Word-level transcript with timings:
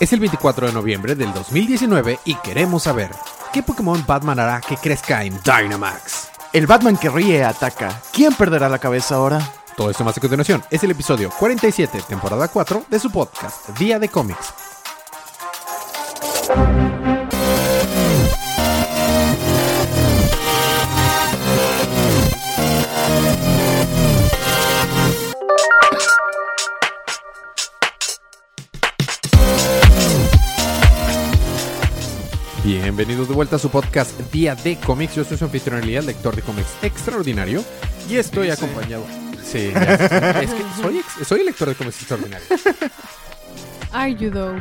Es 0.00 0.14
el 0.14 0.20
24 0.20 0.68
de 0.68 0.72
noviembre 0.72 1.14
del 1.14 1.30
2019 1.34 2.20
y 2.24 2.34
queremos 2.36 2.84
saber 2.84 3.10
¿Qué 3.52 3.62
Pokémon 3.62 4.02
Batman 4.06 4.38
hará 4.38 4.60
que 4.60 4.78
crezca 4.78 5.24
en 5.24 5.38
Dynamax? 5.42 6.30
El 6.54 6.66
Batman 6.66 6.96
que 6.96 7.10
ríe 7.10 7.44
ataca. 7.44 8.00
¿Quién 8.10 8.32
perderá 8.32 8.70
la 8.70 8.78
cabeza 8.78 9.16
ahora? 9.16 9.40
Todo 9.76 9.90
esto 9.90 10.02
más 10.02 10.16
a 10.16 10.20
continuación 10.20 10.62
es 10.70 10.82
el 10.84 10.92
episodio 10.92 11.30
47, 11.38 12.00
temporada 12.08 12.48
4 12.48 12.84
de 12.88 12.98
su 12.98 13.10
podcast 13.10 13.68
Día 13.78 13.98
de 13.98 14.08
Cómics. 14.08 14.59
Bienvenidos 33.00 33.28
de 33.30 33.34
vuelta 33.34 33.56
a 33.56 33.58
su 33.58 33.70
podcast 33.70 34.20
Día 34.30 34.54
de 34.54 34.76
Cómics. 34.76 35.14
Yo 35.14 35.24
soy 35.24 35.38
su 35.38 35.46
anfitrión 35.46 35.82
Elías, 35.82 36.04
lector 36.04 36.36
de 36.36 36.42
cómics 36.42 36.68
extraordinario. 36.82 37.64
Y 38.10 38.16
estoy 38.16 38.50
acompañado. 38.50 39.06
Sí, 39.42 39.70
ya 39.74 39.96
sé. 39.96 40.44
es 40.44 40.52
que 40.52 40.62
soy, 40.82 40.98
ex- 40.98 41.26
soy 41.26 41.40
el 41.40 41.46
lector 41.46 41.70
de 41.70 41.76
cómics 41.76 41.96
extraordinario. 41.96 42.46
Are 43.90 44.14
you 44.14 44.30
though? 44.30 44.58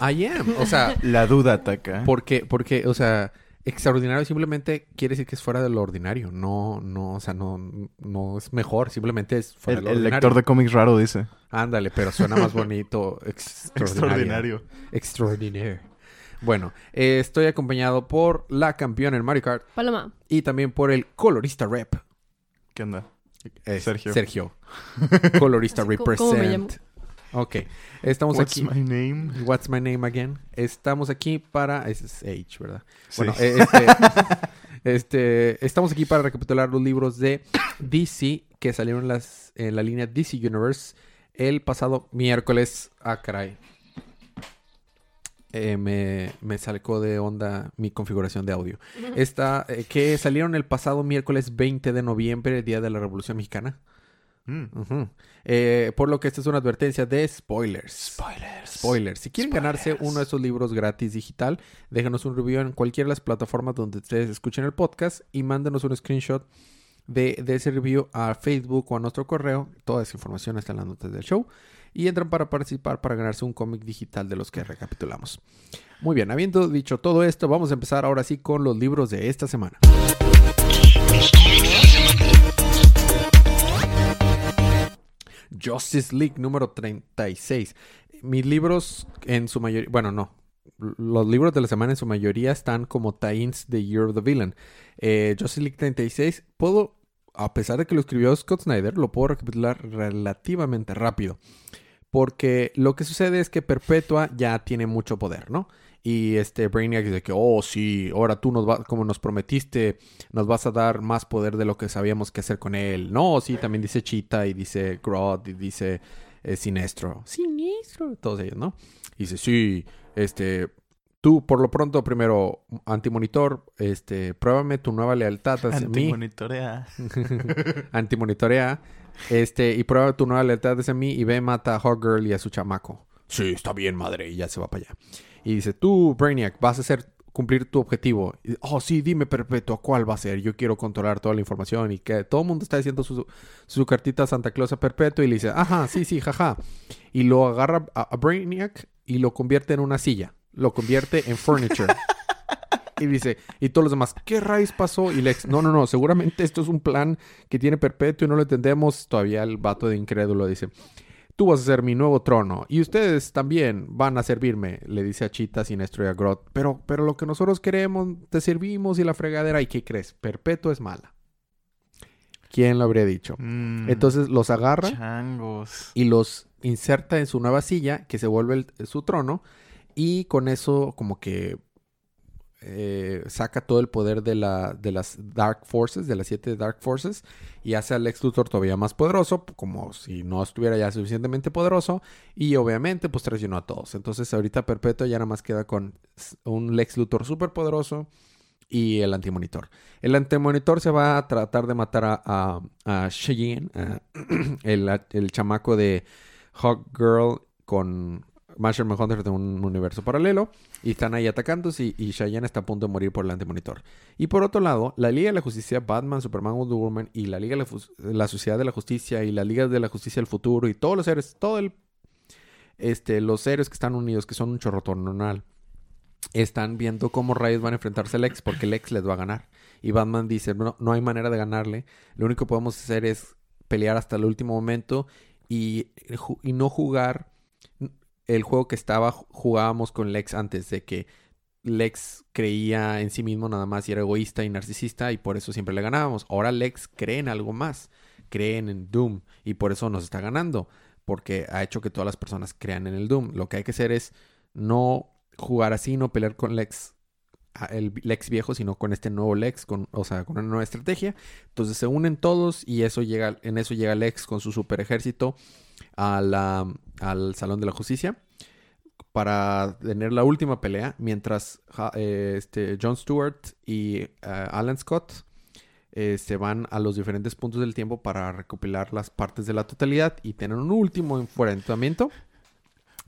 I 0.00 0.14
I 0.24 0.26
am. 0.26 0.52
O 0.58 0.66
sea, 0.66 0.96
La 1.02 1.28
duda 1.28 1.52
ataca. 1.52 2.02
porque, 2.04 2.44
porque, 2.44 2.88
o 2.88 2.92
sea, 2.92 3.32
extraordinario 3.64 4.24
simplemente 4.24 4.88
quiere 4.96 5.12
decir 5.12 5.24
que 5.24 5.36
es 5.36 5.42
fuera 5.44 5.62
de 5.62 5.68
lo 5.70 5.80
ordinario. 5.80 6.32
No, 6.32 6.80
no, 6.82 7.12
o 7.14 7.20
sea, 7.20 7.34
no, 7.34 7.56
no 8.00 8.36
es 8.36 8.52
mejor, 8.52 8.90
simplemente 8.90 9.38
es 9.38 9.54
fuera 9.54 9.78
el, 9.78 9.84
de 9.84 9.90
lo 9.90 9.90
el 9.92 9.96
ordinario. 9.98 10.16
lector 10.16 10.34
de 10.34 10.42
cómics 10.42 10.72
raro 10.72 10.98
dice. 10.98 11.28
Ándale, 11.52 11.92
pero 11.92 12.10
suena 12.10 12.34
más 12.34 12.52
bonito. 12.52 13.20
Extraordinario. 13.24 14.64
Extraordinaire. 14.90 15.91
Bueno, 16.42 16.72
eh, 16.92 17.18
estoy 17.20 17.46
acompañado 17.46 18.08
por 18.08 18.46
la 18.48 18.76
campeona 18.76 19.16
en 19.16 19.24
Mario 19.24 19.42
Kart 19.42 19.64
Paloma. 19.74 20.12
y 20.28 20.42
también 20.42 20.72
por 20.72 20.90
el 20.90 21.06
colorista 21.16 21.66
rep. 21.66 21.94
¿Qué 22.74 22.82
onda? 22.82 23.06
eh, 23.64 23.80
Sergio. 23.80 24.12
Sergio. 24.12 24.52
Colorista 25.38 25.82
Sí, 25.88 25.96
¿cómo- 26.16 26.32
me 26.34 26.48
llamo? 26.48 26.64
represent. 26.66 26.82
Ok, 27.34 27.56
estamos 28.02 28.36
What's 28.36 28.52
aquí. 28.52 28.62
my 28.62 28.82
name? 28.82 29.32
What's 29.44 29.68
my 29.70 29.80
name 29.80 30.06
again? 30.06 30.38
Estamos 30.52 31.08
aquí 31.08 31.38
para. 31.38 31.88
Ese 31.88 32.04
es 32.04 32.22
H, 32.22 32.58
¿verdad? 32.60 32.82
Sí. 33.08 33.22
Bueno, 33.24 33.34
eh, 33.40 33.54
este, 33.58 33.86
este, 34.84 35.64
estamos 35.64 35.92
aquí 35.92 36.04
para 36.04 36.22
recapitular 36.22 36.68
los 36.68 36.82
libros 36.82 37.18
de 37.18 37.42
DC 37.78 38.44
que 38.58 38.72
salieron 38.74 39.02
en, 39.02 39.08
las, 39.08 39.52
en 39.54 39.76
la 39.76 39.82
línea 39.82 40.06
DC 40.06 40.36
Universe 40.36 40.94
el 41.34 41.62
pasado 41.62 42.06
miércoles. 42.12 42.90
Ah, 43.00 43.22
caray. 43.22 43.56
Eh, 45.52 45.76
me, 45.76 46.32
me 46.40 46.56
sacó 46.56 47.00
de 47.00 47.18
onda 47.18 47.72
mi 47.76 47.90
configuración 47.90 48.46
de 48.46 48.52
audio. 48.54 48.78
Esta, 49.16 49.66
eh, 49.68 49.84
que 49.86 50.16
salieron 50.16 50.54
el 50.54 50.64
pasado 50.64 51.02
miércoles 51.02 51.56
20 51.56 51.92
de 51.92 52.02
noviembre, 52.02 52.62
día 52.62 52.80
de 52.80 52.88
la 52.88 52.98
Revolución 53.00 53.36
Mexicana. 53.36 53.78
Mm. 54.46 54.64
Eh, 55.44 55.92
por 55.94 56.08
lo 56.08 56.20
que 56.20 56.28
esta 56.28 56.40
es 56.40 56.46
una 56.46 56.58
advertencia 56.58 57.06
de 57.06 57.28
spoilers. 57.28 57.92
Spoilers. 57.92 58.70
Spoilers. 58.70 59.20
Si 59.20 59.30
quieren 59.30 59.52
ganarse 59.52 59.96
uno 60.00 60.18
de 60.18 60.24
esos 60.24 60.40
libros 60.40 60.72
gratis 60.72 61.12
digital, 61.12 61.60
déjanos 61.90 62.24
un 62.24 62.34
review 62.34 62.60
en 62.60 62.72
cualquiera 62.72 63.06
de 63.06 63.10
las 63.10 63.20
plataformas 63.20 63.74
donde 63.74 63.98
ustedes 63.98 64.30
escuchen 64.30 64.64
el 64.64 64.72
podcast 64.72 65.20
y 65.32 65.42
mándenos 65.42 65.84
un 65.84 65.94
screenshot 65.94 66.48
de, 67.06 67.42
de 67.44 67.54
ese 67.56 67.70
review 67.70 68.08
a 68.12 68.34
Facebook 68.34 68.90
o 68.90 68.96
a 68.96 69.00
nuestro 69.00 69.26
correo. 69.26 69.68
Toda 69.84 70.02
esa 70.02 70.16
información 70.16 70.58
está 70.58 70.72
en 70.72 70.78
las 70.78 70.86
notas 70.86 71.12
del 71.12 71.22
show. 71.22 71.46
Y 71.94 72.08
entran 72.08 72.30
para 72.30 72.48
participar 72.48 73.00
para 73.00 73.14
ganarse 73.14 73.44
un 73.44 73.52
cómic 73.52 73.84
digital 73.84 74.28
de 74.28 74.36
los 74.36 74.50
que 74.50 74.64
recapitulamos. 74.64 75.40
Muy 76.00 76.16
bien, 76.16 76.30
habiendo 76.30 76.68
dicho 76.68 76.98
todo 76.98 77.22
esto, 77.22 77.48
vamos 77.48 77.70
a 77.70 77.74
empezar 77.74 78.04
ahora 78.04 78.24
sí 78.24 78.38
con 78.38 78.64
los 78.64 78.76
libros 78.76 79.10
de 79.10 79.28
esta 79.28 79.46
semana. 79.46 79.78
Justice 85.62 86.14
League 86.14 86.34
número 86.38 86.70
36. 86.70 87.76
Mis 88.22 88.46
libros 88.46 89.06
en 89.24 89.48
su 89.48 89.60
mayoría, 89.60 89.88
bueno, 89.90 90.12
no. 90.12 90.34
Los 90.78 91.26
libros 91.26 91.52
de 91.52 91.60
la 91.60 91.68
semana 91.68 91.92
en 91.92 91.96
su 91.96 92.06
mayoría 92.06 92.50
están 92.50 92.86
como 92.86 93.14
tie-ins 93.14 93.66
de 93.68 93.84
Year 93.84 94.04
of 94.04 94.14
the 94.14 94.20
Villain. 94.20 94.54
Eh, 94.98 95.36
Justice 95.38 95.60
League 95.60 95.76
36, 95.76 96.44
puedo, 96.56 96.96
a 97.34 97.54
pesar 97.54 97.78
de 97.78 97.86
que 97.86 97.94
lo 97.94 98.00
escribió 98.00 98.34
Scott 98.34 98.62
Snyder, 98.62 98.98
lo 98.98 99.12
puedo 99.12 99.28
recapitular 99.28 99.88
relativamente 99.88 100.94
rápido. 100.94 101.38
Porque 102.12 102.72
lo 102.76 102.94
que 102.94 103.04
sucede 103.04 103.40
es 103.40 103.48
que 103.48 103.62
Perpetua 103.62 104.28
ya 104.36 104.58
tiene 104.58 104.86
mucho 104.86 105.18
poder, 105.18 105.50
¿no? 105.50 105.66
Y 106.02 106.36
este 106.36 106.68
Brainiac 106.68 107.06
dice 107.06 107.22
que, 107.22 107.32
oh, 107.34 107.62
sí, 107.62 108.10
ahora 108.14 108.38
tú 108.38 108.52
nos 108.52 108.66
vas, 108.66 108.80
como 108.80 109.02
nos 109.02 109.18
prometiste, 109.18 109.98
nos 110.30 110.46
vas 110.46 110.66
a 110.66 110.72
dar 110.72 111.00
más 111.00 111.24
poder 111.24 111.56
de 111.56 111.64
lo 111.64 111.78
que 111.78 111.88
sabíamos 111.88 112.30
que 112.30 112.40
hacer 112.40 112.58
con 112.58 112.74
él. 112.74 113.10
No, 113.14 113.40
sí, 113.40 113.56
también 113.56 113.80
dice 113.80 114.02
Cheetah 114.02 114.46
y 114.46 114.52
dice 114.52 115.00
Grodd 115.02 115.48
y 115.48 115.54
dice 115.54 116.02
eh, 116.42 116.56
Sinestro. 116.56 117.22
Sinestro, 117.24 118.14
todos 118.16 118.40
ellos, 118.40 118.58
¿no? 118.58 118.74
Y 119.16 119.22
dice, 119.22 119.38
sí, 119.38 119.86
este, 120.14 120.68
tú 121.22 121.46
por 121.46 121.60
lo 121.60 121.70
pronto 121.70 122.04
primero, 122.04 122.66
antimonitor, 122.84 123.64
este, 123.78 124.34
pruébame 124.34 124.76
tu 124.76 124.92
nueva 124.92 125.16
lealtad 125.16 125.64
hacia 125.64 125.88
mí. 125.88 126.10
Antimonitorea. 126.10 126.86
Antimonitorea, 127.92 128.82
este, 129.30 129.74
y 129.74 129.84
prueba 129.84 130.16
tu 130.16 130.26
nueva 130.26 130.44
lealtad 130.44 130.78
hacia 130.78 130.94
mí 130.94 131.12
y 131.12 131.24
ve, 131.24 131.40
mata 131.40 131.76
a 131.76 131.80
Hawkgirl 131.80 132.26
y 132.26 132.32
a 132.32 132.38
su 132.38 132.50
chamaco. 132.50 133.06
Sí, 133.28 133.52
está 133.52 133.72
bien, 133.72 133.96
madre, 133.96 134.28
y 134.30 134.36
ya 134.36 134.48
se 134.48 134.60
va 134.60 134.68
para 134.68 134.84
allá. 134.84 134.94
Y 135.44 135.54
dice, 135.54 135.72
tú, 135.72 136.14
Brainiac, 136.18 136.60
vas 136.60 136.78
a 136.78 136.82
hacer 136.82 137.12
cumplir 137.32 137.70
tu 137.70 137.80
objetivo. 137.80 138.34
Y, 138.44 138.54
oh, 138.60 138.80
sí, 138.80 139.02
dime, 139.02 139.26
Perpetua, 139.26 139.80
¿cuál 139.80 140.08
va 140.08 140.14
a 140.14 140.18
ser? 140.18 140.40
Yo 140.40 140.54
quiero 140.56 140.76
controlar 140.76 141.20
toda 141.20 141.34
la 141.34 141.40
información 141.40 141.92
y 141.92 141.98
que 141.98 142.24
todo 142.24 142.42
el 142.42 142.46
mundo 142.46 142.62
está 142.62 142.76
diciendo 142.76 143.02
su, 143.02 143.26
su 143.66 143.86
cartita 143.86 144.24
a 144.24 144.26
Santa 144.26 144.50
Claus 144.50 144.72
a 144.72 144.80
Perpetua 144.80 145.24
y 145.24 145.28
le 145.28 145.34
dice, 145.34 145.48
ajá, 145.48 145.88
sí, 145.88 146.04
sí, 146.04 146.20
jaja. 146.20 146.56
Y 147.12 147.24
lo 147.24 147.46
agarra 147.46 147.86
a, 147.94 148.02
a 148.02 148.16
Brainiac 148.16 148.88
y 149.06 149.18
lo 149.18 149.32
convierte 149.34 149.74
en 149.74 149.80
una 149.80 149.98
silla. 149.98 150.34
Lo 150.52 150.74
convierte 150.74 151.24
en 151.30 151.36
furniture. 151.36 151.94
Y 153.02 153.06
dice, 153.06 153.36
y 153.60 153.68
todos 153.70 153.84
los 153.84 153.92
demás, 153.92 154.14
¿qué 154.24 154.40
raíz 154.40 154.72
pasó? 154.72 155.12
Y 155.12 155.20
Lex, 155.22 155.46
no, 155.46 155.60
no, 155.62 155.72
no, 155.72 155.86
seguramente 155.86 156.44
esto 156.44 156.60
es 156.62 156.68
un 156.68 156.80
plan 156.80 157.18
que 157.48 157.58
tiene 157.58 157.76
Perpetuo 157.76 158.26
y 158.26 158.28
no 158.28 158.36
lo 158.36 158.42
entendemos. 158.42 159.08
Todavía 159.08 159.42
el 159.42 159.56
vato 159.56 159.88
de 159.88 159.96
incrédulo 159.96 160.46
dice, 160.46 160.68
tú 161.36 161.46
vas 161.46 161.60
a 161.60 161.64
ser 161.64 161.82
mi 161.82 161.94
nuevo 161.94 162.22
trono 162.22 162.66
y 162.68 162.80
ustedes 162.80 163.32
también 163.32 163.86
van 163.90 164.18
a 164.18 164.22
servirme, 164.22 164.80
le 164.86 165.02
dice 165.02 165.24
a 165.24 165.30
Chita, 165.30 165.64
Sinestro 165.64 166.04
y 166.04 166.08
a 166.08 166.14
Grodd. 166.14 166.38
Pero, 166.52 166.82
pero 166.86 167.04
lo 167.04 167.16
que 167.16 167.26
nosotros 167.26 167.58
queremos, 167.60 168.08
te 168.30 168.40
servimos 168.40 168.98
y 168.98 169.04
la 169.04 169.14
fregadera, 169.14 169.60
¿y 169.60 169.66
qué 169.66 169.82
crees? 169.82 170.12
Perpetuo 170.14 170.70
es 170.72 170.80
mala. 170.80 171.14
¿Quién 172.50 172.78
lo 172.78 172.84
habría 172.84 173.06
dicho? 173.06 173.34
Mm. 173.38 173.88
Entonces 173.88 174.28
los 174.28 174.50
agarra 174.50 174.90
Changos. 174.90 175.90
y 175.94 176.04
los 176.04 176.48
inserta 176.60 177.18
en 177.18 177.26
su 177.26 177.40
nueva 177.40 177.62
silla, 177.62 178.06
que 178.06 178.18
se 178.18 178.26
vuelve 178.26 178.54
el- 178.78 178.86
su 178.86 179.02
trono, 179.02 179.42
y 179.94 180.26
con 180.26 180.48
eso 180.48 180.92
como 180.94 181.18
que 181.18 181.56
eh, 182.64 183.22
saca 183.28 183.60
todo 183.60 183.80
el 183.80 183.88
poder 183.88 184.22
de, 184.22 184.34
la, 184.34 184.74
de 184.74 184.92
las 184.92 185.16
Dark 185.34 185.60
Forces, 185.64 186.06
de 186.06 186.16
las 186.16 186.26
siete 186.26 186.56
Dark 186.56 186.78
Forces, 186.80 187.24
y 187.64 187.74
hace 187.74 187.94
al 187.94 188.04
Lex 188.04 188.22
Luthor 188.24 188.48
todavía 188.48 188.76
más 188.76 188.94
poderoso, 188.94 189.44
como 189.56 189.92
si 189.92 190.22
no 190.24 190.42
estuviera 190.42 190.76
ya 190.76 190.90
suficientemente 190.90 191.50
poderoso, 191.50 192.02
y 192.34 192.56
obviamente 192.56 193.08
pues 193.08 193.24
traicionó 193.24 193.56
a 193.56 193.66
todos. 193.66 193.94
Entonces 193.94 194.32
ahorita 194.34 194.66
Perpetua 194.66 195.06
ya 195.06 195.18
nada 195.18 195.26
más 195.26 195.42
queda 195.42 195.64
con 195.66 195.94
un 196.44 196.76
Lex 196.76 196.96
Luthor 196.96 197.24
súper 197.24 197.52
poderoso 197.52 198.06
y 198.68 199.00
el 199.00 199.12
antimonitor. 199.14 199.68
El 200.00 200.14
antimonitor 200.14 200.80
se 200.80 200.90
va 200.90 201.18
a 201.18 201.28
tratar 201.28 201.66
de 201.66 201.74
matar 201.74 202.04
a, 202.04 202.22
a, 202.24 202.60
a 203.04 203.08
Cheyenne, 203.10 203.70
a- 203.74 204.00
el, 204.62 204.88
el 205.10 205.30
chamaco 205.30 205.76
de 205.76 206.04
Hawk 206.54 206.86
Girl 206.96 207.42
con 207.64 208.24
Marshall 208.58 208.90
Hunter 208.90 209.22
de 209.22 209.30
un 209.30 209.64
universo 209.64 210.02
paralelo. 210.02 210.50
Y 210.82 210.92
están 210.92 211.14
ahí 211.14 211.26
atacándose 211.26 211.84
y, 211.84 211.94
y 211.98 212.12
Cheyenne 212.12 212.46
está 212.46 212.60
a 212.60 212.66
punto 212.66 212.86
de 212.86 212.92
morir 212.92 213.12
por 213.12 213.24
el 213.24 213.30
antimonitor. 213.30 213.82
Y 214.18 214.26
por 214.26 214.42
otro 214.42 214.60
lado, 214.60 214.94
la 214.96 215.10
Liga 215.10 215.28
de 215.30 215.34
la 215.34 215.40
Justicia, 215.40 215.80
Batman, 215.80 216.20
Superman, 216.20 216.54
Wonder 216.54 216.76
Woman 216.76 217.10
y 217.12 217.26
la 217.26 217.40
Liga 217.40 217.56
de 217.56 218.14
la, 218.14 218.28
Sociedad 218.28 218.58
de 218.58 218.64
la 218.64 218.72
Justicia 218.72 219.24
y 219.24 219.32
la 219.32 219.44
Liga 219.44 219.68
de 219.68 219.80
la 219.80 219.88
Justicia 219.88 220.20
del 220.20 220.26
Futuro 220.26 220.68
y 220.68 220.74
todos 220.74 220.96
los 220.96 221.08
héroes, 221.08 221.36
todo 221.38 221.58
el... 221.58 221.72
Este, 222.78 223.20
los 223.20 223.46
héroes 223.46 223.68
que 223.68 223.74
están 223.74 223.94
unidos, 223.94 224.26
que 224.26 224.34
son 224.34 224.50
un 224.50 224.58
chorrotonal, 224.58 225.44
están 226.32 226.78
viendo 226.78 227.10
cómo 227.10 227.34
rayos 227.34 227.62
van 227.62 227.74
a 227.74 227.76
enfrentarse 227.76 228.16
a 228.16 228.20
Lex 228.20 228.42
porque 228.42 228.66
Lex 228.66 228.90
les 228.90 229.06
va 229.06 229.12
a 229.12 229.16
ganar. 229.16 229.48
Y 229.82 229.90
Batman 229.92 230.26
dice, 230.26 230.54
no, 230.54 230.76
no 230.80 230.92
hay 230.92 231.00
manera 231.00 231.30
de 231.30 231.36
ganarle. 231.36 231.84
Lo 232.16 232.26
único 232.26 232.44
que 232.44 232.48
podemos 232.48 232.76
hacer 232.76 233.04
es 233.04 233.36
pelear 233.68 233.96
hasta 233.96 234.16
el 234.16 234.24
último 234.24 234.54
momento 234.54 235.06
y, 235.48 235.88
ju- 236.10 236.38
y 236.42 236.52
no 236.52 236.68
jugar 236.68 237.31
el 238.36 238.42
juego 238.42 238.68
que 238.68 238.74
estaba 238.74 239.12
jugábamos 239.12 239.92
con 239.92 240.12
Lex 240.12 240.34
antes 240.34 240.70
de 240.70 240.84
que 240.84 241.06
Lex 241.62 242.24
creía 242.32 243.00
en 243.00 243.10
sí 243.10 243.22
mismo 243.22 243.48
nada 243.48 243.66
más 243.66 243.88
y 243.88 243.92
era 243.92 244.00
egoísta 244.00 244.44
y 244.44 244.50
narcisista 244.50 245.12
y 245.12 245.18
por 245.18 245.36
eso 245.36 245.52
siempre 245.52 245.74
le 245.74 245.82
ganábamos. 245.82 246.26
Ahora 246.28 246.52
Lex 246.52 246.88
cree 246.88 247.18
en 247.18 247.28
algo 247.28 247.52
más, 247.52 247.90
creen 248.30 248.68
en 248.68 248.90
Doom 248.90 249.20
y 249.44 249.54
por 249.54 249.72
eso 249.72 249.90
nos 249.90 250.04
está 250.04 250.20
ganando. 250.20 250.68
porque 251.04 251.46
ha 251.50 251.62
hecho 251.62 251.80
que 251.80 251.90
todas 251.90 252.06
las 252.06 252.16
personas 252.16 252.54
crean 252.54 252.86
en 252.86 252.94
el 252.94 253.08
Doom. 253.08 253.32
Lo 253.34 253.48
que 253.48 253.58
hay 253.58 253.64
que 253.64 253.72
hacer 253.72 253.92
es 253.92 254.12
no 254.54 255.10
jugar 255.36 255.72
así, 255.72 255.96
no 255.96 256.12
pelear 256.12 256.36
con 256.36 256.54
Lex, 256.56 256.94
el 257.70 257.92
Lex 258.02 258.30
viejo, 258.30 258.54
sino 258.54 258.76
con 258.76 258.92
este 258.92 259.10
nuevo 259.10 259.34
Lex, 259.34 259.66
con, 259.66 259.88
o 259.90 260.04
sea, 260.04 260.24
con 260.24 260.38
una 260.38 260.46
nueva 260.48 260.62
estrategia. 260.62 261.14
Entonces 261.48 261.76
se 261.76 261.86
unen 261.86 262.16
todos 262.16 262.62
y 262.66 262.82
eso 262.82 263.02
llega, 263.02 263.38
en 263.42 263.58
eso 263.58 263.74
llega 263.74 263.94
Lex 263.94 264.26
con 264.26 264.40
su 264.40 264.52
super 264.52 264.80
ejército 264.80 265.36
a 265.96 266.20
la- 266.20 266.72
al 267.00 267.34
Salón 267.34 267.60
de 267.60 267.66
la 267.66 267.72
Justicia 267.72 268.16
para 269.12 269.78
tener 269.80 270.12
la 270.12 270.24
última 270.24 270.60
pelea, 270.60 270.94
mientras 270.98 271.60
eh, 271.94 272.34
este, 272.38 272.78
John 272.80 272.96
Stewart 272.96 273.36
y 273.66 273.96
eh, 273.98 274.08
Alan 274.22 274.78
Scott 274.78 275.12
eh, 275.92 276.16
se 276.16 276.38
van 276.38 276.66
a 276.70 276.78
los 276.80 276.96
diferentes 276.96 277.34
puntos 277.34 277.60
del 277.60 277.74
tiempo 277.74 278.00
para 278.02 278.32
recopilar 278.32 278.94
las 278.94 279.10
partes 279.10 279.44
de 279.44 279.52
la 279.52 279.66
totalidad 279.66 280.16
y 280.22 280.32
tener 280.34 280.56
un 280.56 280.70
último 280.70 281.18
enfrentamiento. 281.18 282.10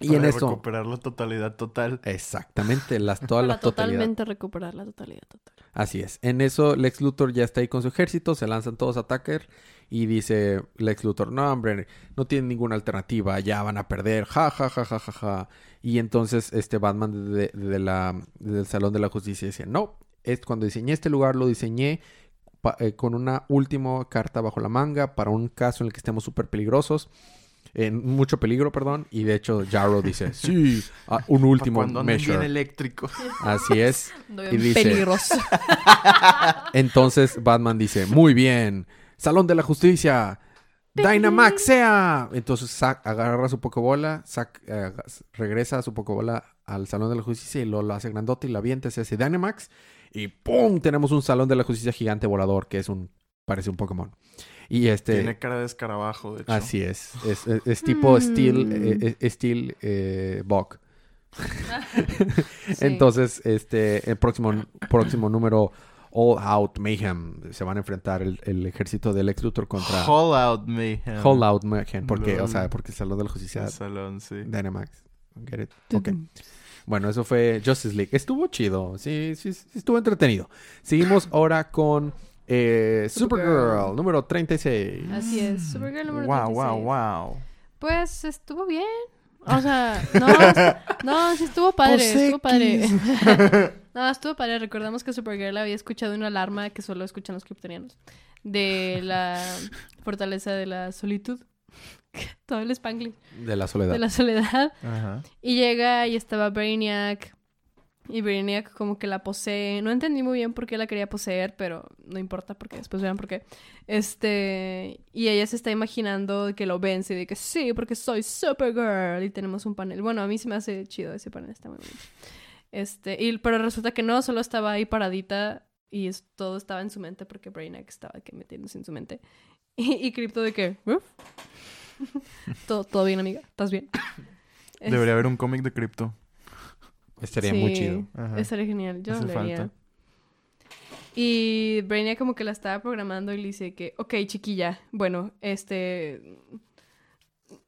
Y 0.01 0.09
en 0.09 0.17
Para 0.17 0.29
eso... 0.29 0.49
recuperar 0.51 0.87
la 0.87 0.97
totalidad 0.99 1.55
total. 1.57 2.01
Exactamente, 2.05 2.99
las, 2.99 3.21
toda 3.27 3.41
Para 3.43 3.55
la 3.55 3.61
totalidad. 3.61 3.95
totalmente 4.01 4.25
recuperar 4.27 4.75
la 4.75 4.85
totalidad 4.85 5.23
total. 5.29 5.55
Así 5.73 6.01
es. 6.01 6.19
En 6.21 6.41
eso 6.43 6.77
Lex 6.77 7.01
Luthor 7.01 7.33
ya 7.33 7.45
está 7.45 7.61
ahí 7.63 7.69
con 7.69 7.81
su 7.81 7.89
ejército, 7.89 8.35
se 8.35 8.47
lanzan 8.47 8.77
todos 8.77 8.97
a 8.99 9.05
Tucker 9.07 9.49
y 9.91 10.07
dice 10.07 10.63
Lex 10.77 11.05
Luthor, 11.05 11.31
no 11.33 11.51
hombre, 11.53 11.87
no 12.17 12.27
tienen 12.27 12.49
ninguna 12.49 12.75
alternativa, 12.75 13.39
ya 13.41 13.63
van 13.63 13.79
a 13.79 13.89
perder, 13.89 14.25
ja, 14.25 14.51
ja, 14.51 14.69
ja, 14.71 14.85
ja, 14.85 14.99
ja, 14.99 15.13
ja. 15.13 15.49
Y 15.83 15.99
entonces 15.99 16.53
este 16.53 16.79
Batman 16.79 17.33
de, 17.33 17.51
de 17.55 17.79
la, 17.79 18.15
del 18.39 18.67
Salón 18.67 18.93
de 18.93 18.99
la 19.01 19.09
Justicia 19.09 19.47
dice, 19.47 19.67
no, 19.67 19.99
es 20.23 20.41
cuando 20.41 20.65
diseñé 20.65 20.93
este 20.95 21.11
lugar 21.11 21.37
lo 21.37 21.47
diseñé 21.47 22.01
pa- 22.63 22.77
eh, 22.81 22.95
con 22.95 23.15
una 23.15 23.45
última 23.49 24.09
carta 24.09 24.41
bajo 24.41 24.61
la 24.61 24.71
manga 24.71 25.15
para 25.15 25.31
un 25.31 25.49
caso 25.49 25.85
en 25.85 25.89
el 25.89 25.93
que 25.93 25.99
estemos 25.99 26.25
súper 26.25 26.49
peligrosos. 26.49 27.11
En 27.77 28.07
mucho 28.07 28.39
peligro, 28.39 28.71
perdón. 28.71 29.09
Y 29.11 29.25
de 29.25 29.35
hecho, 29.35 29.65
Jarrow 29.69 30.01
dice, 30.01 30.33
sí, 30.33 30.83
un 31.27 31.45
último 31.45 31.81
Cuando 31.81 32.01
anden 32.01 32.17
bien 32.19 32.29
measure. 32.29 32.47
eléctrico. 32.47 33.11
Así 33.41 33.81
es. 33.81 34.13
Y 34.53 34.57
dice- 34.57 34.83
peligroso. 34.85 35.35
Entonces 36.73 37.43
Batman 37.43 37.79
dice, 37.79 38.07
muy 38.07 38.35
bien, 38.35 38.87
Salón 39.25 39.47
de 39.47 39.55
la 39.57 39.63
Justicia, 39.63 40.39
Dynamax 40.95 41.65
sea. 41.65 42.29
Entonces 42.33 42.71
Zack 42.71 43.05
agarra 43.07 43.49
su 43.49 43.59
Pokébola, 43.61 44.23
Zack 44.27 44.63
eh, 44.67 44.93
regresa 45.33 45.79
a 45.79 45.83
su 45.83 45.93
Pokébola 45.95 46.45
al 46.65 46.87
Salón 46.87 47.11
de 47.11 47.17
la 47.17 47.23
Justicia 47.23 47.61
y 47.61 47.65
lo, 47.65 47.83
lo 47.83 47.95
hace 47.95 48.11
grandote 48.11 48.47
y 48.47 48.51
la 48.51 48.61
avienta, 48.61 48.91
se 48.91 49.01
hace 49.01 49.17
Dynamax 49.17 49.71
y 50.13 50.29
¡pum! 50.29 50.81
Tenemos 50.81 51.11
un 51.11 51.23
Salón 51.23 51.49
de 51.49 51.57
la 51.57 51.65
Justicia 51.65 51.91
gigante 51.93 52.27
volador 52.29 52.69
que 52.69 52.79
es 52.79 52.89
un, 52.89 53.11
parece 53.45 53.71
un 53.71 53.77
Pokémon. 53.77 54.11
Y 54.69 54.87
este... 54.89 55.15
Tiene 55.17 55.39
cara 55.39 55.59
de 55.59 55.67
escarabajo, 55.67 56.37
de 56.37 56.43
hecho. 56.43 56.53
Así 56.53 56.81
es, 56.83 57.13
es, 57.27 57.47
es- 57.47 57.67
es 57.67 57.83
tipo 57.83 58.17
Mm. 58.17 58.21
Steel, 58.21 58.73
eh, 58.73 59.17
eh, 59.21 59.31
Steel 59.31 59.77
eh, 59.83 60.43
Bug. 60.47 60.79
Sí. 62.67 62.75
Entonces, 62.81 63.43
este, 63.45 64.09
el 64.09 64.17
próximo, 64.17 64.53
próximo 64.89 65.29
número, 65.29 65.73
All 66.17 66.39
Out 66.41 66.79
Mayhem, 66.79 67.53
se 67.53 67.65
van 67.65 67.77
a 67.77 67.81
enfrentar 67.81 68.23
el, 68.23 68.41
el 68.45 68.65
ejército 68.67 69.13
del 69.13 69.29
ex 69.29 69.43
Luthor 69.43 69.67
contra 69.67 70.05
Hall 70.07 70.35
Out 70.35 70.67
Mayhem. 70.69 71.27
All 71.27 71.43
Out 71.43 71.65
Mayhem, 71.65 72.07
porque, 72.07 72.37
o 72.37 72.39
Lol. 72.39 72.49
sea, 72.49 72.71
porque 72.71 72.93
el 72.93 72.97
Salón 72.97 73.19
de 73.19 73.25
la 73.25 73.31
Justicia, 73.31 73.65
El 73.65 73.71
salón, 73.71 74.21
sí. 74.21 74.37
Dynamax. 74.47 75.03
Get 75.45 75.61
it? 75.63 75.71
Ok. 75.93 76.11
Bueno, 76.87 77.09
eso 77.09 77.25
fue 77.25 77.61
Justice 77.65 77.95
League. 77.97 78.11
Estuvo 78.13 78.47
chido, 78.47 78.97
sí, 78.99 79.33
sí, 79.37 79.53
sí, 79.53 79.67
estuvo 79.75 79.99
entretenido. 79.99 80.49
Seguimos 80.83 81.29
ahora 81.33 81.71
con 81.71 82.13
eh, 82.47 83.09
Supergirl, 83.11 83.51
Supergirl. 83.51 83.97
número 83.97 84.25
36. 84.25 85.11
Así 85.11 85.41
es. 85.41 85.67
Supergirl 85.73 86.07
número 86.07 86.27
Wow, 86.27 86.45
36. 86.55 86.55
wow, 86.55 86.83
wow. 86.83 87.37
Pues 87.81 88.25
estuvo 88.25 88.67
bien. 88.67 88.85
O 89.47 89.61
sea, 89.61 90.03
no, 90.15 90.27
no, 91.05 91.37
sí 91.37 91.45
estuvo 91.45 91.73
padre, 91.73 91.97
Pues 92.13 92.15
estuvo 92.17 92.39
padre. 92.39 92.89
No, 93.95 94.09
estuvo 94.11 94.35
padre. 94.35 94.59
Recordamos 94.59 95.05
que 95.05 95.13
Supergirl 95.13 95.57
había 95.57 95.75
escuchado 95.75 96.15
una 96.15 96.27
alarma 96.27 96.71
que 96.71 96.83
solo 96.83 97.05
escuchan 97.05 97.35
los 97.35 97.45
kryptonianos 97.45 97.97
de 98.43 99.01
la 99.03 99.43
fortaleza 100.03 100.53
de 100.53 100.67
la 100.67 100.93
solitud. 100.93 101.41
Todo 102.47 102.61
el 102.61 102.71
spanglish. 102.71 103.15
De 103.45 103.57
la 103.57 103.67
soledad. 103.67 103.93
De 103.93 103.99
la 103.99 104.11
soledad. 104.11 104.73
Ajá. 104.83 105.23
Y 105.43 105.57
llega 105.57 106.07
y 106.07 106.17
estaba 106.17 106.51
Brainiac. 106.51 107.35
Y 108.09 108.21
Brainiac 108.21 108.71
como 108.73 108.99
que 108.99 109.07
la 109.07 109.23
posee. 109.23 109.81
No 109.81 109.91
entendí 109.91 110.23
muy 110.23 110.39
bien 110.39 110.53
por 110.53 110.67
qué 110.67 110.77
la 110.77 110.87
quería 110.87 111.09
poseer, 111.09 111.57
pero 111.57 111.89
no 112.05 112.19
importa 112.19 112.55
porque 112.55 112.77
después 112.77 113.03
vean 113.03 113.17
por 113.17 113.27
qué. 113.27 113.45
Este. 113.87 115.01
Y 115.13 115.29
ella 115.29 115.47
se 115.47 115.57
está 115.57 115.71
imaginando 115.71 116.55
que 116.55 116.67
lo 116.67 116.79
vence 116.79 117.15
y 117.15 117.17
de 117.17 117.27
que 117.27 117.35
sí, 117.35 117.73
porque 117.73 117.95
soy 117.95 118.23
Supergirl. 118.23 119.23
Y 119.23 119.31
tenemos 119.31 119.65
un 119.65 119.75
panel. 119.75 120.03
Bueno, 120.03 120.21
a 120.21 120.27
mí 120.27 120.37
se 120.37 120.49
me 120.49 120.57
hace 120.57 120.87
chido 120.87 121.15
ese 121.15 121.31
panel, 121.31 121.51
está 121.51 121.69
muy 121.69 121.79
bonito. 121.79 121.97
Este. 122.75 123.23
Y, 123.23 123.39
pero 123.39 123.59
resulta 123.59 123.93
que 123.93 124.03
no, 124.03 124.21
solo 124.23 124.41
estaba 124.41 124.73
ahí 124.73 124.85
paradita. 124.85 125.67
Y 125.91 126.09
es- 126.09 126.25
todo 126.35 126.57
estaba 126.57 126.81
en 126.81 126.91
su 126.91 126.99
mente 126.99 127.25
porque 127.25 127.51
Brainiac 127.51 127.89
estaba 127.89 128.21
que 128.21 128.35
metiéndose 128.35 128.79
en 128.79 128.85
su 128.85 128.93
mente. 128.93 129.21
Y, 129.77 130.07
y 130.07 130.13
Crypto 130.13 130.41
de 130.43 130.53
que. 130.53 130.77
"Uf". 130.87 131.03
todo, 132.69 132.85
todo 132.85 133.05
bien, 133.05 133.19
amiga. 133.21 133.41
¿Estás 133.41 133.71
bien? 133.71 133.89
Debería 134.81 135.15
haber 135.15 135.27
un 135.27 135.37
cómic 135.37 135.63
de 135.63 135.73
cripto. 135.73 136.15
Estaría 137.21 137.55
muy 137.55 137.73
chido. 137.73 138.07
Ajá. 138.15 138.39
Estaría 138.39 138.67
genial, 138.67 139.03
yo 139.03 139.15
Hace 139.15 139.27
lo 139.27 139.39
haría. 139.41 139.57
falta. 139.57 139.75
Y 141.17 141.81
Brainiac 141.83 142.19
como 142.19 142.35
que 142.35 142.45
la 142.45 142.51
estaba 142.51 142.83
programando 142.83 143.33
y 143.33 143.37
le 143.39 143.45
dice 143.45 143.75
que, 143.75 143.95
ok, 143.99 144.15
chiquilla, 144.27 144.81
bueno, 144.93 145.33
este... 145.41 146.39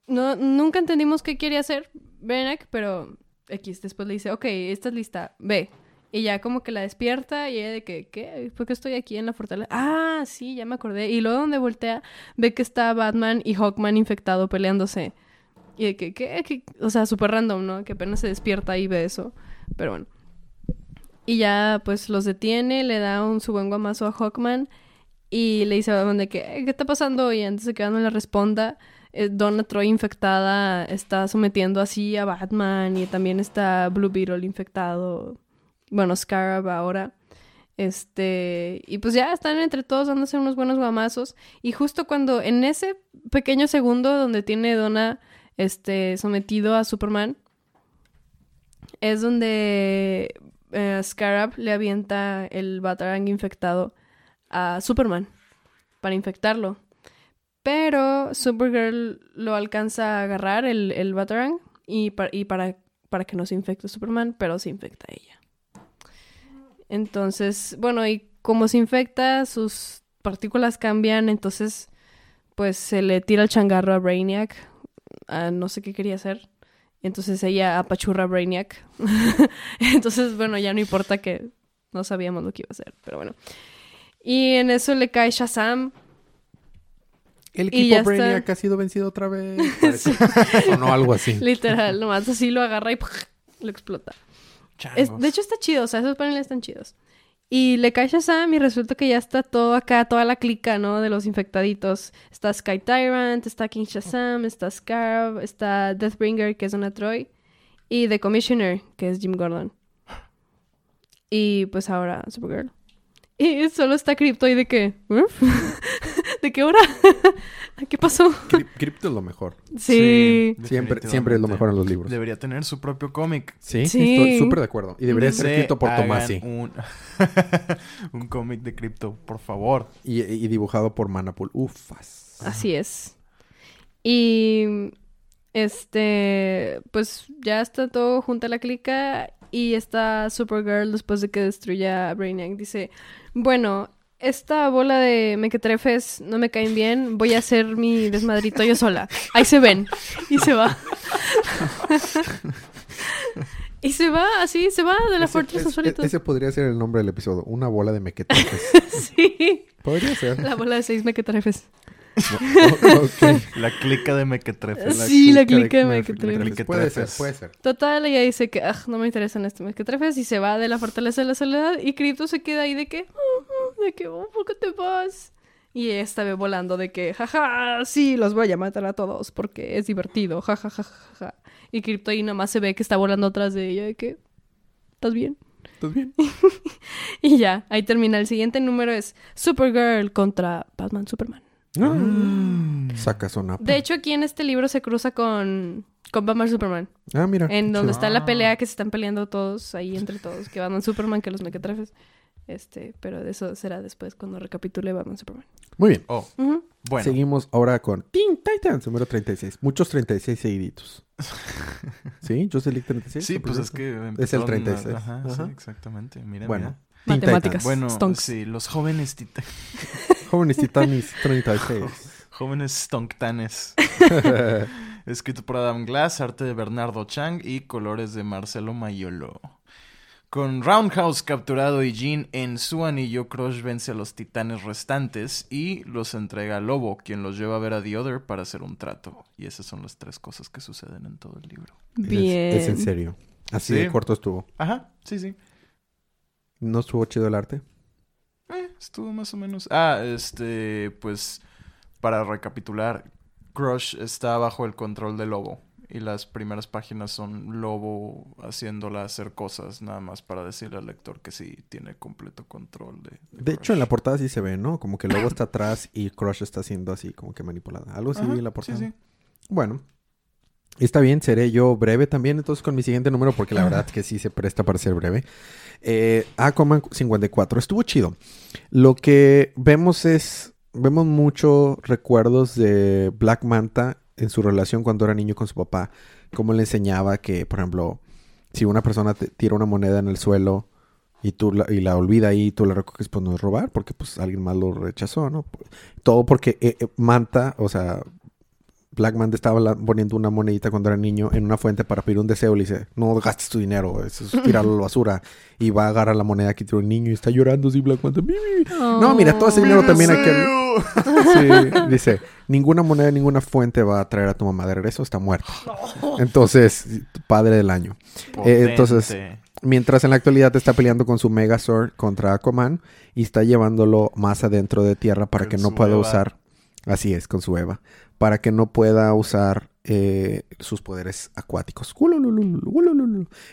No, 0.08 0.36
nunca 0.36 0.78
entendimos 0.78 1.22
qué 1.22 1.38
quería 1.38 1.60
hacer 1.60 1.90
Brainiac, 2.20 2.66
pero 2.70 3.16
X, 3.48 3.82
después 3.82 4.08
le 4.08 4.14
dice, 4.14 4.30
ok, 4.32 4.44
estás 4.46 4.92
lista, 4.92 5.34
ve. 5.38 5.70
Y 6.12 6.22
ya 6.22 6.40
como 6.40 6.62
que 6.62 6.72
la 6.72 6.80
despierta 6.82 7.50
y 7.50 7.58
ella 7.58 7.72
de 7.72 7.84
que, 7.84 8.08
¿qué? 8.08 8.50
¿Por 8.56 8.66
qué 8.66 8.72
estoy 8.72 8.94
aquí 8.94 9.16
en 9.16 9.26
la 9.26 9.32
fortaleza? 9.32 9.68
Ah, 9.70 10.22
sí, 10.24 10.54
ya 10.54 10.64
me 10.64 10.76
acordé. 10.76 11.10
Y 11.10 11.20
luego 11.20 11.40
donde 11.40 11.58
voltea, 11.58 12.02
ve 12.36 12.54
que 12.54 12.62
está 12.62 12.94
Batman 12.94 13.42
y 13.44 13.54
Hawkman 13.54 13.96
infectado 13.96 14.48
peleándose. 14.48 15.12
Y 15.76 15.84
de 15.84 15.96
que, 15.96 16.14
¿qué? 16.14 16.62
O 16.80 16.90
sea, 16.90 17.06
súper 17.06 17.32
random, 17.32 17.66
¿no? 17.66 17.84
Que 17.84 17.92
apenas 17.92 18.20
se 18.20 18.28
despierta 18.28 18.78
y 18.78 18.86
ve 18.86 19.04
eso. 19.04 19.34
Pero 19.76 19.90
bueno. 19.90 20.06
Y 21.26 21.38
ya, 21.38 21.82
pues, 21.84 22.08
los 22.08 22.24
detiene, 22.24 22.84
le 22.84 22.98
da 22.98 23.24
un 23.24 23.40
su 23.40 23.52
buen 23.52 23.68
guamazo 23.68 24.06
a 24.06 24.12
Hawkman 24.12 24.68
y 25.28 25.64
le 25.66 25.74
dice 25.74 25.90
a 25.90 25.96
Batman 25.96 26.18
de 26.18 26.28
que, 26.28 26.38
"Eh, 26.38 26.64
¿qué 26.64 26.70
está 26.70 26.84
pasando? 26.84 27.32
Y 27.32 27.42
antes 27.42 27.66
de 27.66 27.74
que 27.74 27.82
Batman 27.82 28.04
le 28.04 28.10
responda, 28.10 28.78
Donna 29.30 29.64
Troy 29.64 29.88
infectada 29.88 30.84
está 30.84 31.28
sometiendo 31.28 31.80
así 31.80 32.16
a 32.16 32.24
Batman 32.24 32.96
y 32.96 33.06
también 33.06 33.40
está 33.40 33.88
Blue 33.88 34.10
Beetle 34.10 34.44
infectado. 34.44 35.38
Bueno, 35.90 36.14
Scarab 36.16 36.68
ahora. 36.68 37.14
Este, 37.76 38.82
y 38.86 38.98
pues 38.98 39.12
ya 39.14 39.32
están 39.32 39.58
entre 39.58 39.82
todos 39.82 40.08
dándose 40.08 40.38
unos 40.38 40.56
buenos 40.56 40.78
guamazos. 40.78 41.36
Y 41.62 41.72
justo 41.72 42.06
cuando, 42.06 42.40
en 42.42 42.64
ese 42.64 42.96
pequeño 43.30 43.66
segundo 43.66 44.16
donde 44.16 44.42
tiene 44.42 44.74
Donna, 44.74 45.20
este, 45.56 46.16
sometido 46.16 46.74
a 46.74 46.84
Superman, 46.84 47.36
es 49.00 49.20
donde 49.20 50.34
eh, 50.72 51.00
Scarab 51.02 51.52
le 51.56 51.72
avienta 51.72 52.46
el 52.46 52.80
Batarang 52.80 53.28
infectado 53.28 53.94
a 54.48 54.80
Superman 54.80 55.28
para 56.00 56.14
infectarlo. 56.14 56.78
Pero 57.66 58.32
Supergirl 58.32 59.18
lo 59.34 59.56
alcanza 59.56 60.20
a 60.20 60.22
agarrar, 60.22 60.64
el, 60.64 60.92
el 60.92 61.14
Batarang, 61.14 61.58
y, 61.84 62.12
pa- 62.12 62.28
y 62.30 62.44
para, 62.44 62.76
para 63.10 63.24
que 63.24 63.34
no 63.34 63.44
se 63.44 63.56
infecte 63.56 63.88
Superman, 63.88 64.36
pero 64.38 64.60
se 64.60 64.70
infecta 64.70 65.06
ella. 65.10 65.40
Entonces, 66.88 67.74
bueno, 67.80 68.06
y 68.06 68.28
como 68.42 68.68
se 68.68 68.78
infecta, 68.78 69.44
sus 69.46 70.02
partículas 70.22 70.78
cambian, 70.78 71.28
entonces, 71.28 71.88
pues 72.54 72.76
se 72.76 73.02
le 73.02 73.20
tira 73.20 73.42
el 73.42 73.48
changarro 73.48 73.94
a 73.94 73.98
Brainiac. 73.98 74.54
a 75.26 75.50
no 75.50 75.68
sé 75.68 75.82
qué 75.82 75.92
quería 75.92 76.14
hacer. 76.14 76.48
Entonces 77.02 77.42
ella 77.42 77.80
apachurra 77.80 78.26
Brainiac. 78.26 78.84
Entonces, 79.80 80.36
bueno, 80.36 80.56
ya 80.58 80.72
no 80.72 80.78
importa 80.80 81.18
que 81.18 81.50
no 81.92 82.04
sabíamos 82.04 82.44
lo 82.44 82.52
que 82.52 82.62
iba 82.62 82.68
a 82.70 82.74
hacer, 82.74 82.94
pero 83.04 83.16
bueno. 83.16 83.34
Y 84.22 84.54
en 84.54 84.70
eso 84.70 84.94
le 84.94 85.10
cae 85.10 85.30
Shazam. 85.32 85.90
El 87.56 87.68
equipo. 87.68 88.04
Brainiac 88.04 88.48
ha 88.50 88.54
sido 88.54 88.76
vencido 88.76 89.08
otra 89.08 89.28
vez. 89.28 89.58
o 90.72 90.76
no, 90.76 90.92
algo 90.92 91.12
así. 91.14 91.34
Literal, 91.40 91.98
nomás 91.98 92.28
así 92.28 92.50
lo 92.50 92.62
agarra 92.62 92.92
y 92.92 92.98
lo 93.60 93.70
explota. 93.70 94.12
Es- 94.94 95.16
de 95.18 95.28
hecho, 95.28 95.40
está 95.40 95.56
chido, 95.58 95.84
o 95.84 95.86
sea, 95.86 96.00
esos 96.00 96.16
paneles 96.16 96.42
están 96.42 96.60
chidos. 96.60 96.94
Y 97.48 97.76
le 97.76 97.92
cae 97.92 98.08
Shazam 98.08 98.52
y 98.54 98.58
resulta 98.58 98.96
que 98.96 99.08
ya 99.08 99.18
está 99.18 99.44
todo 99.44 99.74
acá, 99.76 100.04
toda 100.06 100.24
la 100.24 100.34
clica, 100.34 100.78
¿no? 100.78 101.00
De 101.00 101.08
los 101.08 101.26
infectaditos. 101.26 102.12
Está 102.32 102.52
Sky 102.52 102.80
Tyrant, 102.80 103.46
está 103.46 103.68
King 103.68 103.84
Shazam, 103.84 104.44
está 104.44 104.68
Scarab, 104.70 105.38
está 105.38 105.94
Deathbringer, 105.94 106.56
que 106.56 106.66
es 106.66 106.74
una 106.74 106.92
Troy, 106.92 107.28
y 107.88 108.08
The 108.08 108.18
Commissioner, 108.18 108.80
que 108.96 109.10
es 109.10 109.20
Jim 109.20 109.32
Gordon. 109.32 109.72
Y 111.30 111.66
pues 111.66 111.88
ahora 111.88 112.24
Supergirl. 112.28 112.70
Y 113.38 113.68
solo 113.68 113.94
está 113.94 114.16
Crypto 114.16 114.48
y 114.48 114.54
de 114.54 114.66
que... 114.66 114.94
¿De 116.46 116.52
qué 116.52 116.62
hora? 116.62 116.78
¿Qué 117.88 117.98
pasó? 117.98 118.30
Cri- 118.48 118.66
Crypto 118.78 119.08
es 119.08 119.14
lo 119.14 119.20
mejor. 119.20 119.56
Sí. 119.76 120.56
Siempre, 120.62 121.00
siempre 121.08 121.34
es 121.34 121.40
lo 121.40 121.48
mejor 121.48 121.70
en 121.70 121.76
los 121.76 121.86
libros. 121.88 122.08
Debería 122.08 122.38
tener 122.38 122.62
su 122.64 122.80
propio 122.80 123.12
cómic. 123.12 123.56
Sí, 123.58 123.86
Sí. 123.86 124.14
estoy 124.14 124.38
súper 124.38 124.60
de 124.60 124.64
acuerdo. 124.66 124.96
Y 125.00 125.06
debería 125.06 125.32
ser 125.32 125.46
Se 125.46 125.52
escrito 125.54 125.76
por 125.76 125.94
Tomasi 125.96 126.40
Un, 126.44 126.70
un 128.12 128.28
cómic 128.28 128.60
de 128.62 128.76
cripto, 128.76 129.16
por 129.26 129.40
favor. 129.40 129.88
y, 130.04 130.22
y 130.22 130.46
dibujado 130.46 130.94
por 130.94 131.08
Manapul. 131.08 131.50
Ufas. 131.52 132.38
Así 132.44 132.74
es. 132.76 133.16
Y 134.04 134.92
este, 135.52 136.80
pues 136.92 137.26
ya 137.40 137.60
está 137.60 137.88
todo 137.88 138.22
junto 138.22 138.46
a 138.46 138.50
la 138.50 138.60
clica 138.60 139.32
y 139.50 139.74
está 139.74 140.30
Supergirl 140.30 140.92
después 140.92 141.20
de 141.20 141.30
que 141.30 141.40
destruya 141.40 142.10
a 142.10 142.14
Brainiac. 142.14 142.56
Dice, 142.56 142.90
bueno, 143.34 143.90
esta 144.18 144.68
bola 144.70 144.98
de 144.98 145.36
mequetrefes 145.38 146.20
no 146.20 146.38
me 146.38 146.50
caen 146.50 146.74
bien, 146.74 147.18
voy 147.18 147.34
a 147.34 147.38
hacer 147.38 147.76
mi 147.76 148.08
desmadrito 148.10 148.62
yo 148.64 148.74
sola. 148.76 149.08
Ahí 149.34 149.44
se 149.44 149.58
ven. 149.60 149.86
Y 150.30 150.38
se 150.38 150.54
va. 150.54 150.76
y 153.82 153.92
se 153.92 154.10
va, 154.10 154.26
así, 154.42 154.70
se 154.70 154.82
va 154.82 154.96
de 155.10 155.18
la 155.18 155.26
Ese- 155.26 155.32
fortaleza 155.32 155.68
es- 155.68 155.74
solito. 155.74 156.02
ese 156.02 156.18
podría 156.20 156.50
ser 156.50 156.64
el 156.66 156.78
nombre 156.78 157.00
del 157.00 157.08
episodio. 157.10 157.42
Una 157.44 157.68
bola 157.68 157.92
de 157.92 158.00
mequetrefes. 158.00 158.62
Sí. 159.16 159.66
podría 159.82 160.14
ser. 160.16 160.42
La 160.42 160.54
bola 160.56 160.76
de 160.76 160.82
seis 160.82 161.04
mequetrefes. 161.04 161.64
O- 162.16 162.96
ok. 163.04 163.40
La 163.56 163.70
clica 163.78 164.16
de 164.16 164.24
mequetrefes. 164.24 164.96
Sí, 164.96 165.32
la 165.32 165.44
clica 165.44 165.60
clica 165.68 165.78
de 165.78 165.84
mequetrefes. 165.84 166.38
mequetrefes. 166.38 166.66
Puede 166.66 166.80
ser, 166.90 167.02
Mequetrefes. 167.02 167.18
puede 167.18 167.34
ser. 167.34 167.50
Total, 167.60 168.06
ella 168.06 168.20
dice 168.22 168.48
que 168.48 168.62
"Aj, 168.62 168.88
no 168.88 168.96
me 168.98 169.04
interesan 169.06 169.44
estos 169.44 169.66
mequetrefes 169.66 170.16
y 170.16 170.24
se 170.24 170.38
va 170.38 170.56
de 170.58 170.68
la 170.68 170.78
fortaleza 170.78 171.20
de 171.20 171.28
la 171.28 171.34
soledad 171.34 171.74
y 171.80 171.92
Crypto 171.94 172.26
se 172.26 172.40
queda 172.42 172.62
ahí 172.62 172.72
de 172.74 172.86
que, 172.86 173.06
"Oh, 173.14 173.18
oh", 173.18 173.25
de 173.86 173.94
que, 173.94 174.08
"Oh, 174.08 174.28
¿por 174.32 174.44
qué 174.44 174.54
te 174.54 174.70
vas? 174.72 175.32
Y 175.72 175.90
ella 175.90 176.00
está 176.00 176.34
volando 176.34 176.76
de 176.78 176.90
que, 176.90 177.12
jaja, 177.14 177.84
sí, 177.84 178.16
los 178.16 178.32
voy 178.34 178.50
a 178.50 178.56
matar 178.56 178.84
a 178.86 178.92
todos 178.94 179.30
porque 179.30 179.76
es 179.78 179.86
divertido, 179.86 180.40
jajaja. 180.40 180.82
Ja, 180.82 180.90
ja, 180.92 181.14
ja". 181.18 181.34
Y 181.72 181.82
Crypto 181.82 182.10
ahí 182.10 182.22
nada 182.22 182.34
más 182.34 182.50
se 182.50 182.60
ve 182.60 182.74
que 182.74 182.82
está 182.82 182.96
volando 182.96 183.26
atrás 183.26 183.52
de 183.54 183.68
ella 183.68 183.84
de 183.84 183.94
que, 183.94 184.18
¿estás 184.94 185.12
bien? 185.12 185.36
¿Estás 185.74 185.92
bien? 185.92 186.14
Y 187.22 187.38
ya, 187.38 187.66
ahí 187.68 187.82
termina. 187.82 188.18
El 188.18 188.26
siguiente 188.26 188.60
número 188.60 188.92
es 188.92 189.14
Supergirl 189.34 190.12
contra 190.12 190.66
Batman 190.78 191.06
Superman. 191.08 191.42
Ah. 191.80 192.94
Saca 192.96 193.28
sonapa. 193.28 193.62
De 193.64 193.76
hecho, 193.76 193.94
aquí 193.94 194.12
en 194.12 194.22
este 194.22 194.44
libro 194.44 194.68
se 194.68 194.80
cruza 194.80 195.10
con, 195.10 195.84
con 196.12 196.24
Batman 196.24 196.48
Superman. 196.48 196.88
Ah, 197.14 197.26
mira. 197.26 197.48
En 197.50 197.72
donde 197.72 197.92
está 197.92 198.08
la 198.10 198.20
Ah. 198.20 198.24
pelea 198.24 198.56
que 198.56 198.64
se 198.66 198.70
están 198.70 198.90
peleando 198.90 199.28
todos 199.28 199.74
ahí 199.74 199.96
entre 199.96 200.18
todos, 200.18 200.48
que 200.48 200.60
Batman 200.60 200.82
Superman, 200.82 201.20
que 201.20 201.30
los 201.30 201.42
mequetrefes. 201.42 201.92
Este, 202.46 202.94
pero 203.00 203.24
de 203.24 203.30
eso 203.30 203.56
será 203.56 203.82
después 203.82 204.14
cuando 204.14 204.38
recapitule 204.38 204.92
Batman 204.92 205.18
Superman. 205.18 205.44
Muy 205.78 205.90
bien. 205.90 206.04
Oh, 206.06 206.26
Ujú. 206.38 206.64
bueno. 206.88 207.04
Seguimos 207.04 207.48
ahora 207.52 207.80
con 207.80 208.02
Teen 208.10 208.38
Titans, 208.42 208.86
número 208.86 209.04
36. 209.06 209.58
Muchos 209.60 209.88
36 209.88 210.38
seguiditos. 210.38 211.04
¿Sí? 212.22 212.48
¿Yo 212.48 212.60
League 212.66 212.82
36? 212.86 213.24
Sí, 213.26 213.34
¿Lo 213.34 213.42
pues 213.42 213.58
es 213.58 213.70
que... 213.70 213.90
Es 213.90 213.96
el 213.96 214.06
empezaron 214.08 214.42
a- 214.44 214.46
36. 214.46 214.94
Ajá, 214.94 215.22
Ajá. 215.26 215.46
sí, 215.46 215.50
exactamente. 215.52 216.20
Mira, 216.22 216.46
Bueno. 216.46 216.66
mira. 216.66 216.78
Teen 217.04 217.20
Matemáticas. 217.20 217.62
Bueno, 217.64 217.88
Stonks. 217.90 218.20
sí, 218.20 218.44
los 218.44 218.66
jóvenes 218.68 219.14
tita- 219.16 219.42
Jóvenes 220.30 220.56
Titanes 220.56 221.12
36. 221.22 222.28
jóvenes 222.30 222.72
stonktanes. 222.72 223.74
Escrito 225.06 225.44
por 225.44 225.56
Adam 225.56 225.84
Glass, 225.86 226.20
arte 226.20 226.44
de 226.44 226.52
Bernardo 226.52 227.04
Chang 227.04 227.40
y 227.44 227.60
colores 227.62 228.12
de 228.14 228.24
Marcelo 228.24 228.74
Mayolo. 228.74 229.40
Con 230.28 230.62
Roundhouse 230.62 231.22
capturado 231.22 231.82
y 231.84 231.92
Jean 231.92 232.28
en 232.32 232.58
su 232.58 232.84
anillo, 232.84 233.28
Crush 233.28 233.62
vence 233.62 233.92
a 233.92 233.94
los 233.94 234.14
titanes 234.14 234.64
restantes 234.64 235.46
y 235.50 235.84
los 235.84 236.14
entrega 236.14 236.56
a 236.56 236.60
Lobo, 236.60 236.96
quien 236.98 237.22
los 237.22 237.38
lleva 237.38 237.56
a 237.56 237.60
ver 237.60 237.72
a 237.72 237.82
The 237.82 237.96
Other 237.96 238.20
para 238.26 238.42
hacer 238.42 238.62
un 238.62 238.76
trato. 238.76 239.24
Y 239.38 239.46
esas 239.46 239.66
son 239.66 239.82
las 239.82 239.96
tres 239.96 240.18
cosas 240.18 240.48
que 240.48 240.60
suceden 240.60 241.06
en 241.06 241.16
todo 241.18 241.38
el 241.42 241.48
libro. 241.48 241.74
Bien. 241.94 242.56
Es, 242.56 242.64
es 242.64 242.68
en 242.68 242.78
serio. 242.78 243.16
Así 243.52 243.72
Sí. 243.74 243.78
de 243.80 243.90
corto 243.90 244.12
estuvo. 244.12 244.46
Ajá, 244.58 244.90
sí, 245.04 245.18
sí. 245.20 245.34
¿No 246.58 246.80
estuvo 246.80 247.04
chido 247.04 247.28
el 247.28 247.34
arte? 247.34 247.62
Eh, 248.48 248.70
estuvo 248.80 249.12
más 249.12 249.32
o 249.32 249.36
menos. 249.36 249.68
Ah, 249.70 250.02
este, 250.04 250.90
pues, 251.00 251.40
para 252.00 252.24
recapitular, 252.24 253.10
Crush 253.54 253.96
está 254.00 254.36
bajo 254.38 254.66
el 254.66 254.74
control 254.74 255.16
de 255.16 255.26
Lobo. 255.26 255.62
Y 255.88 256.00
las 256.00 256.26
primeras 256.26 256.66
páginas 256.66 257.12
son 257.12 257.60
Lobo 257.60 258.34
haciéndola 258.42 259.04
hacer 259.04 259.32
cosas, 259.32 259.82
nada 259.82 260.00
más 260.00 260.20
para 260.20 260.42
decirle 260.42 260.78
al 260.78 260.86
lector 260.86 261.20
que 261.20 261.30
sí 261.30 261.58
tiene 261.68 261.94
completo 261.94 262.44
control 262.48 263.02
de. 263.02 263.20
De 263.30 263.52
hecho, 263.52 263.72
en 263.72 263.78
la 263.78 263.86
portada 263.86 264.18
sí 264.18 264.28
se 264.28 264.40
ve, 264.40 264.56
¿no? 264.56 264.80
Como 264.80 264.98
que 264.98 265.06
lobo 265.06 265.28
está 265.28 265.44
atrás 265.44 265.88
y 265.92 266.10
Crush 266.10 266.42
está 266.42 266.62
siendo 266.62 266.92
así, 266.92 267.12
como 267.12 267.34
que 267.34 267.44
manipulada. 267.44 267.94
Algo 267.94 268.10
así 268.10 268.22
en 268.22 268.42
la 268.42 268.50
sí, 268.50 268.54
portada. 268.54 268.78
sí. 268.78 268.92
Bueno. 269.48 269.80
Está 270.78 271.00
bien, 271.00 271.22
seré 271.22 271.50
yo 271.50 271.74
breve 271.74 272.06
también 272.06 272.36
entonces 272.36 272.62
con 272.62 272.74
mi 272.74 272.82
siguiente 272.82 273.10
número 273.10 273.32
porque 273.32 273.54
la 273.54 273.64
verdad 273.64 273.86
que 273.86 274.02
sí 274.02 274.18
se 274.18 274.28
presta 274.28 274.62
para 274.62 274.78
ser 274.78 274.92
breve. 274.92 275.24
Eh, 275.80 276.26
Aquaman 276.36 276.82
54, 276.90 277.58
estuvo 277.58 277.82
chido. 277.82 278.14
Lo 278.70 278.94
que 278.94 279.54
vemos 279.56 280.04
es, 280.04 280.52
vemos 280.74 281.06
muchos 281.06 281.78
recuerdos 281.82 282.56
de 282.56 283.10
Black 283.16 283.44
Manta 283.44 284.02
en 284.16 284.30
su 284.30 284.42
relación 284.42 284.82
cuando 284.82 285.04
era 285.04 285.14
niño 285.14 285.34
con 285.34 285.46
su 285.46 285.54
papá. 285.54 285.90
Cómo 286.34 286.52
le 286.52 286.62
enseñaba 286.62 287.18
que, 287.18 287.46
por 287.46 287.60
ejemplo, 287.60 288.00
si 288.52 288.64
una 288.64 288.82
persona 288.82 289.14
te 289.14 289.28
tira 289.28 289.54
una 289.54 289.66
moneda 289.66 289.98
en 289.98 290.08
el 290.08 290.16
suelo 290.16 290.68
y 291.22 291.32
tú 291.32 291.52
la, 291.52 291.66
y 291.70 291.80
la 291.80 291.96
olvida 291.96 292.28
ahí 292.28 292.46
y 292.46 292.52
tú 292.52 292.66
la 292.66 292.74
recoges, 292.74 293.08
pues 293.08 293.24
no 293.24 293.34
es 293.34 293.40
robar 293.40 293.70
porque 293.70 293.94
pues 293.94 294.18
alguien 294.18 294.42
más 294.42 294.56
lo 294.56 294.72
rechazó, 294.72 295.30
¿no? 295.30 295.44
Todo 296.02 296.24
porque 296.24 296.58
eh, 296.60 296.76
eh, 296.80 296.88
Manta, 296.96 297.54
o 297.58 297.68
sea, 297.68 298.02
Black 298.96 299.14
Manta 299.14 299.34
estaba 299.36 299.60
la- 299.60 299.74
poniendo 299.74 300.16
una 300.16 300.30
monedita 300.30 300.70
cuando 300.70 300.88
era 300.88 300.96
niño 300.96 301.30
en 301.32 301.44
una 301.44 301.56
fuente 301.58 301.84
para 301.84 302.02
pedir 302.02 302.18
un 302.18 302.26
deseo. 302.26 302.54
Le 302.54 302.64
dice, 302.64 302.86
no 302.96 303.14
gastes 303.16 303.48
tu 303.48 303.58
dinero, 303.58 304.04
eso 304.04 304.24
es 304.24 304.30
tirarlo 304.44 304.72
a 304.72 304.76
la 304.76 304.82
basura. 304.82 305.22
Y 305.58 305.70
va 305.70 305.86
a 305.86 305.88
agarrar 305.88 306.16
la 306.16 306.24
moneda 306.24 306.54
que 306.54 306.64
tiró 306.64 306.80
el 306.80 306.88
niño 306.88 307.10
y 307.10 307.14
está 307.14 307.30
llorando 307.30 307.68
así 307.68 307.80
Black 307.80 308.00
Manta. 308.02 308.20
"Mi, 308.22 308.32
mi". 308.34 308.64
No, 309.00 309.14
mira, 309.14 309.38
todo 309.38 309.48
ese 309.50 309.60
dinero 309.62 309.82
también 309.84 310.10
hay 310.10 310.24
que... 310.24 310.46
Sí, 311.32 311.70
dice, 311.90 312.20
ninguna 312.48 312.82
moneda, 312.82 313.10
ninguna 313.10 313.40
fuente 313.40 313.82
va 313.82 314.00
a 314.00 314.08
traer 314.08 314.28
a 314.28 314.34
tu 314.34 314.44
mamá 314.44 314.66
de 314.66 314.74
regreso, 314.74 315.02
está 315.02 315.18
muerta. 315.18 315.46
Entonces, 316.18 316.86
padre 317.26 317.56
del 317.56 317.70
año. 317.70 317.96
Eh, 318.44 318.66
entonces. 318.70 319.16
Mientras 319.62 320.04
en 320.04 320.10
la 320.10 320.16
actualidad 320.16 320.54
está 320.54 320.74
peleando 320.74 321.06
con 321.06 321.18
su 321.18 321.30
Megazord 321.30 321.92
contra 321.96 322.34
Aquaman 322.34 322.82
y 323.14 323.22
está 323.22 323.42
llevándolo 323.42 324.12
más 324.14 324.44
adentro 324.44 324.82
de 324.82 324.96
tierra 324.96 325.24
para 325.26 325.46
Con 325.46 325.50
que 325.50 325.56
no 325.56 325.70
pueda 325.74 325.92
Eva. 325.92 326.00
usar. 326.00 326.36
Así 326.84 327.14
es, 327.14 327.26
con 327.26 327.40
su 327.40 327.56
Eva. 327.56 327.80
Para 328.18 328.38
que 328.38 328.52
no 328.52 328.72
pueda 328.72 329.12
usar 329.14 329.70
eh, 329.84 330.42
sus 330.58 330.82
poderes 330.82 331.30
acuáticos. 331.34 331.94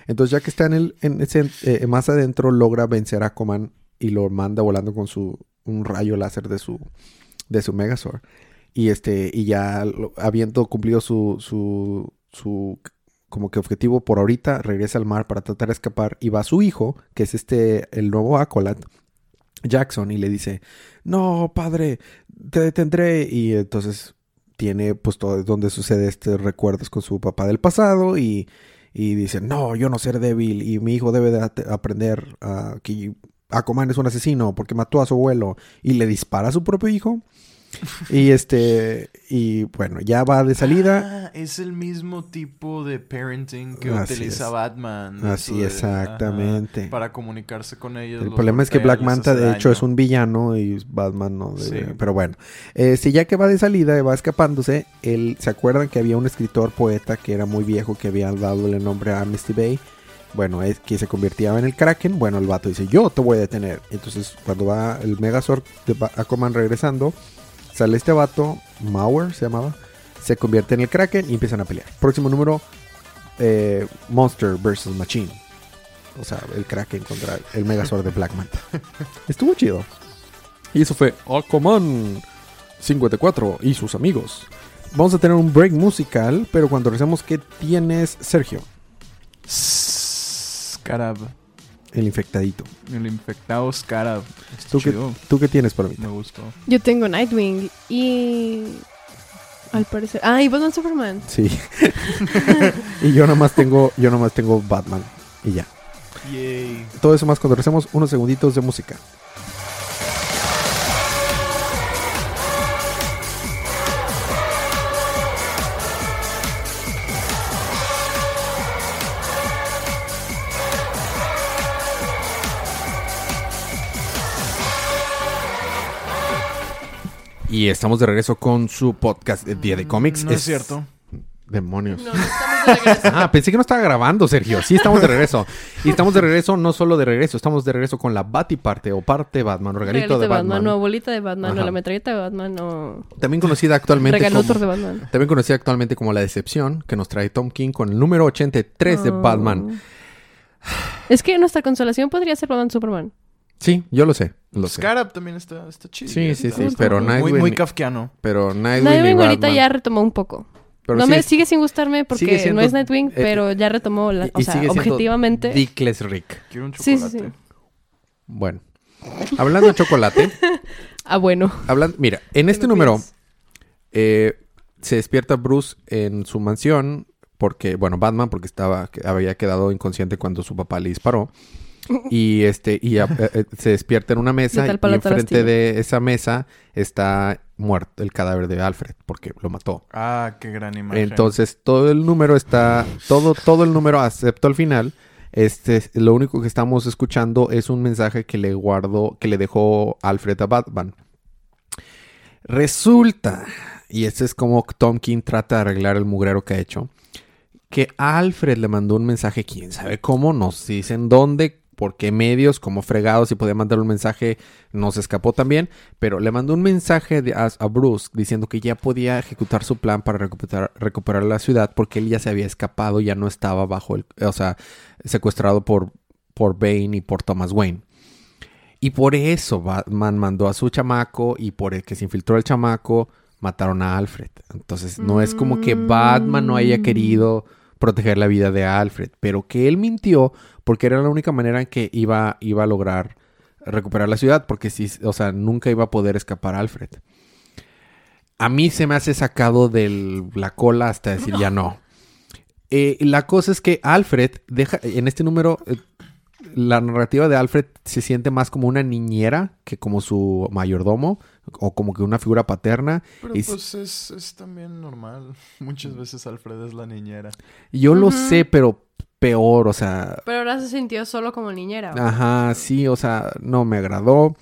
Entonces, 0.07 0.31
ya 0.31 0.39
que 0.39 0.49
está 0.49 0.65
en 0.65 0.73
el, 0.73 0.95
eh, 1.01 1.87
más 1.87 2.09
adentro, 2.09 2.51
logra 2.51 2.87
vencer 2.87 3.23
a 3.23 3.27
Aquaman 3.27 3.71
y 3.99 4.09
lo 4.09 4.29
manda 4.29 4.63
volando 4.63 4.93
con 4.93 5.07
su 5.07 5.37
un 5.65 5.85
rayo 5.85 6.17
láser 6.17 6.47
de 6.47 6.59
su, 6.59 6.79
de 7.49 7.61
su 7.61 7.73
Megazord. 7.73 8.21
Y 8.73 8.89
este, 8.89 9.29
y 9.33 9.45
ya 9.45 9.83
habiendo 10.17 10.65
cumplido 10.65 11.01
su, 11.01 11.37
su, 11.39 12.11
su 12.31 12.79
como 13.29 13.51
que 13.51 13.59
objetivo 13.59 14.03
por 14.03 14.19
ahorita, 14.19 14.59
regresa 14.61 14.97
al 14.97 15.05
mar 15.05 15.27
para 15.27 15.41
tratar 15.41 15.67
de 15.67 15.73
escapar 15.73 16.17
y 16.19 16.29
va 16.29 16.43
su 16.43 16.61
hijo, 16.61 16.97
que 17.13 17.23
es 17.23 17.35
este, 17.35 17.87
el 17.97 18.09
nuevo 18.09 18.37
Acolyte, 18.37 18.83
Jackson, 19.63 20.11
y 20.11 20.17
le 20.17 20.29
dice, 20.29 20.61
no, 21.03 21.51
padre, 21.55 21.99
te 22.49 22.59
detendré. 22.59 23.27
Y 23.29 23.53
entonces 23.53 24.15
tiene 24.57 24.95
pues 24.95 25.17
todo 25.17 25.43
donde 25.43 25.69
sucede 25.69 26.07
este 26.07 26.37
recuerdos 26.37 26.89
con 26.89 27.01
su 27.01 27.19
papá 27.19 27.47
del 27.47 27.59
pasado 27.59 28.17
y, 28.17 28.47
y 28.93 29.15
dice, 29.15 29.41
no, 29.41 29.75
yo 29.75 29.89
no 29.89 29.99
ser 29.99 30.19
débil 30.19 30.61
y 30.61 30.79
mi 30.79 30.95
hijo 30.95 31.11
debe 31.11 31.31
de 31.31 31.49
aprender 31.69 32.37
a 32.41 32.77
que 32.83 33.13
Aquaman 33.49 33.91
es 33.91 33.97
un 33.97 34.07
asesino 34.07 34.55
porque 34.55 34.75
mató 34.75 35.01
a 35.01 35.05
su 35.05 35.13
abuelo 35.13 35.57
y 35.81 35.93
le 35.93 36.07
dispara 36.07 36.49
a 36.49 36.51
su 36.51 36.63
propio 36.63 36.89
hijo. 36.89 37.21
Y 38.09 38.31
este, 38.31 39.09
y 39.29 39.63
bueno, 39.63 39.99
ya 40.01 40.23
va 40.23 40.43
de 40.43 40.55
salida. 40.55 41.25
Ah, 41.27 41.31
es 41.33 41.59
el 41.59 41.73
mismo 41.73 42.23
tipo 42.23 42.83
de 42.83 42.99
parenting 42.99 43.75
que 43.77 43.89
Así 43.89 44.13
utiliza 44.13 44.45
es. 44.47 44.51
Batman. 44.51 45.25
Así 45.25 45.57
de- 45.59 45.65
exactamente. 45.65 46.81
ajá, 46.81 46.89
para 46.91 47.11
comunicarse 47.11 47.77
con 47.77 47.97
ellos. 47.97 48.23
El 48.23 48.33
problema 48.33 48.63
es 48.63 48.69
que 48.69 48.79
Black 48.79 49.01
Manta 49.01 49.33
de 49.35 49.51
hecho 49.51 49.71
es 49.71 49.81
un 49.81 49.95
villano 49.95 50.55
y 50.57 50.83
Batman 50.87 51.37
no 51.37 51.51
debe- 51.55 51.85
Sí. 51.87 51.93
Pero 51.97 52.13
bueno, 52.13 52.35
este, 52.73 53.11
ya 53.11 53.25
que 53.25 53.35
va 53.35 53.47
de 53.47 53.57
salida 53.57 53.97
y 53.97 54.01
va 54.01 54.13
escapándose, 54.13 54.85
él, 55.01 55.37
¿se 55.39 55.49
acuerdan 55.49 55.89
que 55.89 55.99
había 55.99 56.17
un 56.17 56.25
escritor 56.25 56.71
poeta 56.71 57.17
que 57.17 57.33
era 57.33 57.45
muy 57.45 57.63
viejo 57.63 57.95
que 57.95 58.07
había 58.09 58.31
dado 58.31 58.67
el 58.67 58.83
nombre 58.83 59.11
a 59.11 59.21
Amnesty 59.21 59.53
Bay? 59.53 59.79
Bueno, 60.35 60.63
es 60.63 60.79
que 60.79 60.97
se 60.97 61.05
convertía 61.05 61.57
en 61.59 61.65
el 61.65 61.75
Kraken. 61.75 62.17
Bueno, 62.17 62.39
el 62.39 62.47
vato 62.47 62.67
dice, 62.67 62.87
yo 62.87 63.11
te 63.11 63.21
voy 63.21 63.37
a 63.37 63.41
detener. 63.41 63.81
Entonces, 63.91 64.35
cuando 64.43 64.65
va 64.65 64.97
el 65.03 65.19
Megazord 65.19 65.61
de 65.85 65.95
Aquaman 66.15 66.55
regresando, 66.55 67.13
sale 67.73 67.97
este 67.97 68.11
vato, 68.11 68.57
Mauer 68.79 69.33
se 69.33 69.45
llamaba, 69.45 69.75
se 70.21 70.37
convierte 70.37 70.75
en 70.75 70.81
el 70.81 70.89
Kraken 70.89 71.29
y 71.29 71.33
empiezan 71.33 71.61
a 71.61 71.65
pelear. 71.65 71.87
Próximo 71.99 72.29
número, 72.29 72.61
eh, 73.39 73.87
Monster 74.09 74.55
vs. 74.55 74.87
Machine. 74.87 75.29
O 76.19 76.23
sea, 76.23 76.39
el 76.55 76.65
Kraken 76.65 77.03
contra 77.03 77.39
el 77.53 77.65
Megazord 77.65 78.03
de 78.03 78.11
Black 78.11 78.33
Manta. 78.35 78.59
Estuvo 79.27 79.53
chido. 79.55 79.83
Y 80.73 80.81
eso 80.81 80.93
fue 80.93 81.13
Aquaman 81.25 82.21
54 82.79 83.59
y 83.61 83.73
sus 83.73 83.95
amigos. 83.95 84.47
Vamos 84.95 85.13
a 85.13 85.17
tener 85.17 85.35
un 85.35 85.51
break 85.51 85.71
musical, 85.71 86.47
pero 86.51 86.69
cuando 86.69 86.89
regresemos, 86.89 87.23
¿qué 87.23 87.39
tienes, 87.59 88.17
Sergio? 88.19 88.61
Scarab. 89.47 91.17
El 91.93 92.05
infectadito. 92.05 92.63
El 92.91 93.05
infectado 93.05 93.71
Scarab. 93.71 94.23
Está 94.57 94.71
¿Tú 94.71 94.79
qué. 94.79 94.93
¿Tú 95.27 95.39
qué 95.39 95.47
tienes 95.47 95.73
para 95.73 95.89
mí? 95.89 95.95
Me 95.99 96.07
gustó. 96.07 96.41
Yo 96.67 96.79
tengo 96.79 97.07
Nightwing 97.07 97.69
y... 97.89 98.63
Al 99.71 99.85
parecer... 99.85 100.21
Ah, 100.23 100.41
y 100.41 100.49
Batman 100.49 100.71
Superman. 100.71 101.21
Sí. 101.27 101.49
y 103.01 103.13
yo 103.13 103.25
nomás 103.25 103.53
tengo, 103.53 103.91
yo 103.97 104.11
nomás 104.11 104.33
tengo 104.33 104.61
Batman. 104.61 105.03
Y 105.43 105.53
ya. 105.53 105.65
Yay. 106.31 106.85
Todo 107.01 107.15
eso 107.15 107.25
más 107.25 107.39
cuando 107.39 107.55
regresemos 107.55 107.87
unos 107.91 108.09
segunditos 108.09 108.55
de 108.55 108.61
música. 108.61 108.95
Y 127.53 127.69
estamos 127.69 127.99
de 127.99 128.07
regreso 128.07 128.35
con 128.35 128.67
su 128.67 128.95
podcast 128.95 129.45
de 129.45 129.53
Día 129.53 129.75
de 129.75 129.87
Cómics. 129.87 130.23
No 130.23 130.31
es 130.31 130.41
cierto. 130.41 130.83
Demonios. 131.47 132.01
No, 132.01 132.11
no 132.11 132.19
estamos 132.19 132.65
de 132.65 132.73
regreso. 132.73 133.11
Ah, 133.13 133.31
pensé 133.31 133.51
que 133.51 133.57
no 133.57 133.61
estaba 133.61 133.79
grabando, 133.81 134.27
Sergio. 134.27 134.63
Sí, 134.63 134.75
estamos 134.75 134.99
de 135.01 135.05
regreso. 135.07 135.45
Y 135.83 135.89
estamos 135.91 136.15
de 136.15 136.21
regreso, 136.21 136.57
no 136.57 136.73
solo 136.73 136.97
de 136.97 137.05
regreso, 137.05 137.37
estamos 137.37 137.63
de 137.63 137.71
regreso 137.73 137.99
con 137.99 138.15
la 138.15 138.23
Batiparte 138.23 138.91
o 138.91 139.01
parte 139.01 139.43
Batman, 139.43 139.75
o 139.75 139.79
regalito, 139.79 140.17
de 140.17 140.27
Batman. 140.27 140.65
o 140.65 140.79
bolita 140.79 141.11
de 141.11 141.19
Batman, 141.19 141.51
Ajá. 141.51 141.61
o 141.61 141.65
la 141.65 141.71
metralleta 141.71 142.11
de 142.11 142.17
Batman, 142.21 142.59
o 142.59 143.05
También 143.19 143.39
conocida 143.39 143.75
actualmente 143.75 144.17
como, 144.31 144.41
de 144.41 144.65
Batman. 144.65 145.09
también 145.11 145.27
conocida 145.27 145.55
actualmente 145.55 145.95
como 145.95 146.11
La 146.11 146.21
Decepción, 146.21 146.83
que 146.87 146.95
nos 146.95 147.07
trae 147.07 147.29
Tom 147.29 147.51
King 147.51 147.71
con 147.71 147.89
el 147.89 147.99
número 147.99 148.25
83 148.25 149.03
de 149.03 149.11
Oh. 149.11 149.21
Batman. 149.21 149.79
Es 151.07 151.21
que 151.21 151.37
nuestra 151.37 151.61
consolación 151.61 152.09
podría 152.09 152.35
ser 152.35 152.49
Batman 152.49 152.71
Superman. 152.71 153.11
Sí, 153.59 153.83
yo 153.91 154.05
lo 154.05 154.13
sé, 154.13 154.33
lo 154.51 154.67
sé. 154.67 154.81
Scarab 154.81 155.13
también 155.13 155.37
está, 155.37 155.67
está 155.69 155.89
chido. 155.89 156.11
Sí, 156.11 156.35
sí, 156.35 156.51
sí, 156.51 156.67
pero 156.77 156.99
muy, 156.99 157.07
Nightwing- 157.07 157.39
muy 157.39 157.51
kafkiano. 157.51 158.11
Pero 158.21 158.53
Nightwing, 158.53 158.83
Nightwing 158.93 159.19
y 159.19 159.23
ahorita 159.23 159.49
ya 159.49 159.69
retomó 159.69 160.01
un 160.01 160.11
poco. 160.11 160.45
pero 160.85 160.97
no 160.97 161.05
sí 161.05 161.11
me 161.11 161.17
es- 161.19 161.25
sigue 161.25 161.45
sin 161.45 161.59
gustarme 161.59 162.03
porque 162.03 162.39
siendo- 162.39 162.59
no 162.61 162.67
es 162.67 162.73
Nightwing, 162.73 163.07
eh, 163.07 163.13
pero 163.15 163.51
ya 163.53 163.69
retomó, 163.69 164.11
la, 164.11 164.25
y- 164.27 164.31
o 164.33 164.41
sea, 164.41 164.61
objetivamente. 164.69 165.53
Dickless 165.53 166.01
Rick. 166.01 166.41
Quiero 166.49 166.65
un 166.65 166.73
Sí, 166.73 166.95
chocolate. 166.97 167.19
sí, 167.19 167.25
sí. 167.25 167.31
Bueno, 168.27 168.59
hablando 169.37 169.67
de 169.69 169.75
chocolate, 169.75 170.29
Ah, 171.05 171.17
bueno. 171.17 171.51
Hablan, 171.67 171.93
mira, 171.97 172.21
en 172.33 172.47
este 172.49 172.65
me 172.67 172.69
número 172.73 172.99
eh, 173.91 174.39
se 174.81 174.95
despierta 174.97 175.35
Bruce 175.35 175.75
en 175.87 176.25
su 176.25 176.39
mansión 176.39 177.07
porque, 177.37 177.75
bueno, 177.75 177.97
Batman 177.97 178.29
porque 178.29 178.47
estaba, 178.47 178.87
que 178.87 179.05
había 179.07 179.35
quedado 179.35 179.71
inconsciente 179.71 180.17
cuando 180.17 180.43
su 180.43 180.55
papá 180.55 180.79
le 180.79 180.89
disparó 180.89 181.29
y 182.09 182.43
este 182.43 182.79
y 182.81 182.97
a- 182.99 183.05
eh, 183.05 183.29
eh, 183.33 183.43
se 183.57 183.71
despierta 183.71 184.13
en 184.13 184.19
una 184.19 184.31
mesa 184.33 184.61
y 184.65 184.67
tal 184.77 184.93
enfrente 184.95 185.43
de 185.43 185.79
esa 185.79 185.99
mesa 185.99 186.47
está 186.73 187.41
muerto 187.57 188.03
el 188.03 188.11
cadáver 188.13 188.47
de 188.47 188.61
Alfred 188.61 188.95
porque 189.05 189.31
lo 189.41 189.49
mató. 189.49 189.85
Ah, 189.91 190.37
qué 190.39 190.49
gran 190.51 190.77
imagen. 190.77 191.03
Entonces 191.03 191.59
todo 191.63 191.91
el 191.91 192.05
número 192.05 192.35
está 192.35 192.85
todo 193.07 193.33
todo 193.35 193.63
el 193.63 193.73
número 193.73 194.03
excepto 194.05 194.47
al 194.47 194.55
final 194.55 194.93
este 195.33 195.81
lo 195.93 196.13
único 196.13 196.41
que 196.41 196.47
estamos 196.47 196.85
escuchando 196.85 197.49
es 197.51 197.69
un 197.69 197.81
mensaje 197.81 198.25
que 198.25 198.37
le 198.37 198.53
guardó 198.53 199.17
que 199.19 199.27
le 199.27 199.37
dejó 199.37 199.97
Alfred 200.01 200.41
a 200.41 200.45
Batman. 200.47 200.95
Resulta 202.43 203.45
y 203.89 204.05
este 204.05 204.25
es 204.25 204.33
como 204.33 204.65
Tom 204.77 204.97
King 204.99 205.21
trata 205.21 205.55
de 205.55 205.61
arreglar 205.61 205.97
el 205.97 206.05
mugrero 206.05 206.43
que 206.43 206.55
ha 206.55 206.59
hecho 206.59 206.89
que 207.69 207.87
Alfred 207.97 208.57
le 208.57 208.67
mandó 208.67 208.95
un 208.97 209.05
mensaje, 209.05 209.45
quién 209.45 209.71
sabe 209.71 209.99
cómo, 209.99 210.31
no 210.31 210.51
se 210.51 210.73
dicen 210.73 211.09
dónde, 211.09 211.62
por 211.75 211.97
qué 211.97 212.11
medios, 212.11 212.59
cómo 212.59 212.81
fregados, 212.81 213.29
si 213.29 213.35
podía 213.35 213.53
mandar 213.55 213.79
un 213.79 213.87
mensaje, 213.87 214.37
no 214.71 214.91
se 214.91 214.99
escapó 214.99 215.33
también, 215.33 215.69
pero 215.99 216.19
le 216.19 216.31
mandó 216.31 216.53
un 216.53 216.61
mensaje 216.61 217.21
de- 217.21 217.33
a, 217.33 217.49
a 217.59 217.67
Bruce 217.67 218.09
diciendo 218.13 218.47
que 218.47 218.59
ya 218.59 218.75
podía 218.75 219.19
ejecutar 219.19 219.63
su 219.63 219.77
plan 219.77 220.01
para 220.01 220.17
recuperar, 220.17 220.71
recuperar 220.75 221.23
la 221.23 221.39
ciudad 221.39 221.73
porque 221.75 221.99
él 221.99 222.09
ya 222.09 222.19
se 222.19 222.29
había 222.29 222.45
escapado, 222.45 223.01
ya 223.01 223.15
no 223.15 223.27
estaba 223.27 223.65
bajo 223.65 223.95
el, 223.95 224.05
o 224.21 224.31
sea, 224.31 224.57
secuestrado 225.03 225.65
por, 225.65 225.91
por 226.33 226.57
Bane 226.57 226.97
y 226.97 227.01
por 227.01 227.23
Thomas 227.23 227.51
Wayne. 227.51 227.81
Y 228.79 228.89
por 228.91 229.15
eso 229.15 229.61
Batman 229.61 230.17
mandó 230.17 230.47
a 230.47 230.53
su 230.53 230.69
chamaco 230.69 231.35
y 231.37 231.51
por 231.51 231.73
el 231.73 231.83
que 231.83 231.95
se 231.95 232.03
infiltró 232.03 232.35
el 232.37 232.43
chamaco, 232.43 233.07
mataron 233.39 233.81
a 233.81 233.97
Alfred. 233.97 234.29
Entonces 234.53 234.99
no 234.99 235.21
es 235.21 235.33
como 235.35 235.61
que 235.61 235.75
Batman 235.75 236.45
no 236.47 236.55
haya 236.55 236.77
Mm. 236.77 236.81
querido 236.81 237.45
proteger 237.79 238.17
la 238.17 238.27
vida 238.27 238.51
de 238.51 238.63
Alfred, 238.65 239.11
pero 239.19 239.47
que 239.47 239.67
él 239.67 239.77
mintió 239.77 240.31
porque 240.63 240.87
era 240.87 241.01
la 241.01 241.09
única 241.09 241.31
manera 241.31 241.61
en 241.61 241.67
que 241.67 241.89
iba, 241.93 242.37
iba 242.39 242.63
a 242.63 242.67
lograr 242.67 243.17
recuperar 243.65 244.09
la 244.09 244.17
ciudad, 244.17 244.45
porque 244.45 244.69
si, 244.69 244.89
o 245.03 245.13
sea, 245.13 245.31
nunca 245.31 245.69
iba 245.69 245.85
a 245.85 245.91
poder 245.91 246.15
escapar 246.15 246.55
Alfred. 246.55 246.89
A 248.37 248.49
mí 248.49 248.69
se 248.69 248.87
me 248.87 248.95
hace 248.95 249.13
sacado 249.13 249.69
de 249.69 250.23
la 250.35 250.53
cola 250.55 250.89
hasta 250.89 251.11
decir 251.11 251.35
ya 251.39 251.49
no. 251.49 251.77
Eh, 252.69 252.97
la 253.01 253.25
cosa 253.27 253.51
es 253.51 253.61
que 253.61 253.79
Alfred 253.83 254.31
deja 254.47 254.79
en 254.81 255.07
este 255.07 255.23
número 255.23 255.59
eh, 255.67 255.77
la 256.55 256.81
narrativa 256.81 257.27
de 257.29 257.35
Alfred 257.35 257.65
se 257.85 258.01
siente 258.01 258.31
más 258.31 258.49
como 258.49 258.67
una 258.67 258.83
niñera 258.83 259.53
que 259.63 259.77
como 259.77 260.01
su 260.01 260.47
mayordomo 260.51 261.19
o 261.53 261.73
como 261.73 261.93
que 261.93 262.03
una 262.03 262.19
figura 262.19 262.45
paterna. 262.47 263.03
Pero 263.21 263.35
y- 263.35 263.43
pues 263.43 263.75
es, 263.75 264.11
es 264.11 264.35
también 264.35 264.81
normal. 264.81 265.33
Muchas 265.59 265.95
veces 265.95 266.25
Alfred 266.27 266.65
es 266.65 266.73
la 266.73 266.85
niñera. 266.85 267.29
Yo 267.71 267.95
lo 267.95 268.11
sé, 268.11 268.43
pero 268.43 268.87
peor, 269.23 269.69
o 269.69 269.73
sea, 269.73 270.17
Pero 270.25 270.39
ahora 270.39 270.59
se 270.59 270.67
sintió 270.67 271.05
solo 271.05 271.31
como 271.31 271.49
niñera. 271.53 271.93
Ajá, 271.97 272.53
sí, 272.55 272.89
o 272.89 272.97
sea, 272.97 273.31
no 273.39 273.63
me 273.63 273.77
agradó. 273.77 274.35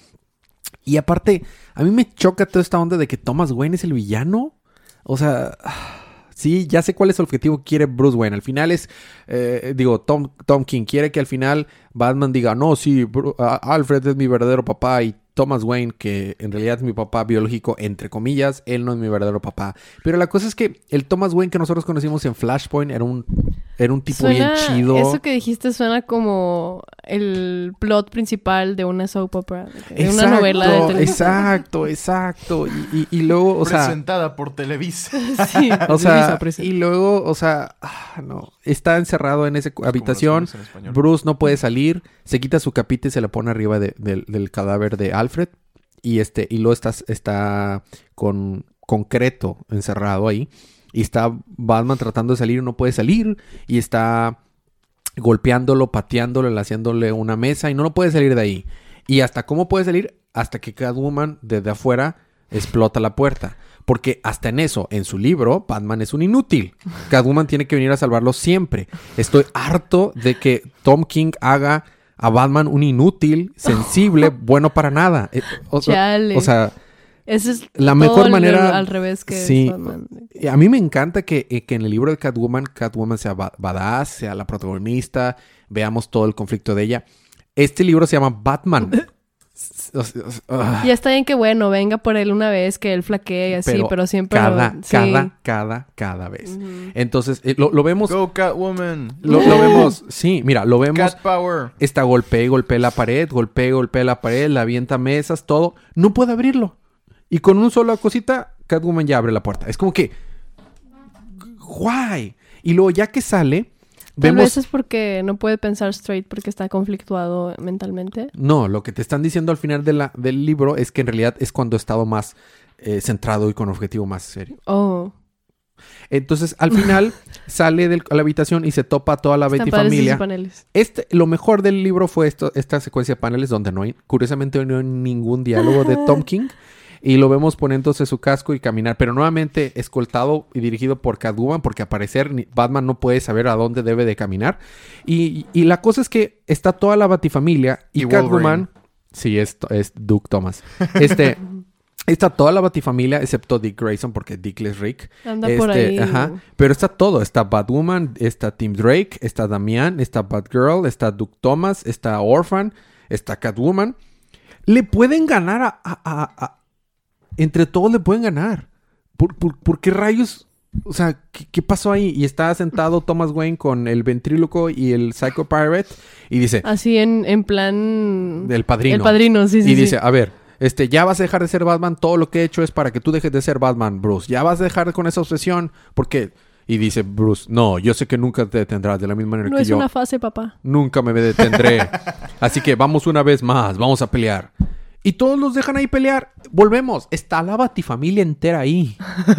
Y 0.83 0.97
aparte, 0.97 1.43
a 1.75 1.83
mí 1.83 1.91
me 1.91 2.11
choca 2.11 2.47
toda 2.47 2.63
esta 2.63 2.79
onda 2.79 2.97
de 2.97 3.07
que 3.07 3.15
Thomas 3.15 3.51
Wayne 3.51 3.75
es 3.75 3.83
el 3.83 3.93
villano. 3.93 4.55
O 5.03 5.17
sea, 5.17 5.55
sí, 6.33 6.65
ya 6.65 6.81
sé 6.81 6.95
cuál 6.95 7.11
es 7.11 7.19
el 7.19 7.25
objetivo 7.25 7.59
que 7.59 7.63
quiere 7.63 7.85
Bruce 7.85 8.17
Wayne. 8.17 8.35
Al 8.35 8.41
final 8.41 8.71
es, 8.71 8.89
eh, 9.27 9.73
digo, 9.75 10.01
Tom, 10.01 10.29
Tom 10.47 10.65
King 10.65 10.85
quiere 10.85 11.11
que 11.11 11.19
al 11.19 11.27
final 11.27 11.67
Batman 11.93 12.33
diga, 12.33 12.55
no, 12.55 12.75
sí, 12.75 13.05
Alfred 13.37 14.07
es 14.07 14.15
mi 14.15 14.25
verdadero 14.25 14.65
papá 14.65 15.03
y 15.03 15.15
Thomas 15.35 15.63
Wayne, 15.63 15.93
que 15.95 16.35
en 16.39 16.51
realidad 16.51 16.77
es 16.77 16.83
mi 16.83 16.93
papá 16.93 17.23
biológico, 17.23 17.75
entre 17.77 18.09
comillas, 18.09 18.63
él 18.65 18.83
no 18.83 18.93
es 18.93 18.97
mi 18.97 19.09
verdadero 19.09 19.41
papá. 19.41 19.75
Pero 20.03 20.17
la 20.17 20.27
cosa 20.27 20.47
es 20.47 20.55
que 20.55 20.81
el 20.89 21.05
Thomas 21.05 21.33
Wayne 21.33 21.51
que 21.51 21.59
nosotros 21.59 21.85
conocimos 21.85 22.25
en 22.25 22.33
Flashpoint 22.33 22.91
era 22.91 23.03
un, 23.03 23.25
era 23.77 23.93
un 23.93 24.01
tipo 24.01 24.27
bien 24.27 24.49
chido. 24.67 24.97
Eso 24.97 25.21
que 25.21 25.33
dijiste 25.33 25.73
suena 25.73 26.03
como 26.03 26.83
el 27.03 27.73
plot 27.79 28.09
principal 28.11 28.75
de 28.75 28.85
una 28.85 29.07
soap 29.07 29.35
opera. 29.35 29.65
de 29.65 29.95
De 29.95 30.03
una 30.03 30.11
Exacto, 30.11 30.35
novela 30.35 30.65
de 30.67 30.71
televisión. 30.87 31.01
Exacto, 31.01 31.87
exacto. 31.87 32.67
Y, 32.67 32.87
y- 32.93 33.07
y 33.09 33.21
luego, 33.23 33.57
o 33.57 33.65
sea, 33.65 33.85
Presentada 33.85 34.35
por 34.35 34.53
Televisa. 34.55 35.17
Sí, 35.47 35.69
o 35.89 35.97
sea, 35.97 36.37
Televisa 36.37 36.63
y 36.63 36.73
luego, 36.73 37.23
o 37.23 37.33
sea, 37.33 37.75
ah, 37.81 38.21
no, 38.23 38.51
está 38.63 38.97
encerrado 38.97 39.47
en 39.47 39.55
esa 39.55 39.71
habitación. 39.83 40.47
en. 40.83 40.93
Bruce 40.93 41.23
no 41.25 41.39
puede 41.39 41.57
salir, 41.57 42.03
se 42.23 42.39
quita 42.39 42.59
su 42.59 42.71
capita 42.71 43.07
y 43.07 43.11
se 43.11 43.21
la 43.21 43.29
pone 43.29 43.49
arriba 43.51 43.79
de- 43.79 43.95
del- 43.97 44.25
del 44.27 44.51
cadáver 44.51 44.97
de 44.97 45.13
Alfred. 45.13 45.49
Y 46.03 46.19
este, 46.19 46.47
y 46.49 46.57
luego 46.57 46.73
está, 46.73 46.91
está 47.07 47.83
con 48.15 48.65
concreto 48.79 49.57
encerrado 49.69 50.27
ahí. 50.27 50.49
Y 50.93 51.01
está 51.01 51.37
Batman 51.45 51.97
tratando 51.97 52.33
de 52.33 52.37
salir 52.37 52.59
y 52.59 52.61
no 52.61 52.77
puede 52.77 52.91
salir. 52.91 53.37
Y 53.67 53.77
está 53.77 54.39
golpeándolo, 55.17 55.91
pateándolo, 55.91 56.57
haciéndole 56.59 57.11
una 57.11 57.35
mesa 57.35 57.69
y 57.69 57.73
no 57.73 57.83
lo 57.83 57.93
puede 57.93 58.11
salir 58.11 58.35
de 58.35 58.41
ahí. 58.41 58.65
Y 59.07 59.21
hasta 59.21 59.45
cómo 59.45 59.67
puede 59.67 59.85
salir, 59.85 60.15
hasta 60.33 60.59
que 60.59 60.73
Catwoman 60.73 61.39
desde 61.41 61.71
afuera 61.71 62.17
explota 62.49 62.99
la 62.99 63.15
puerta. 63.15 63.57
Porque 63.85 64.21
hasta 64.23 64.49
en 64.49 64.59
eso, 64.59 64.87
en 64.91 65.05
su 65.05 65.17
libro, 65.17 65.65
Batman 65.67 66.01
es 66.01 66.13
un 66.13 66.21
inútil. 66.21 66.75
Catwoman 67.09 67.47
tiene 67.47 67.67
que 67.67 67.75
venir 67.75 67.91
a 67.91 67.97
salvarlo 67.97 68.31
siempre. 68.31 68.87
Estoy 69.17 69.45
harto 69.53 70.13
de 70.15 70.35
que 70.35 70.63
Tom 70.83 71.03
King 71.03 71.31
haga 71.41 71.85
a 72.17 72.29
Batman 72.29 72.67
un 72.67 72.83
inútil, 72.83 73.51
sensible, 73.55 74.29
bueno 74.41 74.73
para 74.73 74.91
nada. 74.91 75.29
Eh, 75.33 75.41
o 75.69 75.81
sea, 75.81 76.71
Ese 77.31 77.51
es 77.51 77.61
la 77.75 77.91
todo 77.93 77.95
mejor 77.95 78.29
manera- 78.29 78.77
al 78.77 78.87
revés 78.87 79.23
que 79.23 79.35
sí. 79.35 79.69
Batman. 79.69 80.07
y 80.33 80.47
A 80.47 80.57
mí 80.57 80.67
me 80.69 80.77
encanta 80.77 81.21
que, 81.21 81.47
eh, 81.49 81.63
que 81.65 81.75
en 81.75 81.83
el 81.83 81.91
libro 81.91 82.11
de 82.11 82.17
Catwoman, 82.17 82.65
Catwoman 82.65 83.17
sea 83.17 83.33
ba- 83.33 83.53
badass, 83.57 84.09
sea 84.09 84.35
la 84.35 84.45
protagonista, 84.45 85.37
veamos 85.69 86.09
todo 86.11 86.25
el 86.25 86.35
conflicto 86.35 86.75
de 86.75 86.83
ella. 86.83 87.05
Este 87.55 87.83
libro 87.83 88.05
se 88.07 88.15
llama 88.17 88.29
Batman. 88.43 88.91
Sea, 89.53 90.01
ah, 90.49 90.81
Y 90.83 90.89
está 90.89 91.11
bien 91.11 91.23
que 91.23 91.35
bueno, 91.35 91.69
venga 91.69 91.99
por 91.99 92.17
él 92.17 92.31
una 92.31 92.49
vez 92.49 92.79
que 92.79 92.93
él 92.95 93.03
flaquee 93.03 93.51
y 93.51 93.53
así, 93.53 93.83
pero, 93.89 94.07
siempre 94.07 94.39
lo- 94.39 94.45
cada, 94.49 94.71
sí. 94.81 94.91
cada, 94.91 95.37
cada, 95.43 95.87
cada 95.93 96.29
vez. 96.29 96.57
Entonces, 96.95 97.41
eh, 97.43 97.53
lo, 97.57 97.69
lo 97.71 97.83
vemos, 97.83 98.09
Go 98.11 98.33
Catwoman. 98.33 99.17
lo, 99.21 99.39
lo 99.41 99.59
vemos, 99.61 100.03
sí, 100.09 100.41
mira, 100.43 100.65
lo 100.65 100.79
vemos. 100.79 100.97
Cat 100.97 101.21
Power. 101.21 101.71
Está 101.79 102.01
golpea 102.03 102.41
y 102.41 102.47
golpea 102.47 102.79
la 102.79 102.89
pared, 102.91 103.29
golpea 103.29 103.67
y 103.67 103.71
golpea 103.71 104.03
la 104.03 104.21
pared, 104.21 104.49
la 104.49 104.61
avienta 104.61 104.97
mesas, 104.97 105.45
todo. 105.45 105.75
No 105.93 106.11
puede 106.13 106.31
abrirlo. 106.31 106.77
Y 107.31 107.39
con 107.39 107.57
una 107.57 107.69
sola 107.71 107.97
cosita, 107.97 108.53
Catwoman 108.67 109.07
ya 109.07 109.17
abre 109.17 109.31
la 109.31 109.41
puerta. 109.41 109.65
Es 109.67 109.77
como 109.77 109.91
que... 109.93 110.11
¡Guay! 111.59 112.35
Y 112.63 112.73
luego 112.73 112.91
ya 112.91 113.07
que 113.07 113.21
sale, 113.21 113.71
Tal 114.19 114.33
vemos... 114.33 114.43
vez 114.43 114.57
es 114.57 114.67
porque 114.67 115.21
no 115.23 115.37
puede 115.37 115.57
pensar 115.57 115.89
straight 115.91 116.27
porque 116.27 116.49
está 116.49 116.67
conflictuado 116.69 117.55
mentalmente. 117.57 118.27
No, 118.33 118.67
lo 118.67 118.83
que 118.83 118.91
te 118.91 119.01
están 119.01 119.23
diciendo 119.23 119.51
al 119.51 119.57
final 119.57 119.83
de 119.85 119.93
la- 119.93 120.11
del 120.15 120.45
libro 120.45 120.75
es 120.75 120.91
que 120.91 121.01
en 121.01 121.07
realidad 121.07 121.35
es 121.39 121.51
cuando 121.51 121.75
ha 121.75 121.77
estado 121.79 122.05
más 122.05 122.35
eh, 122.77 122.99
centrado 122.99 123.49
y 123.49 123.53
con 123.53 123.69
objetivo 123.69 124.05
más 124.05 124.23
serio. 124.23 124.57
Oh, 124.65 125.13
Entonces, 126.09 126.55
al 126.59 126.71
final 126.71 127.13
sale 127.47 127.87
de 127.87 128.01
la 128.09 128.21
habitación 128.21 128.65
y 128.65 128.71
se 128.71 128.83
topa 128.83 129.13
a 129.13 129.17
toda 129.17 129.37
la 129.37 129.47
Betty 129.47 129.71
familia. 129.71 130.19
Este, 130.73 131.07
lo 131.11 131.25
mejor 131.27 131.61
del 131.61 131.81
libro 131.83 132.07
fue 132.07 132.27
esto, 132.27 132.51
esta 132.55 132.79
secuencia 132.81 133.15
de 133.15 133.21
paneles 133.21 133.49
donde 133.49 133.71
no 133.71 133.83
hay, 133.83 133.95
curiosamente 134.07 134.63
no 134.65 134.77
hay 134.79 134.83
ningún 134.83 135.43
diálogo 135.43 135.85
de 135.85 135.95
Tom 136.05 136.23
King. 136.23 136.49
Y 137.03 137.17
lo 137.17 137.29
vemos 137.29 137.55
poniéndose 137.55 138.05
su 138.05 138.19
casco 138.19 138.53
y 138.53 138.59
caminar, 138.59 138.95
pero 138.97 139.13
nuevamente 139.13 139.71
escoltado 139.79 140.47
y 140.53 140.59
dirigido 140.59 141.01
por 141.01 141.17
Catwoman, 141.17 141.61
porque 141.61 141.81
al 141.81 141.87
parecer 141.87 142.47
Batman 142.53 142.85
no 142.85 142.99
puede 142.99 143.19
saber 143.21 143.47
a 143.47 143.55
dónde 143.55 143.81
debe 143.81 144.05
de 144.05 144.15
caminar. 144.15 144.59
Y, 145.05 145.47
y 145.53 145.63
la 145.63 145.81
cosa 145.81 146.01
es 146.01 146.09
que 146.09 146.41
está 146.47 146.73
toda 146.73 146.95
la 146.97 147.07
Batifamilia 147.07 147.79
y, 147.91 148.03
Y 148.03 148.07
Catwoman... 148.07 148.69
Sí, 149.13 149.37
es, 149.39 149.57
es 149.71 149.91
Duke 149.95 150.27
Thomas. 150.29 150.63
Este, 150.93 151.37
está 152.07 152.29
toda 152.29 152.51
la 152.53 152.61
Batifamilia, 152.61 153.19
excepto 153.21 153.59
Dick 153.59 153.81
Grayson, 153.81 154.13
porque 154.13 154.37
Dick 154.37 154.61
es 154.61 154.79
Rick. 154.79 155.09
Anda 155.25 155.49
por 155.57 155.69
Este, 155.71 155.87
ahí. 155.87 155.97
Ajá. 155.97 156.31
Pero 156.55 156.71
está 156.71 156.87
todo. 156.87 157.21
Está 157.21 157.43
Batwoman, 157.43 158.13
está 158.19 158.55
Tim 158.55 158.73
Drake, 158.73 159.17
está 159.21 159.47
Damian, 159.47 159.99
está 159.99 160.21
Batgirl, 160.21 160.85
está 160.85 161.11
Duke 161.11 161.35
Thomas, 161.41 161.85
está 161.85 162.21
Orphan, 162.21 162.73
está 163.09 163.37
Catwoman. 163.37 163.95
Le 164.65 164.83
pueden 164.83 165.25
ganar 165.25 165.61
a... 165.63 165.79
a- 165.83 165.99
a- 166.05 166.33
a- 166.45 166.60
Entre 167.37 167.65
todos 167.65 167.91
le 167.91 167.99
pueden 167.99 168.23
ganar. 168.23 168.67
¿Por, 169.17 169.35
por, 169.35 169.57
por 169.57 169.79
qué 169.79 169.91
rayos? 169.91 170.47
O 170.83 170.93
sea, 170.93 171.19
¿qué, 171.31 171.45
qué 171.51 171.61
pasó 171.61 171.91
ahí? 171.91 172.13
Y 172.15 172.23
está 172.23 172.53
sentado 172.55 173.01
Thomas 173.01 173.31
Wayne 173.31 173.57
con 173.57 173.87
el 173.87 174.03
ventríloco 174.03 174.69
y 174.69 174.93
el 174.93 175.13
Psycho 175.13 175.45
Pirate 175.45 175.89
y 176.29 176.39
dice... 176.39 176.61
Así 176.63 176.97
en, 176.97 177.25
en 177.25 177.43
plan... 177.43 178.47
Del 178.47 178.63
padrino. 178.63 178.95
El 178.95 179.01
padrino, 179.01 179.47
sí, 179.47 179.61
sí. 179.61 179.71
y 179.71 179.75
sí. 179.75 179.81
dice, 179.81 179.99
a 180.01 180.09
ver, 180.09 180.31
este, 180.59 180.89
ya 180.89 181.05
vas 181.05 181.19
a 181.19 181.23
dejar 181.23 181.41
de 181.41 181.47
ser 181.47 181.65
Batman, 181.65 181.97
todo 181.97 182.17
lo 182.17 182.29
que 182.29 182.41
he 182.41 182.43
hecho 182.43 182.63
es 182.63 182.71
para 182.71 182.91
que 182.91 183.01
tú 183.01 183.11
dejes 183.11 183.31
de 183.31 183.41
ser 183.41 183.59
Batman, 183.59 184.01
Bruce. 184.01 184.31
Ya 184.31 184.43
vas 184.43 184.61
a 184.61 184.63
dejar 184.63 184.93
con 184.93 185.07
esa 185.07 185.21
obsesión, 185.21 185.71
porque... 185.93 186.31
Y 186.67 186.77
dice 186.77 187.01
Bruce, 187.01 187.47
no, 187.49 187.79
yo 187.79 187.93
sé 187.93 188.05
que 188.05 188.17
nunca 188.17 188.45
te 188.45 188.59
detendrás 188.59 188.99
de 188.99 189.07
la 189.07 189.15
misma 189.15 189.31
manera 189.31 189.49
no 189.49 189.55
que 189.57 189.63
es 189.63 189.67
yo. 189.67 189.75
una 189.75 189.89
fase, 189.89 190.19
papá. 190.19 190.57
Nunca 190.63 191.01
me 191.01 191.11
detendré. 191.11 191.81
Así 192.39 192.61
que 192.61 192.75
vamos 192.75 193.07
una 193.07 193.23
vez 193.23 193.43
más, 193.43 193.77
vamos 193.77 194.01
a 194.01 194.09
pelear. 194.09 194.51
Y 195.03 195.13
todos 195.13 195.39
los 195.39 195.55
dejan 195.55 195.77
ahí 195.77 195.87
pelear. 195.87 196.31
Volvemos. 196.51 197.07
Está 197.09 197.41
la 197.41 197.57
batifamilia 197.57 198.21
entera 198.21 198.59
ahí. 198.59 198.95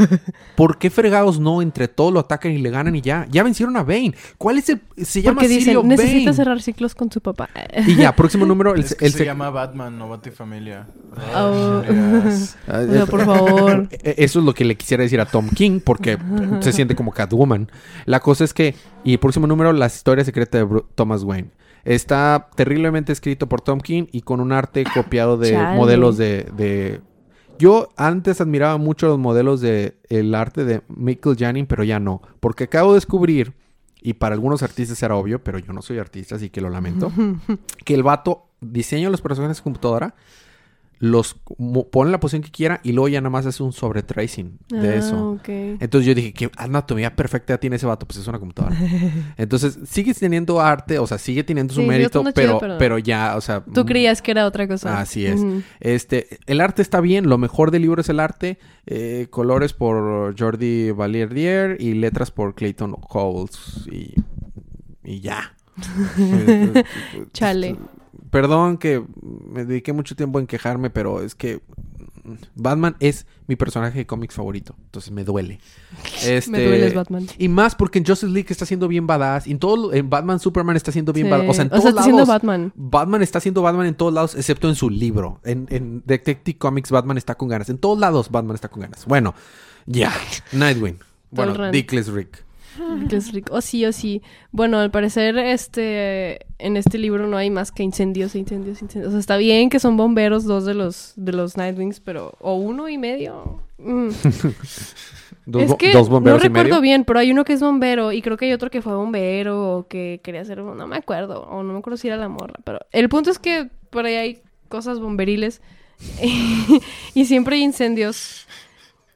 ¿Por 0.56 0.78
qué 0.78 0.90
fregados 0.90 1.38
no 1.38 1.62
entre 1.62 1.86
todos 1.86 2.12
lo 2.12 2.18
atacan 2.20 2.50
y 2.52 2.58
le 2.58 2.70
ganan 2.70 2.96
y 2.96 3.00
ya? 3.00 3.26
Ya 3.30 3.42
vencieron 3.44 3.76
a 3.76 3.84
Bane. 3.84 4.14
¿Cuál 4.38 4.58
es 4.58 4.68
el...? 4.70 4.80
Se 4.96 5.22
llama 5.22 5.36
Porque 5.36 5.48
dicen, 5.48 5.64
Sirio 5.64 5.82
necesita 5.84 6.24
Bane. 6.30 6.32
cerrar 6.36 6.62
ciclos 6.62 6.94
con 6.96 7.10
su 7.12 7.20
papá. 7.20 7.48
Y 7.86 7.94
ya, 7.94 8.14
próximo 8.14 8.44
número. 8.46 8.74
El, 8.74 8.80
Es 8.80 8.94
que 8.96 9.06
el 9.06 9.12
se 9.12 9.24
llama 9.24 9.50
Batman, 9.50 9.96
no 9.98 10.08
Batifamilia. 10.08 10.88
Oh. 11.36 11.82
Yes. 11.82 12.56
O 12.66 12.92
sea, 12.92 13.06
por 13.06 13.24
favor. 13.24 13.88
Eh, 13.92 14.14
Eso 14.18 14.40
es 14.40 14.44
lo 14.44 14.54
que 14.54 14.64
le 14.64 14.76
quisiera 14.76 15.02
decir 15.04 15.20
a 15.20 15.26
Tom 15.26 15.48
King 15.48 15.78
porque 15.84 16.18
se 16.60 16.72
siente 16.72 16.96
como 16.96 17.12
Catwoman. 17.12 17.70
La 18.04 18.18
cosa 18.20 18.42
es 18.44 18.52
que, 18.52 18.74
y 19.04 19.12
el 19.12 19.18
próximo 19.18 19.46
número, 19.46 19.72
la 19.72 19.86
historia 19.86 20.24
secreta 20.24 20.58
de 20.58 20.66
Bru- 20.66 20.84
Thomas 20.96 21.22
Wayne. 21.22 21.50
Está 21.84 22.48
terriblemente 22.54 23.12
escrito 23.12 23.48
por 23.48 23.60
Tom 23.60 23.80
King 23.80 24.04
y 24.12 24.22
con 24.22 24.40
un 24.40 24.52
arte 24.52 24.84
copiado 24.94 25.36
de 25.36 25.50
Chale. 25.52 25.76
modelos 25.76 26.16
de, 26.16 26.48
de- 26.56 27.00
Yo 27.58 27.88
antes 27.96 28.40
admiraba 28.40 28.76
mucho 28.78 29.06
los 29.08 29.18
modelos 29.18 29.60
de 29.60 29.96
el 30.08 30.34
arte 30.34 30.64
de 30.64 30.82
Michael 30.88 31.36
Janin, 31.38 31.66
pero 31.66 31.84
ya 31.84 31.98
no. 32.00 32.22
Porque 32.40 32.64
acabo 32.64 32.92
de 32.92 32.96
descubrir, 32.96 33.52
y 34.00 34.14
para 34.14 34.34
algunos 34.34 34.62
artistas 34.62 35.02
era 35.02 35.16
obvio, 35.16 35.42
pero 35.42 35.58
yo 35.58 35.72
no 35.72 35.82
soy 35.82 35.98
artista, 35.98 36.36
así 36.36 36.50
que 36.50 36.60
lo 36.60 36.70
lamento, 36.70 37.12
que 37.84 37.94
el 37.94 38.02
vato 38.02 38.46
diseña 38.60 39.10
los 39.10 39.20
personajes 39.20 39.58
en 39.58 39.64
computadora, 39.64 40.14
los 41.04 41.34
pone 41.90 42.12
la 42.12 42.20
posición 42.20 42.44
que 42.44 42.52
quiera 42.52 42.80
y 42.84 42.92
luego 42.92 43.08
ya 43.08 43.20
nada 43.20 43.30
más 43.30 43.44
hace 43.44 43.60
un 43.64 43.72
sobretracing 43.72 44.56
de 44.68 44.88
Ah, 44.90 44.94
eso. 44.94 45.40
Entonces 45.48 46.06
yo 46.06 46.14
dije, 46.14 46.32
¿qué 46.32 46.48
anatomía 46.56 47.16
perfecta 47.16 47.58
tiene 47.58 47.74
ese 47.74 47.86
vato? 47.86 48.06
Pues 48.06 48.20
es 48.20 48.28
una 48.28 48.38
computadora. 48.38 48.76
Entonces 49.36 49.80
sigue 49.84 50.14
teniendo 50.14 50.60
arte, 50.60 51.00
o 51.00 51.06
sea, 51.08 51.18
sigue 51.18 51.42
teniendo 51.42 51.74
su 51.74 51.80
Sí, 51.80 51.88
mérito, 51.88 52.22
pero, 52.32 52.32
chido, 52.34 52.60
pero... 52.60 52.78
pero- 52.78 52.98
ya, 52.98 53.34
o 53.36 53.40
sea... 53.40 53.64
Tú 53.64 53.82
mm, 53.82 53.84
creías 53.84 54.22
que 54.22 54.30
era 54.30 54.46
otra 54.46 54.68
cosa. 54.68 55.00
Así 55.00 55.26
es. 55.26 55.40
Este, 55.80 56.38
el 56.46 56.60
arte 56.60 56.82
está 56.82 57.00
bien, 57.00 57.28
lo 57.28 57.36
mejor 57.36 57.72
del 57.72 57.82
libro 57.82 58.00
es 58.00 58.08
el 58.08 58.20
arte, 58.20 58.60
eh, 58.86 59.26
colores 59.28 59.72
por 59.72 60.38
Jordi 60.38 60.92
Valierdier 60.92 61.78
y 61.80 61.94
letras 61.94 62.30
por 62.30 62.54
Clayton 62.54 62.92
Coles 62.92 63.88
y, 63.90 64.14
y 65.02 65.18
ya. 65.18 65.56
Chale. 67.32 67.76
Perdón 68.32 68.78
que 68.78 69.04
me 69.20 69.64
dediqué 69.66 69.92
mucho 69.92 70.16
tiempo 70.16 70.40
en 70.40 70.46
quejarme, 70.46 70.88
pero 70.88 71.20
es 71.22 71.34
que 71.34 71.60
Batman 72.54 72.96
es 72.98 73.26
mi 73.46 73.56
personaje 73.56 73.98
de 73.98 74.06
cómics 74.06 74.34
favorito, 74.34 74.74
entonces 74.86 75.10
me 75.12 75.22
duele. 75.22 75.60
Este, 76.26 76.50
Me 76.50 76.64
dueles, 76.64 76.94
Batman. 76.94 77.26
Y 77.36 77.48
más 77.48 77.74
porque 77.74 77.98
en 77.98 78.06
Justice 78.06 78.32
League 78.32 78.46
está 78.48 78.64
siendo 78.64 78.88
bien 78.88 79.06
badass, 79.06 79.46
y 79.46 79.50
en 79.50 79.58
todo 79.58 79.92
en 79.92 80.08
Batman 80.08 80.40
Superman 80.40 80.76
está 80.76 80.92
siendo 80.92 81.12
bien 81.12 81.26
Sí. 81.26 81.30
badass, 81.30 81.48
o 81.50 81.52
sea, 81.52 81.62
en 81.62 81.68
O 81.68 81.70
todos 81.72 81.82
sea, 81.82 81.90
está 81.90 82.08
lados. 82.10 82.28
Batman. 82.28 82.72
Batman 82.74 83.20
está 83.22 83.38
siendo 83.38 83.60
Batman 83.60 83.86
en 83.86 83.94
todos 83.96 84.14
lados, 84.14 84.34
excepto 84.34 84.66
en 84.70 84.76
su 84.76 84.88
libro. 84.88 85.40
En, 85.44 85.66
en 85.68 86.02
Detective 86.06 86.56
Comics, 86.56 86.90
Batman 86.90 87.18
está 87.18 87.34
con 87.34 87.48
ganas. 87.48 87.68
En 87.68 87.76
todos 87.76 87.98
lados, 87.98 88.30
Batman 88.30 88.54
está 88.54 88.68
con 88.68 88.80
ganas. 88.80 89.04
Bueno, 89.04 89.34
ya. 89.84 90.10
Nightwing. 90.52 90.98
Bueno. 91.30 91.70
Dickless 91.70 92.08
Rick. 92.08 92.44
Que 93.08 93.16
es 93.16 93.32
rico. 93.32 93.54
Oh, 93.54 93.60
sí, 93.60 93.84
oh, 93.86 93.92
sí. 93.92 94.22
Bueno, 94.50 94.78
al 94.78 94.90
parecer, 94.90 95.38
este, 95.38 96.46
en 96.58 96.76
este 96.76 96.98
libro 96.98 97.26
no 97.26 97.36
hay 97.36 97.50
más 97.50 97.72
que 97.72 97.82
incendios, 97.82 98.34
incendios, 98.34 98.82
incendios. 98.82 99.08
O 99.08 99.10
sea, 99.12 99.20
está 99.20 99.36
bien 99.36 99.70
que 99.70 99.78
son 99.80 99.96
bomberos 99.96 100.44
dos 100.44 100.64
de 100.64 100.74
los, 100.74 101.12
de 101.16 101.32
los 101.32 101.56
Nightwings, 101.56 102.00
pero, 102.00 102.34
o 102.40 102.54
uno 102.54 102.88
y 102.88 102.98
medio. 102.98 103.60
Mm. 103.78 104.08
Dos, 105.44 105.62
es 105.62 105.74
que 105.74 105.92
dos 105.92 106.08
bomberos 106.08 106.40
no 106.40 106.46
y 106.46 106.50
medio. 106.50 106.62
recuerdo 106.62 106.80
bien, 106.80 107.04
pero 107.04 107.18
hay 107.18 107.32
uno 107.32 107.44
que 107.44 107.54
es 107.54 107.60
bombero 107.60 108.12
y 108.12 108.22
creo 108.22 108.36
que 108.36 108.44
hay 108.44 108.52
otro 108.52 108.70
que 108.70 108.80
fue 108.80 108.94
bombero 108.94 109.78
o 109.78 109.88
que 109.88 110.20
quería 110.22 110.44
ser, 110.44 110.58
no 110.58 110.86
me 110.86 110.96
acuerdo, 110.96 111.42
o 111.42 111.64
no 111.64 111.72
me 111.72 111.80
acuerdo 111.80 111.96
si 111.96 112.06
era 112.06 112.16
la 112.16 112.28
morra, 112.28 112.54
pero 112.62 112.78
el 112.92 113.08
punto 113.08 113.28
es 113.30 113.40
que 113.40 113.68
por 113.90 114.06
ahí 114.06 114.14
hay 114.14 114.42
cosas 114.68 115.00
bomberiles 115.00 115.60
y 117.14 117.24
siempre 117.24 117.56
hay 117.56 117.62
incendios. 117.62 118.46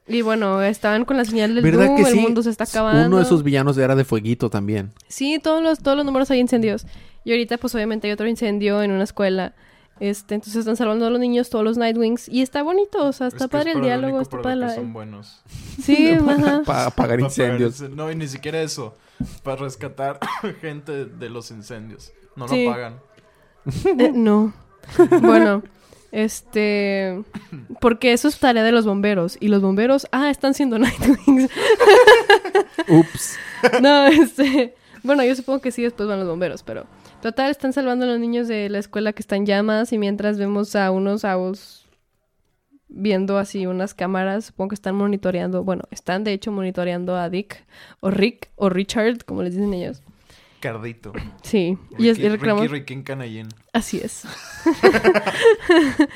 Y 0.07 0.21
bueno, 0.21 0.61
estaban 0.61 1.03
con 1.05 1.17
la 1.17 1.25
señal 1.25 1.53
del 1.55 1.63
¿Verdad 1.63 1.87
Doom, 1.87 1.95
que 1.97 2.03
el 2.03 2.13
sí? 2.13 2.19
mundo 2.19 2.41
se 2.41 2.49
está 2.49 2.63
acabando. 2.63 3.07
Uno 3.07 3.17
de 3.17 3.23
esos 3.23 3.43
villanos 3.43 3.77
era 3.77 3.95
de 3.95 4.05
fueguito 4.05 4.49
también. 4.49 4.91
Sí, 5.07 5.39
todos 5.43 5.61
los, 5.61 5.79
todos 5.79 5.97
los 5.97 6.05
números 6.05 6.31
hay 6.31 6.39
incendios. 6.39 6.85
Y 7.25 7.31
ahorita, 7.31 7.57
pues 7.57 7.75
obviamente 7.75 8.07
hay 8.07 8.13
otro 8.13 8.27
incendio 8.27 8.81
en 8.83 8.91
una 8.91 9.03
escuela. 9.03 9.53
Este, 9.99 10.35
entonces 10.35 10.59
están 10.59 10.75
salvando 10.77 11.07
a 11.07 11.09
los 11.09 11.19
niños, 11.19 11.49
todos 11.49 11.65
los 11.65 11.77
Nightwings. 11.77 12.29
Y 12.29 12.41
está 12.41 12.63
bonito, 12.63 13.03
o 13.05 13.11
sea, 13.11 13.27
está 13.27 13.45
Es 13.45 13.49
que 13.49 13.57
padre 13.57 13.71
es 13.71 13.75
el 13.77 13.81
diálogo, 13.81 14.21
está 14.21 14.31
para 14.37 14.43
padre 14.43 14.55
la... 14.57 14.75
son 14.75 14.93
buenos. 14.93 15.41
Sí. 15.81 16.15
Para 16.65 16.85
apagar 16.87 17.19
incendios. 17.19 17.81
Para 17.81 17.93
No, 17.95 18.09
y 18.11 18.15
ni 18.15 18.27
siquiera 18.27 18.61
eso. 18.61 18.95
Para 19.43 19.57
rescatar 19.57 20.19
gente 20.61 21.05
de 21.05 21.29
los 21.29 21.51
incendios. 21.51 22.13
No 22.35 22.47
Sí. 22.47 22.63
lo 22.65 22.71
pagan. 22.71 22.99
Eh, 23.99 24.11
no. 24.13 24.53
Bueno, 25.21 25.63
este... 26.11 27.21
Porque 27.81 28.13
eso 28.13 28.27
es 28.27 28.39
tarea 28.39 28.63
de 28.63 28.71
los 28.71 28.85
bomberos. 28.85 29.37
Y 29.39 29.47
los 29.47 29.61
bomberos, 29.61 30.07
ah, 30.11 30.29
están 30.29 30.53
siendo 30.53 30.79
Nightwings. 30.79 31.49
Ups. 32.87 33.37
no, 33.81 34.07
este... 34.07 34.75
Bueno, 35.03 35.23
yo 35.23 35.35
supongo 35.35 35.61
que 35.61 35.71
sí, 35.71 35.83
después 35.83 36.07
van 36.07 36.19
los 36.19 36.27
bomberos, 36.27 36.63
pero... 36.63 36.85
Total, 37.21 37.49
están 37.49 37.73
salvando 37.73 38.05
a 38.05 38.09
los 38.09 38.19
niños 38.19 38.47
de 38.47 38.69
la 38.69 38.77
escuela 38.77 39.11
que 39.13 39.21
están 39.21 39.45
llamas 39.45 39.91
y 39.91 39.97
mientras 39.97 40.37
vemos 40.37 40.75
a 40.75 40.91
unos 40.91 41.23
owls 41.23 41.87
viendo 42.89 43.37
así 43.37 43.65
unas 43.67 43.93
cámaras, 43.93 44.45
supongo 44.45 44.69
que 44.69 44.75
están 44.75 44.95
monitoreando, 44.95 45.63
bueno, 45.63 45.83
están 45.91 46.23
de 46.23 46.33
hecho 46.33 46.51
monitoreando 46.51 47.15
a 47.15 47.29
Dick 47.29 47.65
o 47.99 48.09
Rick 48.09 48.49
o 48.55 48.69
Richard, 48.69 49.23
como 49.25 49.43
les 49.43 49.55
dicen 49.55 49.73
ellos. 49.73 50.01
Cardito. 50.59 51.13
Sí, 51.43 51.77
y, 51.97 52.09
es, 52.09 52.17
y 52.17 52.29
Ricky, 52.29 52.45
Ricky, 52.45 52.67
Ricky 52.67 53.03
Canallín. 53.03 53.47
así 53.73 53.99
es. 54.03 54.23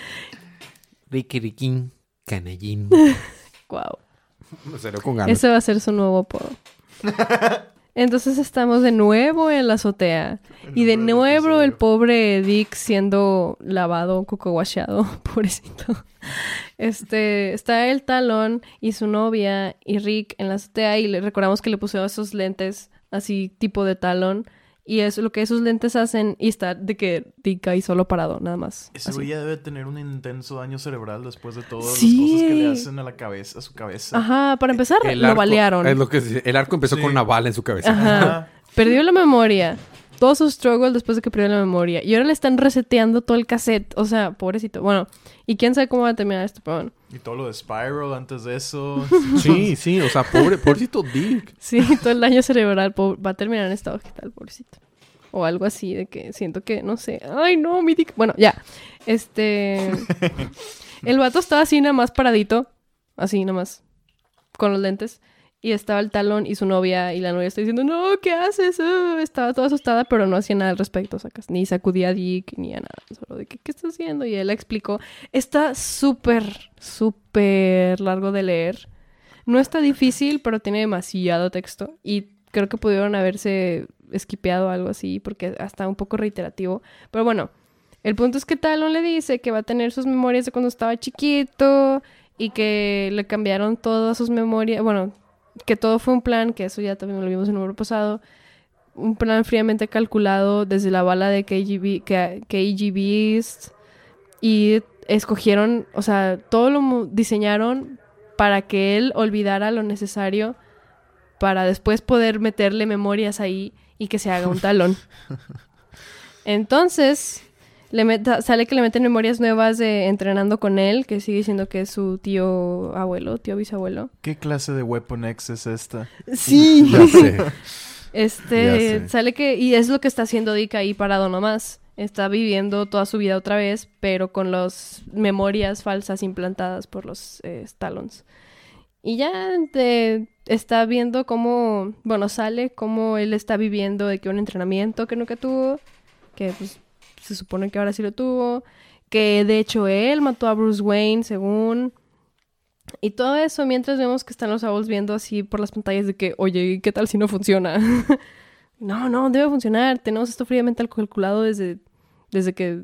Ricky 1.09 1.39
Riquín. 1.39 1.91
Canallín. 2.25 2.89
Wow. 3.69 3.99
Con 5.01 5.15
ganas. 5.15 5.37
Ese 5.37 5.47
va 5.47 5.55
a 5.55 5.61
ser 5.61 5.79
su 5.79 5.93
nuevo 5.93 6.17
apodo. 6.17 6.49
Entonces 7.95 8.37
estamos 8.37 8.81
de 8.81 8.91
nuevo 8.91 9.49
en 9.49 9.67
la 9.67 9.75
azotea. 9.75 10.41
Y 10.75 10.83
de 10.83 10.97
nuevo 10.97 11.61
el 11.61 11.71
pobre 11.71 12.41
Dick 12.41 12.75
siendo 12.75 13.57
lavado, 13.61 14.25
cocoguachado, 14.25 15.07
pobrecito. 15.23 16.03
Este, 16.77 17.53
está 17.53 17.87
el 17.87 18.03
talón 18.03 18.61
y 18.81 18.91
su 18.91 19.07
novia 19.07 19.77
y 19.85 19.99
Rick 19.99 20.35
en 20.37 20.49
la 20.49 20.55
azotea 20.55 20.99
y 20.99 21.07
le 21.07 21.21
recordamos 21.21 21.61
que 21.61 21.69
le 21.69 21.77
puso 21.77 22.03
esos 22.03 22.33
lentes 22.33 22.91
así 23.11 23.53
tipo 23.59 23.83
de 23.85 23.95
talón 23.95 24.45
Y 24.83 25.01
es 25.01 25.17
lo 25.19 25.31
que 25.31 25.43
esos 25.43 25.61
lentes 25.61 25.95
hacen 25.95 26.35
y 26.39 26.49
está 26.49 26.73
de 26.73 26.97
que 26.97 27.33
Dick 27.43 27.67
ahí 27.67 27.81
solo 27.83 28.07
parado, 28.07 28.39
nada 28.41 28.57
más. 28.57 28.89
Ese 28.95 29.11
güey 29.11 29.27
ya 29.27 29.39
debe 29.39 29.55
tener 29.57 29.85
un 29.85 29.99
intenso 29.99 30.55
daño 30.55 30.79
cerebral 30.79 31.23
después 31.23 31.53
de 31.55 31.61
todas 31.61 31.93
Sí. 31.93 32.17
las 32.17 32.31
cosas 32.31 32.47
que 32.47 32.53
le 32.55 32.71
hacen 32.71 32.99
a 32.99 33.03
la 33.03 33.15
cabeza, 33.15 33.59
a 33.59 33.61
su 33.61 33.73
cabeza. 33.75 34.17
Ajá, 34.17 34.57
para 34.59 34.73
empezar, 34.73 34.97
El 35.03 35.21
lo 35.21 35.27
arco- 35.29 35.37
balearon. 35.37 35.85
Es 35.85 35.95
lo 35.97 36.09
que 36.09 36.41
el 36.43 36.55
arco 36.55 36.75
empezó 36.75 36.95
Sí. 36.95 37.01
con 37.03 37.11
una 37.11 37.21
bala 37.23 37.47
en 37.47 37.53
su 37.53 37.61
cabeza. 37.61 37.91
Ajá. 37.91 38.17
Ajá. 38.17 38.47
Perdió 38.75 39.03
la 39.03 39.11
memoria. 39.11 39.77
Todo 40.19 40.33
su 40.35 40.49
struggle 40.49 40.91
después 40.91 41.15
de 41.15 41.21
que 41.21 41.29
perdió 41.31 41.49
la 41.49 41.59
memoria. 41.59 42.03
Y 42.03 42.13
ahora 42.15 42.25
le 42.25 42.33
están 42.33 42.57
reseteando 42.57 43.21
todo 43.21 43.37
el 43.37 43.45
cassette. 43.45 43.93
O 43.97 44.05
sea, 44.05 44.31
pobrecito. 44.31 44.81
Bueno, 44.81 45.07
y 45.45 45.57
quién 45.57 45.75
sabe 45.75 45.87
cómo 45.89 46.03
va 46.03 46.09
a 46.09 46.15
terminar 46.15 46.43
esto, 46.43 46.59
pero 46.63 46.77
bueno. 46.77 46.91
Y 47.13 47.19
todo 47.19 47.35
lo 47.35 47.47
de 47.47 47.53
Spiral 47.53 48.13
antes 48.13 48.43
de 48.43 48.55
eso. 48.55 49.05
Sí, 49.37 49.75
sí, 49.77 49.99
o 49.99 50.09
sea, 50.09 50.23
pobre, 50.23 50.57
pobrecito 50.57 51.03
Dick. 51.03 51.53
Sí, 51.59 51.81
todo 51.97 52.11
el 52.11 52.21
daño 52.21 52.41
cerebral 52.41 52.93
va 52.97 53.31
a 53.31 53.33
terminar 53.33 53.65
en 53.65 53.73
estado 53.73 53.97
vegetal, 53.97 54.31
pobrecito. 54.31 54.77
O 55.31 55.45
algo 55.45 55.65
así, 55.65 55.93
de 55.93 56.07
que 56.07 56.33
siento 56.33 56.63
que, 56.63 56.83
no 56.83 56.97
sé. 56.97 57.21
Ay, 57.37 57.57
no, 57.57 57.81
mi 57.81 57.95
dick. 57.95 58.13
Bueno, 58.15 58.33
ya. 58.37 58.61
Este. 59.05 59.91
El 61.03 61.17
vato 61.17 61.39
estaba 61.39 61.61
así 61.61 61.79
nada 61.81 61.93
más 61.93 62.11
paradito. 62.11 62.67
Así 63.15 63.43
nada 63.43 63.53
más. 63.53 63.83
Con 64.57 64.71
los 64.71 64.81
lentes. 64.81 65.21
Y 65.63 65.73
estaba 65.73 65.99
el 65.99 66.09
talón 66.09 66.47
y 66.47 66.55
su 66.55 66.65
novia. 66.65 67.13
Y 67.13 67.19
la 67.19 67.33
novia 67.33 67.47
está 67.47 67.61
diciendo, 67.61 67.83
no, 67.83 68.19
¿qué 68.21 68.33
haces? 68.33 68.79
Ah", 68.79 69.17
estaba 69.21 69.53
toda 69.53 69.67
asustada, 69.67 70.05
pero 70.05 70.25
no 70.25 70.35
hacía 70.35 70.55
nada 70.55 70.71
al 70.71 70.77
respecto, 70.77 71.19
sacas. 71.19 71.49
Ni 71.51 71.65
sacudía 71.65 72.09
a 72.09 72.13
Dick, 72.13 72.53
ni 72.57 72.73
a 72.73 72.77
nada. 72.77 72.95
Solo 73.11 73.37
de 73.37 73.45
que, 73.45 73.59
¿qué 73.59 73.71
estás 73.71 73.93
haciendo? 73.93 74.25
Y 74.25 74.33
él 74.33 74.49
explicó. 74.49 74.99
Está 75.31 75.75
súper, 75.75 76.71
súper 76.79 78.01
largo 78.01 78.31
de 78.31 78.43
leer. 78.43 78.89
No 79.45 79.59
está 79.59 79.81
difícil, 79.81 80.41
pero 80.41 80.59
tiene 80.59 80.79
demasiado 80.79 81.51
texto. 81.51 81.95
Y 82.03 82.29
creo 82.51 82.67
que 82.67 82.77
pudieron 82.77 83.13
haberse 83.13 83.85
esquipeado 84.11 84.69
algo 84.69 84.89
así, 84.89 85.19
porque 85.19 85.55
está 85.59 85.87
un 85.87 85.95
poco 85.95 86.17
reiterativo. 86.17 86.81
Pero 87.11 87.23
bueno, 87.23 87.51
el 88.03 88.15
punto 88.15 88.37
es 88.37 88.45
que 88.45 88.55
Talon 88.55 88.93
le 88.93 89.01
dice 89.01 89.39
que 89.39 89.51
va 89.51 89.59
a 89.59 89.63
tener 89.63 89.91
sus 89.91 90.05
memorias 90.05 90.45
de 90.45 90.51
cuando 90.51 90.67
estaba 90.67 90.97
chiquito 90.97 92.01
y 92.37 92.49
que 92.49 93.09
le 93.13 93.25
cambiaron 93.25 93.77
todas 93.77 94.17
sus 94.17 94.29
memorias. 94.29 94.81
Bueno, 94.83 95.13
que 95.65 95.75
todo 95.75 95.99
fue 95.99 96.13
un 96.13 96.21
plan, 96.21 96.53
que 96.53 96.65
eso 96.65 96.81
ya 96.81 96.95
también 96.95 97.21
lo 97.21 97.27
vimos 97.27 97.47
en 97.47 97.55
el 97.55 97.55
número 97.55 97.75
pasado. 97.75 98.21
Un 98.95 99.15
plan 99.15 99.45
fríamente 99.45 99.87
calculado 99.87 100.65
desde 100.65 100.91
la 100.91 101.03
bala 101.03 101.29
de 101.29 101.43
KGB. 101.43 102.03
Y 104.41 104.81
escogieron, 105.07 105.87
o 105.93 106.01
sea, 106.01 106.37
todo 106.49 106.69
lo 106.69 107.05
diseñaron 107.05 107.99
para 108.37 108.63
que 108.63 108.97
él 108.97 109.11
olvidara 109.15 109.71
lo 109.71 109.83
necesario 109.83 110.55
para 111.39 111.63
después 111.63 112.01
poder 112.01 112.39
meterle 112.39 112.85
memorias 112.85 113.39
ahí 113.39 113.73
y 113.97 114.07
que 114.07 114.19
se 114.19 114.31
haga 114.31 114.47
un 114.47 114.59
talón. 114.61 114.97
Entonces, 116.45 117.43
le 117.91 118.05
meta- 118.05 118.41
sale 118.41 118.65
que 118.65 118.75
le 118.75 118.81
meten 118.81 119.03
memorias 119.03 119.39
nuevas 119.39 119.77
de 119.77 120.07
entrenando 120.07 120.59
con 120.59 120.79
él, 120.79 121.05
que 121.05 121.19
sigue 121.19 121.37
diciendo 121.39 121.67
que 121.69 121.81
es 121.81 121.89
su 121.91 122.17
tío 122.17 122.95
abuelo, 122.95 123.37
tío 123.37 123.55
bisabuelo. 123.55 124.09
¿Qué 124.21 124.35
clase 124.37 124.71
de 124.71 124.83
Weapon 124.83 125.25
X 125.25 125.49
es 125.51 125.67
esta? 125.67 126.09
Sí. 126.33 126.85
Ya 126.91 127.07
sé. 127.07 127.37
Este, 128.13 128.65
Ya 128.65 128.75
sé. 129.03 129.09
sale 129.09 129.33
que, 129.33 129.55
y 129.55 129.75
es 129.75 129.87
lo 129.87 130.01
que 130.01 130.07
está 130.07 130.23
haciendo 130.23 130.53
Dick 130.53 130.75
ahí 130.75 130.93
parado 130.93 131.29
nomás. 131.29 131.79
Está 131.97 132.27
viviendo 132.29 132.87
toda 132.87 133.05
su 133.05 133.17
vida 133.17 133.37
otra 133.37 133.57
vez, 133.57 133.87
pero 133.99 134.31
con 134.31 134.51
las 134.51 135.03
memorias 135.13 135.83
falsas 135.83 136.23
implantadas 136.23 136.87
por 136.87 137.05
los 137.05 137.41
eh, 137.43 137.63
Stallons. 137.65 138.25
Y 139.03 139.17
ya 139.17 139.31
te- 139.73 140.27
está 140.45 140.85
viendo 140.85 141.25
cómo, 141.25 141.93
bueno, 142.03 142.29
sale 142.29 142.69
cómo 142.71 143.17
él 143.17 143.33
está 143.33 143.57
viviendo 143.57 144.07
de 144.07 144.19
que 144.19 144.29
un 144.29 144.39
entrenamiento 144.39 145.07
que 145.07 145.15
nunca 145.15 145.35
tuvo, 145.35 145.79
que 146.35 146.53
pues 146.57 146.79
se 147.21 147.35
supone 147.35 147.69
que 147.69 147.79
ahora 147.79 147.93
sí 147.93 148.01
lo 148.01 148.11
tuvo, 148.11 148.63
que 149.09 149.45
de 149.45 149.59
hecho 149.59 149.87
él 149.87 150.21
mató 150.21 150.47
a 150.47 150.53
Bruce 150.53 150.81
Wayne, 150.81 151.23
según... 151.23 151.93
Y 152.99 153.11
todo 153.11 153.35
eso 153.37 153.65
mientras 153.65 153.97
vemos 153.97 154.23
que 154.23 154.33
están 154.33 154.49
los 154.49 154.63
owls 154.63 154.87
viendo 154.87 155.13
así 155.13 155.43
por 155.43 155.59
las 155.59 155.71
pantallas 155.71 156.07
de 156.07 156.15
que, 156.15 156.33
oye, 156.37 156.81
¿qué 156.81 156.91
tal 156.91 157.07
si 157.07 157.17
no 157.17 157.27
funciona? 157.27 157.77
no, 158.79 159.07
no, 159.07 159.29
debe 159.29 159.47
funcionar. 159.47 159.99
Tenemos 159.99 160.29
esto 160.29 160.45
fríamente 160.45 160.85
calculado 160.89 161.43
desde, 161.43 161.79
desde 162.31 162.53
que 162.53 162.83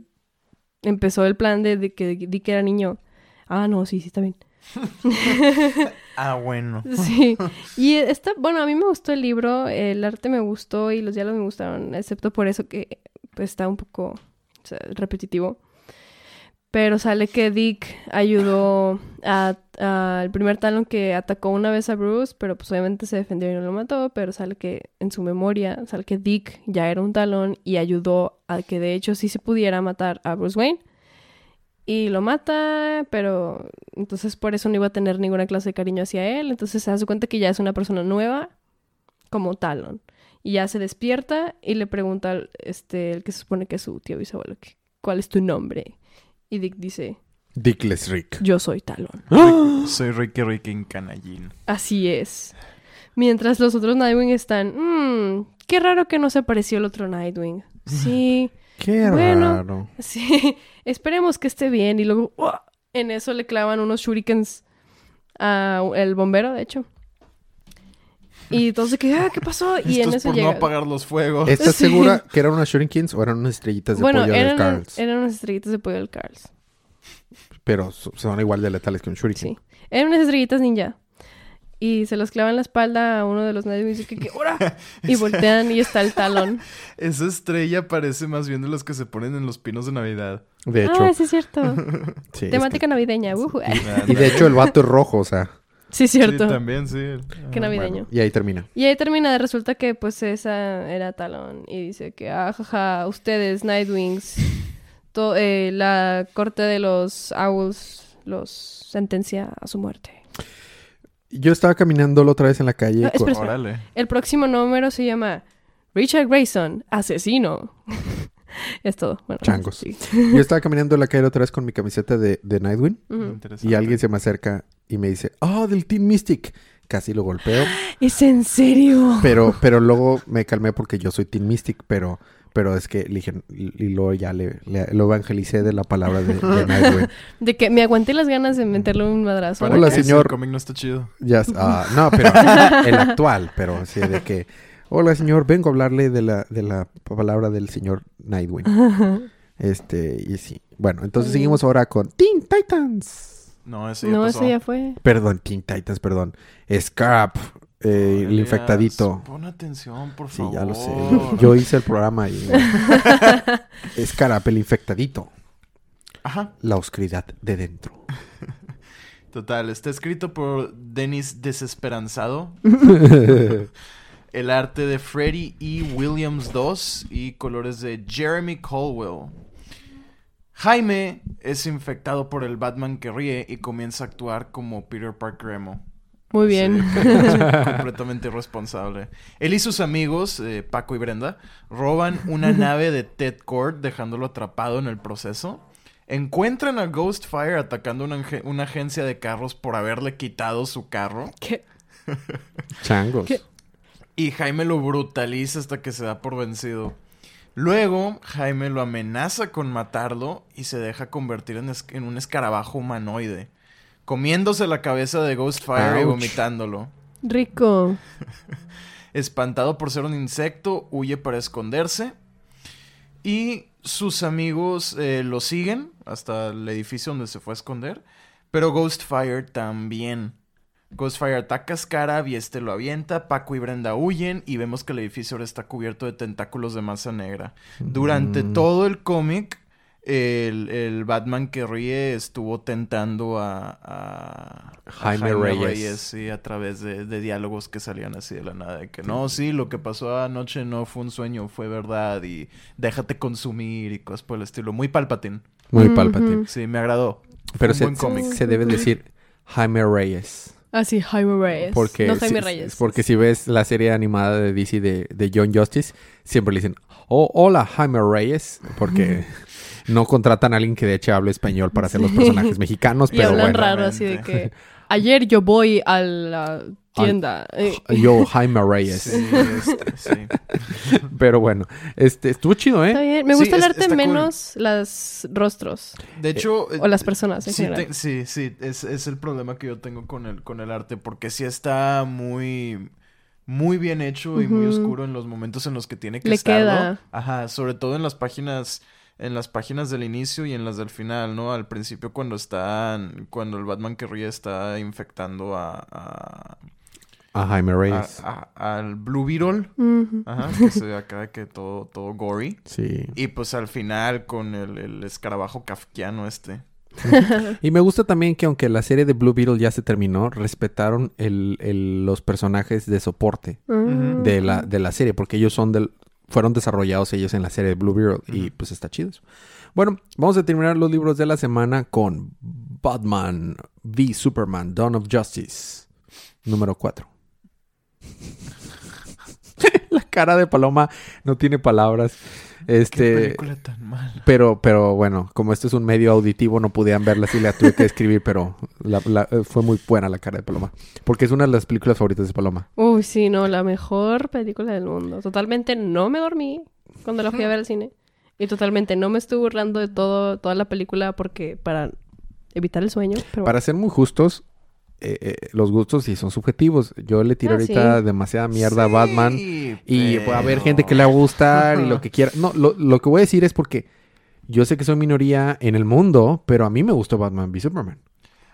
empezó 0.82 1.26
el 1.26 1.36
plan 1.36 1.62
de, 1.62 1.76
de 1.76 1.93
que 1.93 2.15
di 2.15 2.39
que 2.39 2.54
era 2.54 2.62
niño. 2.62 3.00
Ah, 3.47 3.67
no, 3.67 3.86
sí, 3.86 4.00
sí, 4.00 4.08
está 4.08 4.21
bien. 4.21 4.36
Ah, 6.19 6.34
bueno. 6.34 6.84
Sí. 6.95 7.38
Y 7.78 7.93
está, 7.95 8.32
bueno, 8.38 8.62
a 8.62 8.65
mí 8.65 8.73
me 8.73 8.86
gustó 8.86 9.13
el 9.13 9.21
libro, 9.21 9.67
el 9.67 10.04
arte 10.04 10.30
me 10.30 10.39
gustó 10.39 10.91
y 10.91 11.04
los 11.04 11.13
diálogos 11.13 11.38
me 11.38 11.45
gustaron, 11.45 11.93
excepto 11.93 12.34
por 12.34 12.47
eso 12.47 12.67
que 12.67 13.00
pues, 13.36 13.52
está 13.52 13.67
un 13.67 13.78
poco 13.78 14.19
repetitivo. 14.71 15.58
Pero 16.69 16.99
sale 16.99 17.27
que 17.27 17.49
Dick 17.49 17.88
ayudó 18.12 18.99
al 19.23 20.32
primer 20.32 20.58
talón 20.58 20.86
que 20.86 21.15
atacó 21.15 21.49
una 21.49 21.71
vez 21.71 21.89
a 21.89 21.95
Bruce, 21.95 22.36
pero 22.38 22.58
pues 22.58 22.69
obviamente 22.71 23.06
se 23.06 23.15
defendió 23.15 23.49
y 23.49 23.53
no 23.53 23.62
lo 23.62 23.71
mató, 23.71 24.12
pero 24.13 24.32
sale 24.32 24.56
que 24.56 24.89
en 24.99 25.12
su 25.12 25.23
memoria, 25.23 25.86
sale 25.88 26.03
que 26.03 26.17
Dick 26.17 26.62
ya 26.65 26.91
era 26.91 27.01
un 27.01 27.13
talón 27.13 27.58
y 27.63 27.77
ayudó 27.77 28.41
a 28.47 28.62
que 28.62 28.80
de 28.80 28.93
hecho 28.95 29.15
sí 29.15 29.30
se 29.30 29.39
pudiera 29.39 29.82
matar 29.82 30.19
a 30.23 30.36
Bruce 30.36 30.60
Wayne. 30.60 30.80
Y 31.86 32.10
lo 32.10 32.19
mata, 32.19 33.08
pero 33.10 33.69
entonces 33.93 34.36
por 34.36 34.53
eso 34.53 34.67
no 34.67 34.75
iba 34.75 34.88
a 34.88 34.91
tener 34.91 35.19
ninguna 35.21 35.47
clase 35.47 35.69
de 35.69 35.73
cariño 35.73 36.03
hacia 36.03 36.38
él. 36.38 36.51
Entonces 36.51 36.84
se 36.84 36.91
da 36.91 36.97
cuenta 37.06 37.27
que 37.27 37.39
ya 37.39 37.47
es 37.47 37.60
una 37.60 37.71
persona 37.71 38.03
nueva, 38.03 38.49
como 39.30 39.56
Talon. 39.56 40.01
Y 40.47 40.53
ya 40.53 40.69
se 40.69 40.79
despierta 40.79 41.55
y 41.62 41.73
le 41.73 41.88
pregunta 41.88 42.31
al 42.31 42.51
este, 42.60 43.12
el 43.12 43.23
que 43.25 43.33
se 43.33 43.39
supone 43.39 43.65
que 43.65 43.75
es 43.75 43.81
su 43.81 43.99
tío 43.99 44.17
bisabuelo, 44.17 44.55
que, 44.62 44.77
¿cuál 45.01 45.19
es 45.19 45.27
tu 45.27 45.41
nombre? 45.41 45.97
Y 46.49 46.60
Dick 46.60 46.75
dice, 46.77 47.17
Dickless 47.53 48.07
Rick. 48.07 48.41
yo 48.41 48.57
soy 48.57 48.79
Talon. 48.79 49.25
Soy 49.88 50.12
Ricky 50.12 50.43
Ricky 50.43 50.71
en 50.71 50.86
Canallín. 50.86 51.53
Así 51.65 52.07
es. 52.07 52.55
Mientras 53.15 53.60
los 53.60 53.75
otros 53.75 53.97
Nightwing 53.97 54.29
están, 54.29 54.73
mmm, 54.77 55.47
qué 55.67 55.81
raro 55.81 56.07
que 56.07 56.17
no 56.17 56.29
se 56.29 56.39
apareció 56.39 56.77
el 56.77 56.86
otro 56.86 57.10
Nightwing. 57.10 57.63
Sí, 57.86 58.49
Qué 58.79 59.10
Bueno. 59.12 59.53
raro. 59.57 59.89
sí, 59.99 60.55
esperemos 60.86 61.38
que 61.39 61.47
esté 61.47 61.69
bien. 61.69 61.99
Y 61.99 62.05
luego, 62.05 62.31
¡uah! 62.38 62.62
en 62.93 63.12
eso 63.12 63.33
le 63.33 63.45
clavan 63.45 63.81
unos 63.81 63.99
shurikens 63.99 64.63
al 65.39 66.15
bombero, 66.15 66.53
de 66.53 66.62
hecho. 66.62 66.86
Y 68.49 68.69
entonces, 68.69 68.97
que, 68.97 69.13
ah, 69.13 69.29
¿qué 69.33 69.41
pasó? 69.41 69.77
Y 69.79 69.95
en 70.01 70.01
Esto 70.01 70.10
es 70.10 70.15
eso 70.17 70.29
por 70.29 70.36
llega... 70.36 70.51
no 70.51 70.57
apagar 70.57 70.88
los 70.88 71.05
fuegos. 71.05 71.49
¿Estás 71.49 71.75
Sí. 71.75 71.86
segura 71.86 72.23
que 72.31 72.39
eran 72.39 72.53
unas 72.53 72.69
Shurinkins 72.69 73.13
o 73.13 73.21
eran 73.23 73.38
unas 73.38 73.55
estrellitas 73.55 73.97
de 73.97 74.01
bueno, 74.01 74.21
pollo 74.21 74.33
del 74.33 74.55
Carls? 74.55 74.97
eran 74.99 75.17
unas 75.17 75.33
estrellitas 75.33 75.71
de 75.71 75.79
pollo 75.79 75.97
del 75.97 76.10
Carls. 76.10 76.49
Pero 77.63 77.91
so- 77.91 78.12
son 78.15 78.39
igual 78.39 78.62
de 78.62 78.69
letales 78.69 79.01
que 79.01 79.10
un 79.10 79.15
Shuriken. 79.15 79.55
Sí. 79.55 79.57
Eran 79.89 80.07
unas 80.07 80.21
estrellitas 80.21 80.62
ninja. 80.62 80.95
Y 81.79 82.07
se 82.07 82.17
los 82.17 82.31
clavan 82.31 82.51
en 82.51 82.55
la 82.55 82.62
espalda 82.63 83.19
a 83.19 83.25
uno 83.25 83.43
de 83.43 83.53
los 83.53 83.67
Nightwing 83.67 83.93
y 83.93 83.97
dice 83.97 84.07
que, 84.07 84.15
que 84.17 84.29
¡Ora! 84.33 84.77
Y 85.03 85.15
voltean 85.17 85.71
y 85.71 85.79
está 85.79 86.01
el 86.01 86.13
talón. 86.13 86.60
Esa 86.97 87.27
estrella 87.27 87.88
parece 87.88 88.25
más 88.27 88.49
bien 88.49 88.63
de 88.63 88.67
los 88.67 88.83
que 88.83 88.95
se 88.95 89.05
ponen 89.05 89.36
en 89.36 89.45
los 89.45 89.60
pinos 89.60 89.86
de 89.86 89.91
Navidad. 89.91 90.41
De 90.65 90.86
hecho. 90.86 91.03
Ah, 91.03 91.13
sí 91.13 91.23
es 91.23 91.29
cierto. 91.29 91.75
sí, 92.33 92.45
es 92.45 92.51
Temática 92.51 92.88
navideña. 92.88 93.33
que- 93.36 94.12
Y 94.12 94.15
de 94.15 94.25
hecho 94.27 94.47
el 94.47 94.53
vato 94.53 94.79
es 94.79 94.86
rojo, 94.88 95.19
o 95.19 95.23
sea. 95.23 95.51
Sí, 95.89 96.04
es 96.04 96.12
Sí, 96.12 96.17
cierto. 96.19 96.47
también, 96.47 96.88
sí. 96.88 96.97
Qué 97.52 97.60
Ah, 97.60 97.62
navideño. 97.62 97.91
bueno, 97.91 98.08
y 98.12 98.19
ahí 98.19 98.30
termina. 98.30 98.67
Y 98.76 98.86
ahí 98.86 98.95
termina, 98.95 99.38
resulta 99.38 99.76
que 99.76 99.95
pues 99.95 100.21
esa 100.23 100.91
era 100.91 101.13
Talon. 101.13 101.63
Y 101.67 101.82
dice 101.88 102.12
que, 102.12 102.30
ah, 102.30 102.52
jaja, 102.54 103.08
ustedes, 103.08 103.63
Nightwings, 103.63 104.36
to- 105.13 105.36
eh, 105.36 105.71
la 105.73 106.28
corte 106.34 106.62
de 106.63 106.80
los 106.80 107.32
Owls 107.32 108.17
los 108.26 108.50
sentencia 108.52 109.54
a 109.62 109.67
su 109.67 109.78
muerte. 109.78 110.12
Yo 111.30 111.52
estaba 111.54 111.76
caminando 111.76 112.23
la 112.23 112.32
otra 112.32 112.47
vez 112.47 112.60
en 112.60 112.65
la 112.65 112.73
calle. 112.73 113.02
No, 113.02 113.12
con- 113.12 113.15
espera, 113.15 113.32
espera. 113.32 113.54
Órale. 113.54 113.80
El 113.95 114.08
próximo 114.08 114.47
número 114.47 114.91
se 114.91 115.06
llama 115.06 115.43
Richard 115.95 116.28
Grayson, 116.28 116.84
asesino. 116.89 117.73
es 118.83 118.95
todo. 118.95 119.19
Bueno, 119.27 119.39
Changos. 119.43 119.77
sí. 119.77 119.95
Yo 120.13 120.39
estaba 120.39 120.61
caminando 120.61 120.95
en 120.95 120.99
la 121.01 121.07
calle 121.07 121.25
otra 121.25 121.41
vez 121.41 121.51
con 121.51 121.65
mi 121.65 121.71
camiseta 121.71 122.17
de, 122.17 122.39
de 122.43 122.59
Nightwing. 122.59 122.97
Y 123.63 123.73
alguien 123.73 123.99
se 123.99 124.07
me 124.07 124.17
acerca 124.17 124.65
y 124.87 124.97
me 124.97 125.09
dice, 125.09 125.31
oh, 125.39 125.67
del 125.67 125.85
Team 125.85 126.03
Mystic. 126.03 126.53
Casi 126.87 127.13
lo 127.13 127.23
golpeo. 127.23 127.65
¿Es 127.99 128.21
en 128.21 128.43
serio? 128.45 129.19
Pero, 129.21 129.53
pero 129.61 129.79
luego 129.81 130.21
me 130.25 130.45
calmé 130.45 130.71
porque 130.71 130.97
yo 130.97 131.11
soy 131.11 131.25
Team 131.25 131.45
Mystic, 131.45 131.83
pero, 131.85 132.17
pero 132.53 132.77
es 132.77 132.87
que 132.87 133.03
le 133.03 133.15
dije, 133.15 133.33
y 133.49 133.89
luego 133.89 134.13
ya 134.13 134.31
le, 134.31 134.61
le- 134.65 134.87
lo 134.93 135.03
evangelicé 135.03 135.63
de 135.63 135.73
la 135.73 135.83
palabra 135.83 136.21
de, 136.21 136.35
de 136.35 136.65
Nightwing. 136.65 137.07
De 137.41 137.57
que 137.57 137.69
me 137.69 137.83
aguanté 137.83 138.13
las 138.13 138.29
ganas 138.29 138.55
de 138.55 138.65
meterle 138.65 139.03
un 139.03 139.25
madrazo. 139.25 139.65
Hola, 139.65 139.91
señor. 139.91 140.29
cómic 140.29 140.49
no 140.49 140.55
está 140.55 140.73
chido. 140.73 141.09
Ya, 141.19 141.43
ah, 141.57 141.85
no, 141.93 142.09
pero 142.09 142.29
el 142.87 142.95
actual, 142.95 143.51
pero 143.57 143.75
así 143.75 143.99
de 143.99 144.21
que, 144.21 144.47
hola 144.89 145.15
señor, 145.15 145.45
vengo 145.45 145.69
a 145.69 145.71
hablarle 145.71 146.10
de 146.10 146.21
la, 146.21 146.45
de 146.50 146.63
la 146.63 146.88
palabra 147.04 147.50
del 147.50 147.69
señor 147.69 148.04
Nightwing. 148.19 148.65
Este, 149.60 150.23
y 150.23 150.38
sí. 150.38 150.62
Bueno, 150.78 151.04
entonces 151.04 151.32
seguimos 151.32 151.63
ahora 151.63 151.88
con 151.88 152.10
Teen 152.10 152.43
Titans. 152.47 153.56
No, 153.65 153.89
ese 153.89 154.06
ya 154.06 154.13
No, 154.15 154.21
pasó. 154.21 154.38
eso 154.41 154.47
ya 154.47 154.60
fue. 154.60 154.93
Perdón, 155.02 155.39
Teen 155.43 155.63
Titans, 155.63 156.00
perdón. 156.00 156.36
Scrap. 156.71 157.36
eh, 157.80 158.26
el 158.30 158.39
infectadito. 158.39 159.23
Pon 159.26 159.45
atención, 159.45 160.12
por 160.15 160.30
Sí, 160.30 160.38
favor. 160.38 160.54
ya 160.54 160.63
lo 160.63 160.76
sé. 160.76 160.91
Yo 161.39 161.56
hice 161.56 161.78
el 161.78 161.82
programa 161.82 162.30
y... 162.30 162.47
es 163.97 164.13
Carap, 164.13 164.47
el 164.47 164.60
infectadito. 164.60 165.30
Ajá. 166.21 166.54
La 166.62 166.76
oscuridad 166.76 167.26
de 167.41 167.58
dentro. 167.58 168.06
Total, 169.32 169.71
está 169.71 169.89
escrito 169.89 170.36
por 170.36 170.71
Denis 170.76 171.41
Desesperanzado. 171.41 172.52
El 174.33 174.49
arte 174.49 174.85
de 174.85 174.99
Freddie 174.99 175.55
E. 175.59 175.83
Williams 175.93 176.51
II 176.53 177.07
y 177.09 177.33
colores 177.33 177.79
de 177.81 178.03
Jeremy 178.07 178.57
Colwell. 178.57 179.31
Jaime 180.53 181.21
es 181.39 181.65
infectado 181.67 182.29
por 182.29 182.43
el 182.43 182.57
Batman 182.57 182.97
que 182.97 183.11
ríe 183.11 183.45
y 183.47 183.57
comienza 183.57 184.03
a 184.03 184.07
actuar 184.07 184.51
como 184.51 184.89
Peter 184.89 185.13
Parker 185.13 185.51
emo. 185.51 185.85
Muy 186.31 186.47
bien. 186.47 186.83
Sí, 186.97 187.39
completamente 187.77 188.27
irresponsable. 188.29 189.09
Él 189.39 189.53
y 189.53 189.59
sus 189.59 189.79
amigos, 189.79 190.39
eh, 190.39 190.63
Paco 190.63 190.95
y 190.95 190.97
Brenda, 190.97 191.37
roban 191.69 192.19
una 192.27 192.51
nave 192.53 192.91
de 192.91 193.03
Ted 193.03 193.37
Cord 193.37 193.75
dejándolo 193.81 194.25
atrapado 194.25 194.79
en 194.79 194.87
el 194.87 194.97
proceso. 194.97 195.61
Encuentran 196.07 196.79
a 196.79 196.87
Ghostfire 196.87 197.57
atacando 197.57 198.05
una, 198.05 198.23
una 198.43 198.63
agencia 198.63 199.03
de 199.03 199.19
carros 199.19 199.55
por 199.55 199.75
haberle 199.75 200.15
quitado 200.15 200.65
su 200.65 200.89
carro. 200.89 201.31
¿Qué? 201.39 201.65
Changos. 202.81 203.25
¿Qué? 203.27 203.41
Y 204.17 204.32
Jaime 204.32 204.65
lo 204.65 204.82
brutaliza 204.82 205.60
hasta 205.60 205.82
que 205.82 205.93
se 205.93 206.03
da 206.03 206.21
por 206.21 206.36
vencido. 206.36 206.93
Luego, 207.56 208.19
Jaime 208.23 208.69
lo 208.69 208.82
amenaza 208.82 209.51
con 209.51 209.71
matarlo 209.71 210.43
y 210.56 210.65
se 210.65 210.77
deja 210.80 211.10
convertir 211.10 211.56
en, 211.58 211.69
es- 211.69 211.86
en 211.89 212.03
un 212.03 212.17
escarabajo 212.17 212.77
humanoide, 212.80 213.47
comiéndose 214.06 214.67
la 214.67 214.82
cabeza 214.82 215.21
de 215.23 215.36
Ghostfire 215.36 216.01
y 216.01 216.03
Ouch. 216.03 216.10
vomitándolo. 216.15 216.89
Rico. 217.23 217.95
Espantado 219.13 219.77
por 219.77 219.89
ser 219.91 220.03
un 220.06 220.13
insecto, 220.13 220.88
huye 220.91 221.17
para 221.17 221.38
esconderse. 221.38 222.13
Y 223.23 223.65
sus 223.84 224.21
amigos 224.23 224.95
eh, 224.99 225.23
lo 225.23 225.39
siguen 225.41 225.91
hasta 226.06 226.47
el 226.49 226.67
edificio 226.69 227.12
donde 227.13 227.27
se 227.27 227.39
fue 227.39 227.53
a 227.53 227.56
esconder. 227.56 228.03
Pero 228.51 228.71
Ghostfire 228.71 229.43
también. 229.43 230.34
Ghostfire 230.91 231.36
ataca 231.36 231.73
a 231.73 231.78
Scarab 231.78 232.28
y 232.28 232.36
este 232.36 232.62
lo 232.62 232.71
avienta. 232.71 233.28
Paco 233.28 233.56
y 233.56 233.60
Brenda 233.60 233.95
huyen 233.95 234.43
y 234.45 234.58
vemos 234.58 234.84
que 234.84 234.93
el 234.93 235.00
edificio 235.00 235.36
ahora 235.36 235.43
está 235.43 235.63
cubierto 235.67 236.06
de 236.06 236.13
tentáculos 236.13 236.73
de 236.73 236.82
masa 236.82 237.12
negra. 237.12 237.54
Durante 237.80 238.43
Mm. 238.43 238.54
todo 238.54 238.86
el 238.88 239.00
cómic, 239.00 239.60
el, 240.04 240.69
el 240.69 241.04
Batman 241.04 241.50
que 241.50 241.67
ríe 241.67 242.13
estuvo 242.13 242.62
tentando 242.62 243.38
a, 243.39 243.78
a- 243.84 244.71
a 244.86 244.91
Jaime 244.91 245.34
Reyes. 245.34 246.00
sí, 246.00 246.30
a 246.30 246.41
través 246.41 246.80
de, 246.80 247.04
de 247.06 247.19
diálogos 247.19 247.67
que 247.67 247.82
salían 247.82 248.15
así 248.15 248.36
de 248.36 248.43
la 248.43 248.54
nada. 248.54 248.78
De 248.78 248.89
que 248.89 249.04
no, 249.04 249.28
sí, 249.28 249.52
lo 249.52 249.67
que 249.67 249.78
pasó 249.78 250.17
anoche 250.17 250.63
no 250.63 250.86
fue 250.86 251.04
un 251.04 251.12
sueño, 251.12 251.50
fue 251.50 251.67
verdad. 251.67 252.23
Y 252.23 252.47
déjate 252.78 253.17
consumir 253.19 253.91
y 253.91 254.00
cosas 254.00 254.23
por 254.23 254.38
el 254.38 254.43
estilo. 254.43 254.71
Muy 254.71 254.88
palpatín. 254.88 255.41
Muy. 255.71 255.89
Palpatine. 255.89 256.47
Sí, 256.47 256.65
me 256.67 256.80
agradó. 256.80 257.21
Pero 257.60 257.73
un 257.73 257.78
se, 257.78 257.84
buen 257.84 257.95
cómic. 257.97 258.23
se 258.34 258.47
debe 258.47 258.65
decir 258.65 259.12
Jaime 259.43 259.84
Reyes. 259.86 260.54
Ah, 260.71 260.84
sí, 260.84 261.01
Jaime 261.01 261.41
Reyes. 261.41 261.71
Porque, 261.73 262.08
no 262.08 262.15
Jaime 262.17 262.39
si, 262.39 262.45
Reyes. 262.45 262.75
porque 262.75 263.03
si 263.03 263.15
ves 263.15 263.47
la 263.47 263.63
serie 263.63 263.91
animada 263.91 264.39
de 264.39 264.53
DC 264.53 264.82
de, 264.82 265.08
de 265.13 265.32
John 265.34 265.53
Justice, 265.53 265.93
siempre 266.23 266.53
le 266.53 266.60
dicen, 266.60 266.75
oh, 267.08 267.30
hola 267.34 267.65
Jaime 267.65 267.99
Reyes, 268.01 268.60
porque 268.77 269.23
no 269.88 270.06
contratan 270.06 270.53
a 270.53 270.58
alguien 270.58 270.75
que 270.75 270.86
de 270.86 270.95
hecho 270.95 271.13
hable 271.15 271.32
español 271.32 271.71
para 271.71 271.88
hacer 271.88 272.01
los 272.01 272.12
personajes 272.12 272.60
mexicanos, 272.60 273.12
Y 273.13 273.21
hablan 273.21 273.51
bueno. 273.53 273.60
raro 273.60 273.86
así 273.86 274.06
de 274.06 274.21
que 274.21 274.51
ayer 274.89 275.25
yo 275.27 275.41
voy 275.41 275.82
a 275.86 276.01
la 276.01 276.63
tienda. 277.05 277.45
eh, 277.53 277.73
Yo, 277.89 278.25
Jaime 278.25 278.62
Reyes. 278.63 279.01
Sí, 279.03 279.27
este, 279.33 279.97
sí. 279.97 280.27
Pero 281.17 281.39
bueno, 281.39 281.65
este 281.95 282.29
estuvo 282.29 282.53
chido, 282.53 282.83
Está 282.86 283.03
¿eh? 283.03 283.07
bien. 283.07 283.27
Me 283.27 283.33
Sí, 283.33 283.39
gusta 283.41 283.55
el 283.57 283.62
es- 283.63 283.65
arte 283.69 283.79
está 283.81 283.95
cool. 283.95 283.97
menos 283.97 284.53
los 284.55 285.27
rostros 285.33 285.95
De 286.21 286.29
hecho... 286.29 286.65
o 286.79 286.88
las 286.88 287.03
personas 287.03 287.47
en 287.47 287.53
Sí, 287.53 287.63
general. 287.63 287.88
te- 287.88 287.93
sí, 287.93 288.25
sí, 288.25 288.55
es, 288.60 288.83
es 288.83 289.07
el 289.07 289.17
problema 289.17 289.57
que 289.57 289.67
yo 289.67 289.79
tengo 289.79 290.07
con 290.07 290.25
el, 290.25 290.43
con 290.43 290.60
el 290.60 290.71
arte, 290.71 290.97
porque 290.97 291.29
sí 291.29 291.43
está 291.43 292.03
muy, 292.07 292.89
muy 293.45 293.77
bien 293.77 294.01
hecho 294.01 294.41
y 294.41 294.47
muy 294.47 294.65
oscuro 294.65 295.03
en 295.05 295.13
los 295.13 295.25
momentos 295.27 295.65
en 295.67 295.73
los 295.73 295.88
que 295.88 295.95
tiene 295.95 296.21
que 296.21 296.29
Le 296.29 296.36
estarlo. 296.36 296.65
queda. 296.69 296.99
Ajá, 297.12 297.47
sobre 297.47 297.73
todo 297.73 297.95
en 297.95 298.03
las 298.03 298.15
páginas, 298.15 298.81
en 299.19 299.33
las 299.33 299.47
páginas 299.47 299.89
del 299.89 300.03
inicio 300.03 300.45
y 300.45 300.53
en 300.53 300.65
las 300.65 300.77
del 300.77 300.89
final, 300.89 301.36
¿no? 301.36 301.53
Al 301.53 301.67
principio 301.67 302.13
cuando 302.13 302.36
están, 302.36 303.27
cuando 303.29 303.57
el 303.57 303.63
Batman 303.65 303.95
que 303.95 304.05
ríe 304.07 304.27
está 304.27 304.77
infectando 304.79 305.55
a, 305.55 305.88
a- 305.91 306.57
A 307.41 307.47
Jaime 307.47 307.76
Reyes. 307.76 308.21
a- 308.23 308.50
al 308.56 308.95
Blue 308.95 309.26
Beetle, 309.26 309.69
ajá, 310.26 310.50
que 310.58 310.71
se 310.71 310.86
ve 310.86 310.95
acá 310.95 311.28
que 311.32 311.45
todo, 311.45 311.86
todo 311.93 312.13
gory. 312.13 312.58
Sí. 312.65 313.06
Y 313.15 313.28
pues 313.28 313.54
al 313.54 313.67
final 313.67 314.26
con 314.26 314.56
el, 314.56 314.78
el 314.78 315.04
escarabajo 315.04 315.63
kafkiano 315.65 316.28
este. 316.28 316.62
Y 317.62 317.69
me 317.71 317.80
gusta 317.80 318.04
también 318.04 318.36
que 318.36 318.45
aunque 318.47 318.69
la 318.69 318.82
serie 318.82 319.06
de 319.06 319.13
Blue 319.13 319.34
Beetle 319.34 319.60
ya 319.60 319.69
se 319.71 319.82
terminó, 319.84 320.30
respetaron 320.32 321.13
el, 321.17 321.58
el- 321.60 322.06
los 322.06 322.21
personajes 322.21 322.86
de 322.88 323.00
soporte 323.00 323.60
Mm. 323.67 324.23
de 324.23 324.41
la, 324.41 324.62
de 324.63 324.80
la 324.80 324.91
serie, 324.91 325.13
porque 325.13 325.38
ellos 325.38 325.54
son 325.54 325.71
del, 325.71 325.91
fueron 326.28 326.54
desarrollados 326.54 327.13
ellos 327.13 327.34
en 327.36 327.41
la 327.43 327.50
serie 327.50 327.69
de 327.69 327.76
Blue 327.76 327.93
Beetle 327.93 328.19
y 328.36 328.50
pues 328.50 328.71
está 328.71 328.89
chido 328.89 329.10
eso. 329.10 329.21
Bueno, 329.76 329.97
vamos 330.17 330.38
a 330.38 330.43
terminar 330.43 330.76
los 330.76 330.89
libros 330.89 331.17
de 331.17 331.28
la 331.28 331.38
semana 331.38 331.84
con 331.84 332.32
Batman 332.41 333.56
v 333.84 334.13
Superman, 334.13 334.73
Dawn 334.73 334.95
of 334.95 335.06
Justice, 335.12 335.86
número 336.45 336.73
4. 336.73 337.08
la 339.89 340.01
cara 340.01 340.37
de 340.37 340.47
Paloma 340.47 340.89
no 341.23 341.37
tiene 341.37 341.59
palabras. 341.59 342.17
Qué 342.65 342.81
Este, 342.81 343.13
película 343.15 343.55
tan 343.55 343.81
mala. 343.87 344.21
pero, 344.25 344.61
pero 344.61 344.93
bueno, 344.95 345.29
como 345.33 345.53
esto 345.53 345.67
es 345.67 345.73
un 345.73 345.85
medio 345.85 346.11
auditivo, 346.11 346.59
no 346.59 346.73
podían 346.73 347.05
verla 347.05 347.25
así, 347.25 347.39
la 347.39 347.53
tuve 347.53 347.73
que 347.73 347.85
escribir, 347.85 348.21
pero 348.21 348.57
la- 348.83 349.01
la- 349.05 349.27
eh, 349.31 349.43
fue 349.45 349.63
muy 349.63 349.79
buena 349.87 350.09
la 350.09 350.19
cara 350.19 350.37
de 350.37 350.43
Paloma. 350.43 350.73
Porque 351.05 351.25
es 351.25 351.31
una 351.31 351.45
de 351.45 351.51
las 351.51 351.65
películas 351.65 351.97
favoritas 351.97 352.27
de 352.27 352.33
Paloma. 352.33 352.67
Uy, 352.75 353.03
sí, 353.03 353.29
no, 353.29 353.47
la 353.47 353.63
mejor 353.63 354.29
película 354.29 354.73
del 354.73 354.83
mundo. 354.85 355.21
Totalmente 355.21 355.75
no 355.77 356.09
me 356.09 356.19
dormí 356.19 356.61
cuando 357.03 357.23
la 357.23 357.31
fui 357.31 357.43
a 357.43 357.47
ver 357.47 357.59
al 357.59 357.65
cine. 357.65 357.91
Y 358.37 358.47
totalmente 358.47 358.95
no 358.97 359.09
me 359.09 359.17
estuve 359.17 359.39
burlando 359.39 359.79
de 359.79 359.87
todo, 359.87 360.37
toda 360.37 360.53
la 360.53 360.65
película 360.65 361.13
porque 361.15 361.57
para 361.57 361.91
evitar 362.53 362.83
el 362.83 362.89
sueño. 362.91 363.17
Pero 363.31 363.45
Para 363.45 363.61
ser 363.61 363.75
muy 363.75 363.89
justos, 363.89 364.43
eh, 364.99 365.17
eh, 365.21 365.36
los 365.53 365.71
gustos 365.71 366.03
sí 366.05 366.15
son 366.15 366.31
subjetivos. 366.31 366.93
Yo 367.05 367.23
le 367.23 367.36
tiro 367.36 367.53
Ah, 367.53 367.55
ahorita 367.55 367.99
sí. 367.99 368.05
demasiada 368.05 368.47
mierda 368.47 368.86
a 368.86 368.88
Batman. 368.88 369.36
Y 369.38 370.17
va 370.27 370.36
a 370.36 370.39
haber 370.39 370.55
pero- 370.55 370.63
gente 370.63 370.83
que 370.83 370.95
le 370.95 371.03
va 371.05 371.10
a 371.10 371.13
gustar 371.13 371.79
y 371.79 371.86
lo 371.86 372.01
que 372.01 372.10
quiera. 372.12 372.31
No, 372.36 372.51
lo, 372.55 372.73
lo 372.77 372.99
que 372.99 373.10
voy 373.10 373.19
a 373.19 373.23
decir 373.23 373.43
es 373.43 373.53
porque 373.53 373.88
yo 374.47 374.65
sé 374.65 374.77
que 374.77 374.83
soy 374.83 374.95
minoría 374.95 375.57
en 375.60 375.75
el 375.75 375.86
mundo, 375.86 376.43
pero 376.45 376.65
a 376.65 376.69
mí 376.69 376.83
me 376.83 376.91
gustó 376.93 377.17
Batman 377.17 377.51
v 377.51 377.60
Superman. 377.60 377.99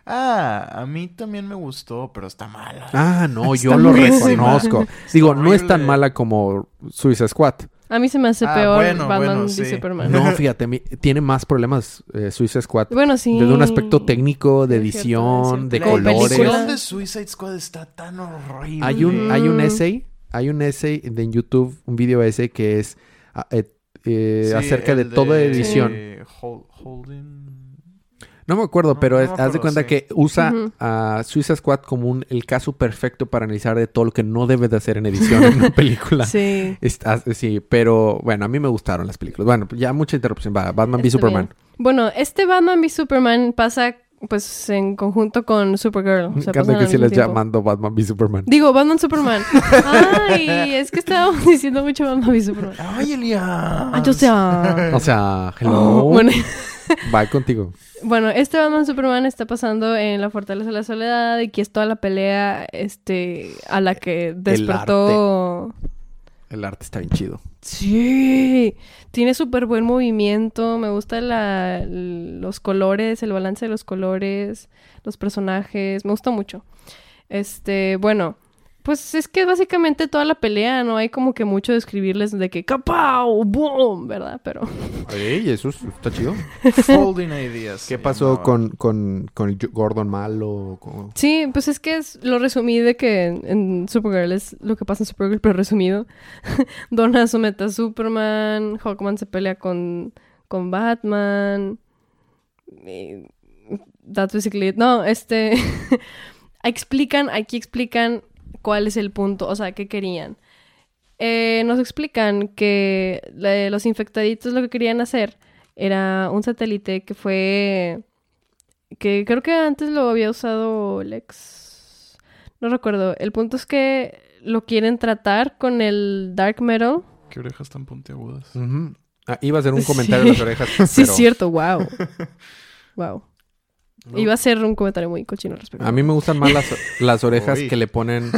Ah, 0.06 0.82
a 0.82 0.86
mí 0.86 1.08
también 1.08 1.48
me 1.48 1.56
gustó, 1.56 2.12
pero 2.14 2.28
está 2.28 2.48
mala. 2.48 2.90
Ah, 2.92 3.28
no, 3.30 3.56
yo 3.56 3.78
lo 3.78 3.94
reconozco. 3.94 4.86
Digo, 5.14 5.34
no 5.34 5.54
es 5.54 5.66
tan 5.66 5.86
mala 5.86 6.14
como 6.14 6.68
Suicide 6.92 7.30
Squad. 7.30 7.54
A 7.96 8.00
mí 8.00 8.10
se 8.10 8.20
me 8.20 8.30
hace 8.30 8.46
Ah, 8.46 8.56
peor 8.56 8.76
bueno, 8.76 9.08
Batman 9.08 9.36
bueno, 9.38 9.50
sí. 9.50 9.66
Superman. 9.66 10.12
No, 10.12 10.32
fíjate, 10.32 10.68
mi- 10.68 10.80
tiene 10.80 11.22
más 11.22 11.46
problemas 11.46 12.04
eh, 12.14 12.32
Suicide 12.32 12.62
Squad. 12.64 12.88
Bueno, 12.92 13.18
sí. 13.18 13.38
Desde 13.40 13.54
un 13.54 13.62
aspecto 13.62 14.02
técnico, 14.04 14.66
de 14.68 14.78
edición, 14.78 15.70
de 15.70 15.80
colores. 15.82 16.32
edición 16.32 16.68
de 16.68 16.78
Suicide 16.78 17.28
Squad 17.28 17.56
está 17.56 17.86
tan 17.86 18.20
horrible. 18.20 18.86
Hay 18.86 19.04
un, 19.06 19.32
hay 19.32 19.42
un 19.48 19.58
Mm. 19.58 19.62
essay, 19.62 20.06
hay 20.32 20.50
un 20.50 20.62
essay 20.62 21.00
de 21.00 21.24
en 21.24 21.32
YouTube, 21.32 21.78
un 21.86 21.96
video 21.96 22.22
essay 22.24 22.50
que 22.50 22.80
es 22.80 22.98
ah, 23.36 23.48
eh, 23.52 23.64
eh, 24.06 24.46
Sí, 24.50 24.54
acerca 24.56 24.96
de 24.96 25.04
el 25.04 25.10
toda 25.12 25.42
edición. 25.42 25.94
Hol- 26.42 26.66
Holden... 26.84 27.73
No 28.48 28.56
me 28.56 28.64
acuerdo, 28.64 28.94
No, 28.94 29.00
pero 29.00 29.22
no 29.26 29.34
haz 29.38 29.54
de 29.54 29.60
cuenta 29.60 29.82
sí. 29.82 29.88
que 29.88 30.08
usa 30.14 30.52
Ujú. 30.54 30.72
a 30.80 31.22
Suicide 31.26 31.56
Squad 31.58 31.80
como 31.82 32.08
un, 32.10 32.26
el 32.30 32.46
caso 32.46 32.74
perfecto 32.74 33.26
para 33.26 33.46
analizar 33.46 33.76
de 33.78 33.88
todo 33.88 34.06
lo 34.06 34.12
que 34.12 34.24
no 34.24 34.48
debes 34.48 34.70
de 34.70 34.78
hacer 34.78 34.98
en 34.98 35.06
edición 35.06 35.44
en 35.44 35.58
una 35.58 35.70
película. 35.76 36.26
Sí. 36.26 36.78
Está- 36.82 37.20
sí, 37.34 37.60
pero 37.62 38.20
bueno, 38.24 38.46
a 38.46 38.48
mí 38.48 38.60
me 38.60 38.68
gustaron 38.68 39.08
las 39.08 39.18
películas. 39.18 39.46
Bueno, 39.46 39.68
ya 39.76 39.94
mucha 39.94 40.16
interrupción. 40.16 40.54
Va, 40.56 40.72
Batman 40.72 41.02
v 41.02 41.10
Superman. 41.10 41.46
bien. 41.46 41.56
Bueno, 41.78 42.10
este 42.16 42.46
Batman 42.46 42.80
v 42.82 42.90
Superman 42.90 43.54
pasa 43.56 43.96
pues 44.30 44.70
en 44.70 44.96
conjunto 44.96 45.44
con 45.44 45.78
Supergirl. 45.78 46.28
O 46.28 46.32
Me 46.32 46.42
sea, 46.42 46.52
encanta 46.52 46.74
que 46.78 46.86
mismo 46.86 47.00
les 47.00 47.12
tiempo. 47.12 47.28
llamando 47.30 47.62
Batman 47.62 47.94
v 47.94 48.04
Superman. 48.04 48.44
Digo, 48.48 48.72
Batman 48.72 48.98
Superman. 48.98 49.42
Ay, 50.30 50.76
es 50.76 50.92
que 50.92 51.00
estábamos 51.00 51.46
diciendo 51.46 51.84
mucho 51.84 52.06
Batman 52.06 52.30
v 52.30 52.42
Superman. 52.42 52.76
¡Ay, 52.80 53.12
Elías! 53.14 53.42
Ay, 53.44 54.02
o 54.08 54.14
sea... 54.14 54.92
O 54.94 55.00
sea, 55.02 55.54
hello. 55.60 56.04
Bueno, 56.04 56.32
Bye 57.12 57.30
contigo. 57.30 57.74
bueno, 58.04 58.30
este 58.30 58.58
Batman 58.58 58.86
Superman 58.86 59.26
está 59.26 59.46
pasando 59.46 59.96
en 59.96 60.22
la 60.22 60.30
Fortaleza 60.30 60.68
de 60.68 60.74
la 60.74 60.84
Soledad 60.84 61.40
y 61.40 61.50
que 61.50 61.62
es 61.62 61.72
toda 61.72 61.86
la 61.86 61.98
pelea 61.98 62.66
este 62.72 63.52
a 63.70 63.82
la 63.82 63.96
que 63.96 64.34
despertó... 64.36 65.74
El 66.50 66.66
arte 66.66 66.84
está 66.84 67.00
bien 67.00 67.10
chido. 67.10 67.42
Sí, 67.62 68.76
tiene 69.12 69.34
súper 69.34 69.66
buen 69.66 69.86
movimiento, 69.86 70.78
me 70.78 70.90
gusta 70.92 71.20
la, 71.22 71.84
los 71.88 72.60
colores, 72.60 73.24
el 73.24 73.34
balance 73.34 73.66
de 73.66 73.70
los 73.70 73.84
colores, 73.84 74.70
los 75.04 75.18
personajes, 75.18 76.06
me 76.06 76.12
gusta 76.12 76.30
mucho. 76.30 76.64
Este, 77.30 77.96
bueno, 77.96 78.38
Pues 78.84 79.16
es 79.16 79.30
que 79.30 79.46
básicamente 79.46 80.10
toda 80.10 80.26
la 80.26 80.36
pelea, 80.36 80.84
no 80.84 80.98
hay 80.98 81.08
como 81.08 81.34
que 81.34 81.46
mucho 81.46 81.72
de 81.72 81.78
escribirles 81.78 82.32
de 82.38 82.50
que 82.50 82.66
¡Capau! 82.66 83.46
¡Boom! 83.46 84.10
¿Verdad? 84.10 84.42
Pero... 84.44 84.62
Ey, 85.16 85.50
eso 85.50 85.70
es- 85.70 85.82
está 85.84 86.12
chido. 86.12 86.34
Folding 86.84 87.30
ideas. 87.30 87.88
¿Qué 87.88 87.98
pasó 87.98 88.44
con, 88.44 88.72
con, 88.72 89.32
con 89.34 89.50
el 89.50 89.58
Gordon 89.72 90.10
malo? 90.10 90.78
Con- 90.82 91.12
Sí, 91.16 91.48
pues 91.54 91.70
es 91.70 91.80
que 91.80 91.96
es- 91.96 92.20
lo 92.24 92.40
resumí 92.40 92.78
de 92.80 92.98
que 92.98 93.28
en, 93.28 93.42
en 93.46 93.90
Supergirl 93.90 94.34
es 94.34 94.58
lo 94.60 94.76
que 94.76 94.84
pasa 94.84 95.04
en 95.04 95.08
Supergirl, 95.08 95.40
pero 95.40 95.54
resumido. 95.54 96.06
Donna 96.92 97.26
somete 97.28 97.64
a 97.64 97.70
Superman, 97.70 98.78
Hawkman 98.80 99.18
se 99.18 99.26
pelea 99.26 99.56
con, 99.56 100.14
con 100.50 100.72
Batman. 100.72 101.80
y 102.86 103.28
that's 104.14 104.34
basically 104.34 104.68
it. 104.68 104.76
No, 104.76 105.06
este... 105.06 105.54
explican, 106.64 107.30
aquí 107.30 107.58
explican 107.58 108.24
cuál 108.64 108.88
es 108.88 108.98
el 108.98 109.12
punto, 109.12 109.48
o 109.48 109.56
sea, 109.56 109.74
qué 109.74 109.88
querían. 109.88 110.38
Eh, 111.20 111.62
nos 111.68 111.80
explican 111.80 112.48
que 112.48 113.22
la- 113.36 113.70
los 113.70 113.86
infectaditos 113.86 114.52
lo 114.54 114.62
que 114.62 114.70
querían 114.70 115.00
hacer 115.02 115.38
era 115.76 116.30
un 116.32 116.42
satélite 116.42 117.04
que 117.04 117.14
fue 117.14 118.02
que 119.00 119.24
creo 119.26 119.42
que 119.44 119.52
antes 119.54 119.90
lo 119.90 120.10
había 120.10 120.30
usado 120.30 121.04
Lex. 121.04 122.18
No 122.60 122.70
recuerdo. 122.70 123.16
El 123.18 123.32
punto 123.32 123.58
es 123.58 123.66
que 123.66 124.20
lo 124.42 124.66
quieren 124.66 124.98
tratar 124.98 125.58
con 125.58 125.82
el 125.82 126.32
Dark 126.36 126.62
Metal. 126.62 127.02
Qué 127.30 127.40
orejas 127.40 127.70
tan 127.70 127.86
puntiagudas. 127.86 128.52
Ah, 129.28 129.38
iba 129.42 129.58
a 129.58 129.62
hacer 129.62 129.74
un 129.74 129.82
Sí. 129.84 129.88
comentario 129.88 130.24
en 130.26 130.30
las 130.34 130.42
orejas. 130.42 130.70
Sí, 130.90 131.04
es 131.04 131.16
cierto, 131.16 131.50
wow. 131.50 131.88
Wow. 132.96 133.24
No. 134.06 134.18
Iba 134.20 134.34
a 134.34 134.38
ser 134.38 134.64
un 134.64 134.76
comentario 134.76 135.10
muy 135.10 135.24
cochino 135.24 135.54
al 135.54 135.62
respecto. 135.62 135.86
A 135.86 135.92
mí 135.94 136.04
me 136.04 136.12
gustan 136.12 136.38
más 136.38 136.52
las, 136.52 136.66
las 137.00 137.24
orejas 137.24 137.58
Uy. 137.60 137.68
que 137.70 137.78
le 137.78 137.88
ponen. 137.88 138.32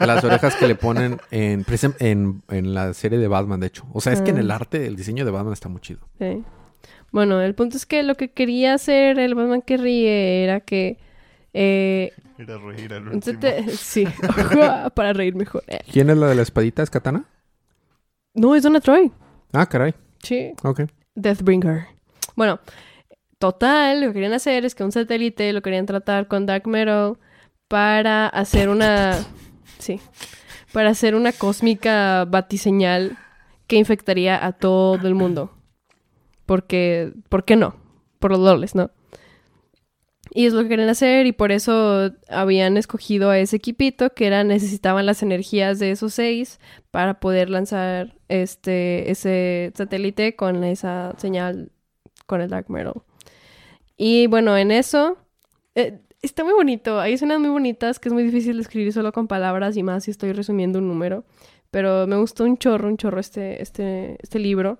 Las 0.00 0.22
orejas 0.22 0.54
que 0.54 0.68
le 0.68 0.76
ponen 0.76 1.18
en, 1.32 1.64
en, 1.98 2.42
en 2.48 2.74
la 2.74 2.94
serie 2.94 3.18
de 3.18 3.26
Batman, 3.26 3.58
de 3.60 3.66
hecho. 3.66 3.84
O 3.92 4.00
sea, 4.00 4.12
es 4.12 4.22
que 4.22 4.30
en 4.30 4.36
Ah. 4.36 4.40
el 4.40 4.50
arte, 4.52 4.86
el 4.86 4.94
diseño 4.94 5.24
de 5.24 5.30
Batman 5.32 5.52
está 5.52 5.68
muy 5.68 5.80
chido. 5.80 6.00
Sí. 6.20 6.42
Bueno, 7.10 7.40
el 7.40 7.54
punto 7.54 7.76
es 7.76 7.84
que 7.86 8.02
lo 8.04 8.14
que 8.14 8.30
quería 8.30 8.74
hacer 8.74 9.18
el 9.18 9.34
Batman 9.34 9.62
que 9.62 9.76
ríe 9.76 10.44
era 10.44 10.60
que. 10.60 10.98
Eh, 11.52 12.12
Ir 12.38 12.50
a 12.52 12.58
reír 12.58 12.92
al 12.94 13.08
último. 13.08 13.40
sí, 13.76 14.06
para 14.94 15.12
reír 15.14 15.34
mejor. 15.34 15.64
Eh, 15.66 15.80
¿Quién 15.90 16.10
es 16.10 16.16
la 16.18 16.28
de 16.28 16.34
la 16.34 16.42
espadita? 16.42 16.82
¿Es 16.82 16.90
Katana? 16.90 17.24
No, 18.34 18.54
es 18.54 18.62
Donna 18.62 18.80
Troy. 18.80 19.10
Ah, 19.52 19.66
caray. 19.66 19.94
Sí. 20.22 20.52
Ok. 20.62 20.82
Deathbringer. 21.14 21.86
Bueno, 22.34 22.60
total, 23.38 24.00
lo 24.00 24.08
que 24.08 24.14
querían 24.14 24.32
hacer 24.32 24.64
es 24.64 24.74
que 24.74 24.84
un 24.84 24.92
satélite 24.92 25.52
lo 25.52 25.62
querían 25.62 25.86
tratar 25.86 26.28
con 26.28 26.46
Dark 26.46 26.66
Metal 26.66 27.18
para 27.68 28.28
hacer 28.28 28.68
una. 28.68 29.18
Sí. 29.78 30.00
Para 30.72 30.90
hacer 30.90 31.14
una 31.14 31.32
cósmica 31.32 32.24
batiseñal 32.26 33.18
que 33.66 33.76
infectaría 33.76 34.44
a 34.44 34.52
todo 34.52 35.06
el 35.06 35.14
mundo. 35.14 35.52
Porque. 36.46 37.12
¿Por 37.28 37.44
qué 37.44 37.56
no? 37.56 37.76
Por 38.18 38.32
los 38.32 38.40
loles, 38.40 38.74
¿no? 38.74 38.90
Y 40.32 40.46
es 40.46 40.52
lo 40.52 40.62
que 40.62 40.68
querían 40.68 40.88
hacer 40.88 41.26
y 41.26 41.32
por 41.32 41.52
eso 41.52 42.10
habían 42.28 42.76
escogido 42.76 43.30
a 43.30 43.38
ese 43.38 43.56
equipito 43.56 44.12
que 44.12 44.26
era 44.26 44.44
necesitaban 44.44 45.06
las 45.06 45.22
energías 45.22 45.78
de 45.78 45.92
esos 45.92 46.12
seis 46.14 46.60
para 46.90 47.20
poder 47.20 47.48
lanzar 47.48 48.18
este 48.28 49.10
ese 49.10 49.72
satélite 49.74 50.36
con 50.36 50.64
esa 50.64 51.14
señal 51.16 51.70
con 52.26 52.40
el 52.40 52.50
Dark 52.50 52.68
Metal. 52.70 53.02
Y 53.96 54.26
bueno, 54.26 54.56
en 54.56 54.70
eso 54.70 55.16
eh, 55.74 56.00
está 56.22 56.44
muy 56.44 56.52
bonito. 56.52 57.00
Hay 57.00 57.14
escenas 57.14 57.40
muy 57.40 57.48
bonitas 57.48 57.98
que 57.98 58.08
es 58.08 58.12
muy 58.12 58.22
difícil 58.22 58.56
de 58.56 58.62
escribir 58.62 58.92
solo 58.92 59.12
con 59.12 59.26
palabras 59.26 59.76
y 59.76 59.82
más 59.82 60.04
si 60.04 60.10
estoy 60.10 60.32
resumiendo 60.32 60.78
un 60.78 60.88
número. 60.88 61.24
Pero 61.70 62.06
me 62.06 62.16
gustó 62.16 62.44
un 62.44 62.58
chorro, 62.58 62.88
un 62.88 62.96
chorro 62.96 63.20
este, 63.20 63.62
este, 63.62 64.16
este 64.22 64.38
libro. 64.38 64.78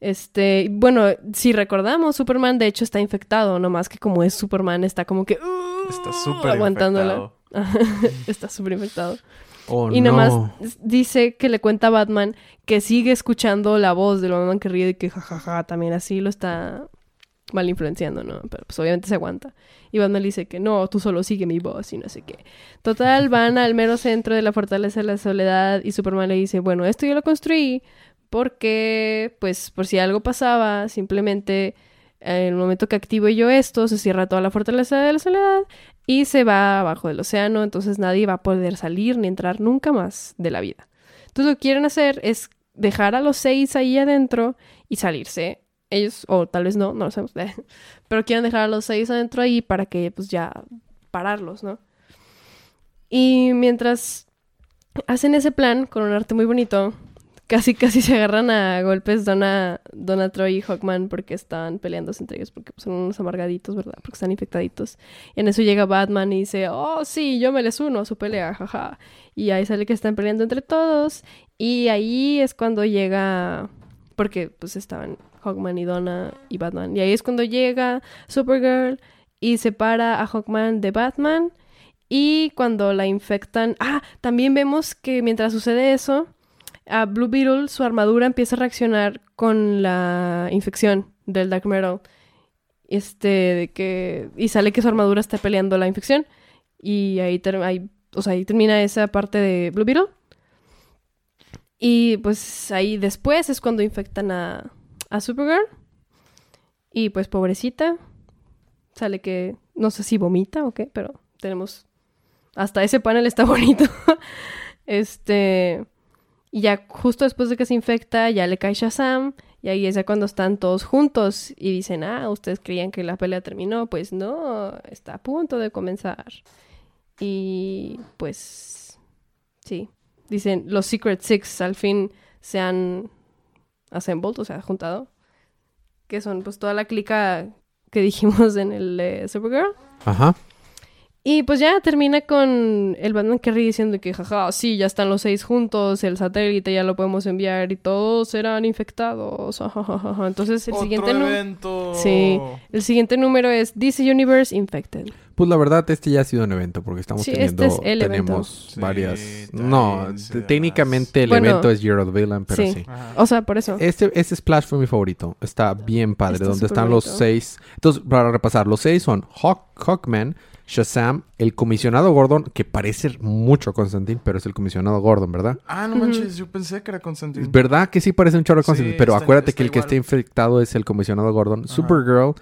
Este, 0.00 0.68
bueno, 0.70 1.06
si 1.34 1.52
recordamos, 1.52 2.16
Superman 2.16 2.58
de 2.58 2.66
hecho 2.66 2.84
está 2.84 3.00
infectado, 3.00 3.58
nomás 3.58 3.88
que 3.88 3.98
como 3.98 4.22
es 4.22 4.32
Superman 4.32 4.82
está 4.82 5.04
como 5.04 5.26
que 5.26 5.34
uh, 5.34 5.90
Está 5.90 6.12
súper 6.12 6.52
aguantándola. 6.52 7.30
infectado. 7.52 8.10
está 8.26 8.48
súper 8.48 8.72
infectado. 8.74 9.18
Oh, 9.68 9.90
Y 9.92 10.00
no. 10.00 10.12
nomás 10.12 10.32
dice 10.80 11.36
que 11.36 11.48
le 11.48 11.60
cuenta 11.60 11.88
a 11.88 11.90
Batman 11.90 12.34
que 12.64 12.80
sigue 12.80 13.12
escuchando 13.12 13.78
la 13.78 13.92
voz 13.92 14.20
del 14.20 14.32
Batman 14.32 14.58
que 14.58 14.68
ríe 14.70 14.88
y 14.88 14.94
que 14.94 15.10
jajaja 15.10 15.64
también 15.64 15.92
así 15.92 16.20
lo 16.20 16.30
está 16.30 16.88
mal 17.52 17.68
influenciando, 17.68 18.24
¿no? 18.24 18.40
Pero 18.50 18.64
pues 18.66 18.78
obviamente 18.78 19.08
se 19.08 19.14
aguanta. 19.14 19.54
Y 19.92 19.98
Batman 19.98 20.22
le 20.22 20.26
dice 20.26 20.46
que 20.46 20.60
no, 20.60 20.86
tú 20.88 21.00
solo 21.00 21.22
sigue 21.22 21.46
mi 21.46 21.58
voz 21.58 21.92
y 21.92 21.98
no 21.98 22.08
sé 22.08 22.22
qué. 22.22 22.44
Total, 22.82 23.28
van 23.28 23.58
al 23.58 23.74
mero 23.74 23.96
centro 23.96 24.34
de 24.34 24.42
la 24.42 24.52
fortaleza 24.52 25.00
de 25.00 25.06
la 25.06 25.16
soledad 25.18 25.82
y 25.84 25.92
Superman 25.92 26.28
le 26.28 26.36
dice, 26.36 26.60
bueno, 26.60 26.84
esto 26.84 27.06
yo 27.06 27.14
lo 27.14 27.22
construí 27.22 27.82
porque, 28.30 29.36
pues, 29.40 29.70
por 29.70 29.86
si 29.86 29.98
algo 29.98 30.20
pasaba, 30.20 30.88
simplemente 30.88 31.74
en 32.20 32.36
el 32.36 32.54
momento 32.54 32.88
que 32.88 32.96
activo 32.96 33.28
yo 33.28 33.50
esto, 33.50 33.88
se 33.88 33.98
cierra 33.98 34.28
toda 34.28 34.42
la 34.42 34.50
fortaleza 34.50 35.00
de 35.00 35.12
la 35.12 35.18
soledad 35.18 35.62
y 36.06 36.26
se 36.26 36.44
va 36.44 36.80
abajo 36.80 37.08
del 37.08 37.20
océano, 37.20 37.62
entonces 37.62 37.98
nadie 37.98 38.26
va 38.26 38.34
a 38.34 38.42
poder 38.42 38.76
salir 38.76 39.16
ni 39.18 39.26
entrar 39.28 39.60
nunca 39.60 39.92
más 39.92 40.34
de 40.38 40.50
la 40.50 40.60
vida. 40.60 40.88
Entonces 41.26 41.52
lo 41.52 41.56
que 41.56 41.60
quieren 41.60 41.84
hacer 41.84 42.20
es 42.22 42.50
dejar 42.74 43.14
a 43.14 43.20
los 43.20 43.36
seis 43.36 43.74
ahí 43.76 43.98
adentro 43.98 44.56
y 44.88 44.96
salirse. 44.96 45.62
Ellos, 45.90 46.24
o 46.28 46.46
tal 46.46 46.64
vez 46.64 46.76
no, 46.76 46.94
no 46.94 47.06
lo 47.06 47.10
sabemos, 47.10 47.32
pero 48.08 48.24
quieren 48.24 48.44
dejar 48.44 48.62
a 48.62 48.68
los 48.68 48.84
seis 48.84 49.10
adentro 49.10 49.42
ahí 49.42 49.60
para 49.60 49.86
que 49.86 50.10
pues 50.10 50.28
ya 50.28 50.52
pararlos, 51.10 51.62
¿no? 51.62 51.78
Y 53.08 53.52
mientras 53.54 54.28
hacen 55.06 55.34
ese 55.34 55.50
plan 55.52 55.86
con 55.86 56.04
un 56.04 56.12
arte 56.12 56.34
muy 56.34 56.44
bonito, 56.44 56.94
casi 57.50 57.74
casi 57.74 58.00
se 58.00 58.14
agarran 58.14 58.48
a 58.48 58.80
golpes 58.82 59.24
Donna, 59.24 59.80
Donna 59.92 60.28
Troy 60.28 60.58
y 60.58 60.60
Hawkman 60.60 61.08
porque 61.08 61.34
están 61.34 61.80
peleándose 61.80 62.22
entre 62.22 62.36
ellos, 62.36 62.52
porque 62.52 62.72
pues, 62.72 62.84
son 62.84 62.92
unos 62.92 63.18
amargaditos, 63.18 63.74
¿verdad? 63.74 63.94
Porque 63.96 64.14
están 64.14 64.30
infectaditos. 64.30 64.98
Y 65.34 65.40
en 65.40 65.48
eso 65.48 65.60
llega 65.62 65.84
Batman 65.84 66.32
y 66.32 66.40
dice, 66.40 66.68
oh, 66.68 67.04
sí, 67.04 67.40
yo 67.40 67.50
me 67.50 67.64
les 67.64 67.80
uno 67.80 67.98
a 67.98 68.04
su 68.04 68.16
pelea, 68.16 68.54
jaja. 68.54 69.00
Y 69.34 69.50
ahí 69.50 69.66
sale 69.66 69.84
que 69.84 69.92
están 69.92 70.14
peleando 70.14 70.44
entre 70.44 70.62
todos. 70.62 71.24
Y 71.58 71.88
ahí 71.88 72.38
es 72.38 72.54
cuando 72.54 72.84
llega, 72.84 73.68
porque 74.14 74.48
pues 74.48 74.76
estaban 74.76 75.18
Hawkman 75.42 75.78
y 75.78 75.84
Donna 75.84 76.34
y 76.48 76.58
Batman. 76.58 76.96
Y 76.96 77.00
ahí 77.00 77.12
es 77.12 77.22
cuando 77.22 77.42
llega 77.42 78.02
Supergirl 78.28 79.00
y 79.40 79.58
separa 79.58 80.20
a 80.20 80.26
Hawkman 80.26 80.80
de 80.80 80.90
Batman. 80.90 81.52
Y 82.08 82.50
cuando 82.56 82.92
la 82.92 83.06
infectan... 83.06 83.76
Ah, 83.78 84.02
también 84.20 84.52
vemos 84.54 84.94
que 84.94 85.22
mientras 85.22 85.52
sucede 85.52 85.92
eso, 85.92 86.26
a 86.86 87.06
Blue 87.06 87.28
Beetle 87.28 87.68
su 87.68 87.84
armadura 87.84 88.26
empieza 88.26 88.56
a 88.56 88.58
reaccionar 88.58 89.20
con 89.36 89.82
la 89.82 90.48
infección 90.50 91.12
del 91.26 91.50
Dark 91.50 91.66
Metal. 91.66 92.00
Este, 92.88 93.28
de 93.28 93.70
que... 93.72 94.30
Y 94.36 94.48
sale 94.48 94.72
que 94.72 94.82
su 94.82 94.88
armadura 94.88 95.20
está 95.20 95.38
peleando 95.38 95.78
la 95.78 95.86
infección. 95.86 96.26
Y 96.82 97.20
ahí, 97.20 97.40
ahí, 97.62 97.88
o 98.14 98.22
sea, 98.22 98.32
ahí 98.32 98.44
termina 98.44 98.82
esa 98.82 99.06
parte 99.06 99.38
de 99.38 99.70
Blue 99.70 99.84
Beetle. 99.84 100.06
Y 101.78 102.18
pues 102.18 102.70
ahí 102.72 102.98
después 102.98 103.48
es 103.48 103.60
cuando 103.60 103.82
infectan 103.82 104.30
a, 104.30 104.70
a 105.10 105.20
Supergirl. 105.20 105.66
Y 106.92 107.10
pues 107.10 107.28
pobrecita. 107.28 107.96
Sale 108.94 109.20
que... 109.20 109.56
No 109.74 109.90
sé 109.90 110.02
si 110.02 110.18
vomita 110.18 110.64
o 110.64 110.72
qué, 110.72 110.86
pero 110.86 111.20
tenemos... 111.40 111.86
Hasta 112.56 112.82
ese 112.82 113.00
panel 113.00 113.26
está 113.26 113.44
bonito. 113.46 113.84
este... 114.86 115.84
Y 116.52 116.62
ya 116.62 116.84
justo 116.88 117.24
después 117.24 117.48
de 117.48 117.56
que 117.56 117.64
se 117.64 117.74
infecta, 117.74 118.28
ya 118.30 118.46
le 118.46 118.58
cae 118.58 118.74
Shazam. 118.74 119.34
Y 119.62 119.68
ahí 119.68 119.86
es 119.86 119.94
ya 119.94 120.04
cuando 120.04 120.26
están 120.26 120.56
todos 120.56 120.84
juntos 120.84 121.52
y 121.56 121.70
dicen, 121.70 122.02
ah, 122.02 122.28
ustedes 122.30 122.60
creían 122.60 122.90
que 122.90 123.04
la 123.04 123.16
pelea 123.16 123.40
terminó. 123.40 123.86
Pues 123.88 124.12
no, 124.12 124.72
está 124.88 125.14
a 125.14 125.22
punto 125.22 125.58
de 125.58 125.70
comenzar. 125.70 126.26
Y 127.20 128.00
pues, 128.16 128.98
sí. 129.64 129.90
Dicen, 130.28 130.64
los 130.66 130.86
Secret 130.86 131.20
Six 131.20 131.60
al 131.60 131.74
fin 131.74 132.10
se 132.40 132.58
han 132.58 133.10
assembled, 133.90 134.38
o 134.38 134.44
sea, 134.44 134.60
juntado. 134.62 135.08
Que 136.06 136.20
son 136.20 136.42
pues 136.42 136.58
toda 136.58 136.74
la 136.74 136.86
clica 136.86 137.48
que 137.90 138.00
dijimos 138.00 138.56
en 138.56 138.72
el 138.72 139.28
Supergirl. 139.28 139.74
Ajá. 140.04 140.34
Y 141.22 141.42
pues 141.42 141.60
ya 141.60 141.80
termina 141.80 142.22
con 142.22 142.96
el 142.98 143.12
Batman 143.12 143.38
Kerry 143.38 143.66
diciendo 143.66 144.00
que, 144.00 144.14
jaja, 144.14 144.50
sí, 144.52 144.78
ya 144.78 144.86
están 144.86 145.10
los 145.10 145.20
seis 145.20 145.44
juntos, 145.44 146.02
el 146.02 146.16
satélite 146.16 146.72
ya 146.72 146.82
lo 146.82 146.96
podemos 146.96 147.26
enviar 147.26 147.70
y 147.72 147.76
todos 147.76 148.30
serán 148.30 148.64
infectados. 148.64 149.60
Entonces 150.26 150.66
el 150.66 150.72
Otro 150.74 150.82
siguiente, 150.84 151.10
evento. 151.10 151.92
Sí. 151.94 152.40
el 152.72 152.82
siguiente 152.82 153.18
número 153.18 153.50
es 153.50 153.72
DC 153.74 154.10
Universe 154.10 154.56
Infected. 154.56 155.08
Pues 155.34 155.48
la 155.48 155.56
verdad, 155.58 155.88
este 155.90 156.10
ya 156.10 156.22
ha 156.22 156.24
sido 156.24 156.44
un 156.44 156.52
evento 156.52 156.82
porque 156.82 157.00
estamos 157.02 157.22
Sí, 157.22 157.32
teniendo. 157.32 157.64
este 157.64 157.76
es 157.76 157.80
el 157.84 158.02
evento. 158.02 158.24
tenemos 158.32 158.74
varias. 158.78 159.20
No, 159.52 160.08
técnicamente 160.46 161.22
el 161.22 161.28
Bueno, 161.30 161.48
evento 161.50 161.70
es 161.70 161.82
Year 161.82 161.98
of 161.98 162.12
the 162.14 162.18
Villain, 162.18 162.44
pero 162.46 162.62
sí. 162.62 162.84
O 163.16 163.26
sea, 163.26 163.42
por 163.42 163.58
eso. 163.58 163.76
Este, 163.78 164.10
este 164.18 164.36
Splash 164.36 164.64
fue 164.64 164.78
mi 164.78 164.86
favorito. 164.86 165.36
Está 165.42 165.74
bien 165.74 166.14
padre. 166.14 166.36
Está 166.36 166.46
donde 166.48 166.66
están 166.66 166.88
los 166.90 167.04
seis. 167.04 167.58
Entonces, 167.74 168.02
para 168.08 168.30
repasar, 168.32 168.66
los 168.66 168.80
seis 168.80 169.02
son 169.02 169.24
Hawk, 169.42 169.60
Hawkman, 169.76 170.36
Shazam, 170.72 171.22
el 171.38 171.54
comisionado 171.56 172.12
Gordon, 172.12 172.44
que 172.54 172.64
parece 172.64 173.18
mucho 173.20 173.70
a 173.70 173.72
Constantine, 173.72 174.20
pero 174.22 174.38
es 174.38 174.46
el 174.46 174.54
comisionado 174.54 175.00
Gordon, 175.00 175.32
¿verdad? 175.32 175.58
Ah, 175.66 175.88
no 175.88 175.96
manches, 175.96 176.36
yo 176.36 176.46
pensé 176.46 176.80
que 176.82 176.92
era 176.92 177.00
Constantine. 177.00 177.48
¿Verdad 177.50 177.90
que 177.90 178.00
sí 178.00 178.12
parece 178.12 178.38
un 178.38 178.44
chorro 178.44 178.60
a 178.60 178.62
Constantine? 178.62 178.92
Sí, 178.94 178.98
pero 178.98 179.12
está- 179.14 179.24
acuérdate 179.24 179.50
está 179.50 179.56
que 179.58 179.62
el 179.64 179.70
que 179.72 179.78
está 179.80 179.94
infectado 179.96 180.60
es 180.60 180.74
el 180.76 180.84
comisionado 180.84 181.32
Gordon, 181.32 181.66
Supergirl, 181.66 182.34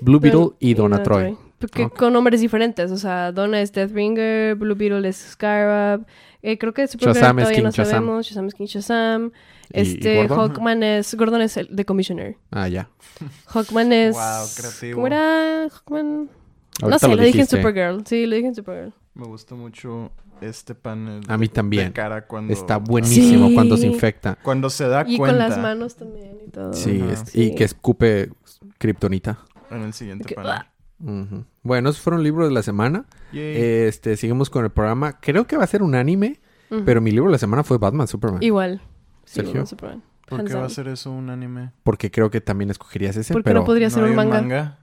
Blue 0.00 0.18
Beetle 0.18 0.50
y 0.60 0.72
Donna 0.72 1.02
Troy. 1.02 1.36
Porque 1.58 1.88
con 1.90 2.12
nombres 2.14 2.40
diferentes. 2.40 2.90
O 2.90 2.96
sea, 2.96 3.32
Donna 3.32 3.60
es 3.60 3.72
Deathbringer, 3.72 4.54
Blue 4.54 4.74
Beetle 4.74 5.06
es 5.08 5.16
Scarab. 5.32 6.04
Eh, 6.42 6.58
creo 6.58 6.74
que 6.74 6.86
Supergirl 6.88 7.14
Shazam 7.14 7.38
es 7.38 7.44
todavía 7.44 7.62
no 7.64 7.70
Shazam. 7.70 7.90
sabemos. 7.90 8.26
Shazam 8.26 8.46
es 8.48 8.54
King 8.54 8.66
Shazam. 8.66 9.30
¿Y- 9.72 9.78
y 9.78 9.80
Este, 9.82 10.16
Gordon? 10.26 10.38
Hawkman 10.38 10.82
es... 10.82 11.14
Gordon 11.14 11.40
es 11.42 11.56
el 11.56 11.68
de 11.74 11.84
Commissioner. 11.86 12.36
Ah, 12.50 12.68
ya. 12.68 12.88
Hawkman 13.46 13.92
es... 13.92 14.14
Wow, 14.14 14.46
creativo. 14.56 14.94
¿Cómo 14.96 15.06
era 15.06 15.68
Hawkman? 15.70 16.28
No 16.82 16.98
sé, 16.98 17.08
lo 17.08 17.16
lo, 17.16 17.22
dije 17.22 17.40
en. 17.40 17.46
Supergirl. 17.46 18.02
Sí, 18.06 18.26
lo 18.26 18.36
dije 18.36 18.48
en 18.48 18.54
Supergirl. 18.54 18.92
Me 19.14 19.26
gustó 19.26 19.56
mucho 19.56 20.10
este 20.40 20.74
panel. 20.74 21.22
A 21.28 21.38
mí 21.38 21.48
también. 21.48 21.86
De 21.88 21.92
cara 21.92 22.26
cuando... 22.26 22.52
Está 22.52 22.78
buenísimo 22.78 23.48
Sí. 23.48 23.54
cuando 23.54 23.76
se 23.76 23.86
infecta. 23.86 24.36
Cuando 24.42 24.68
se 24.70 24.88
da 24.88 25.04
Y 25.06 25.16
cuenta 25.16 25.38
con 25.38 25.48
las 25.50 25.58
manos 25.58 25.94
también 25.96 26.36
y 26.46 26.50
todo. 26.50 26.72
Sí, 26.72 27.02
es- 27.10 27.34
y 27.34 27.54
que 27.54 27.64
escupe 27.64 28.30
kriptonita. 28.78 29.38
en 29.70 29.82
el 29.82 29.92
siguiente 29.92 30.24
Que- 30.24 30.34
panel. 30.34 30.62
Bueno, 31.62 31.90
esos 31.90 32.00
fueron 32.02 32.22
libros 32.22 32.48
de 32.48 32.54
la 32.54 32.62
semana. 32.62 33.04
Yay. 33.32 33.56
Este, 33.86 34.16
seguimos 34.16 34.50
con 34.50 34.64
el 34.64 34.70
programa. 34.70 35.18
Creo 35.20 35.46
que 35.46 35.56
va 35.56 35.64
a 35.64 35.66
ser 35.68 35.82
un 35.82 35.94
anime, 35.94 36.40
pero 36.84 37.00
mi 37.00 37.10
libro 37.10 37.26
de 37.26 37.32
la 37.32 37.38
semana 37.38 37.62
fue 37.62 37.78
Batman 37.78 38.08
Superman. 38.08 38.42
Igual. 38.42 38.80
Sí, 39.24 39.36
Sergio. 39.36 39.52
Batman, 39.52 39.66
Superman. 39.66 40.02
¿Por 40.28 40.44
qué 40.44 40.54
va 40.54 40.64
a 40.64 40.68
ser 40.70 40.88
eso 40.88 41.10
un 41.10 41.30
anime? 41.30 41.70
Porque 41.82 42.10
creo 42.10 42.30
que 42.30 42.40
también 42.40 42.70
escogerías 42.70 43.16
ese, 43.16 43.32
Porque 43.32 43.44
pero 43.44 43.60
no 43.60 43.66
podría 43.66 43.88
¿No 43.88 43.94
ser 43.94 44.04
un 44.04 44.14
manga. 44.16 44.78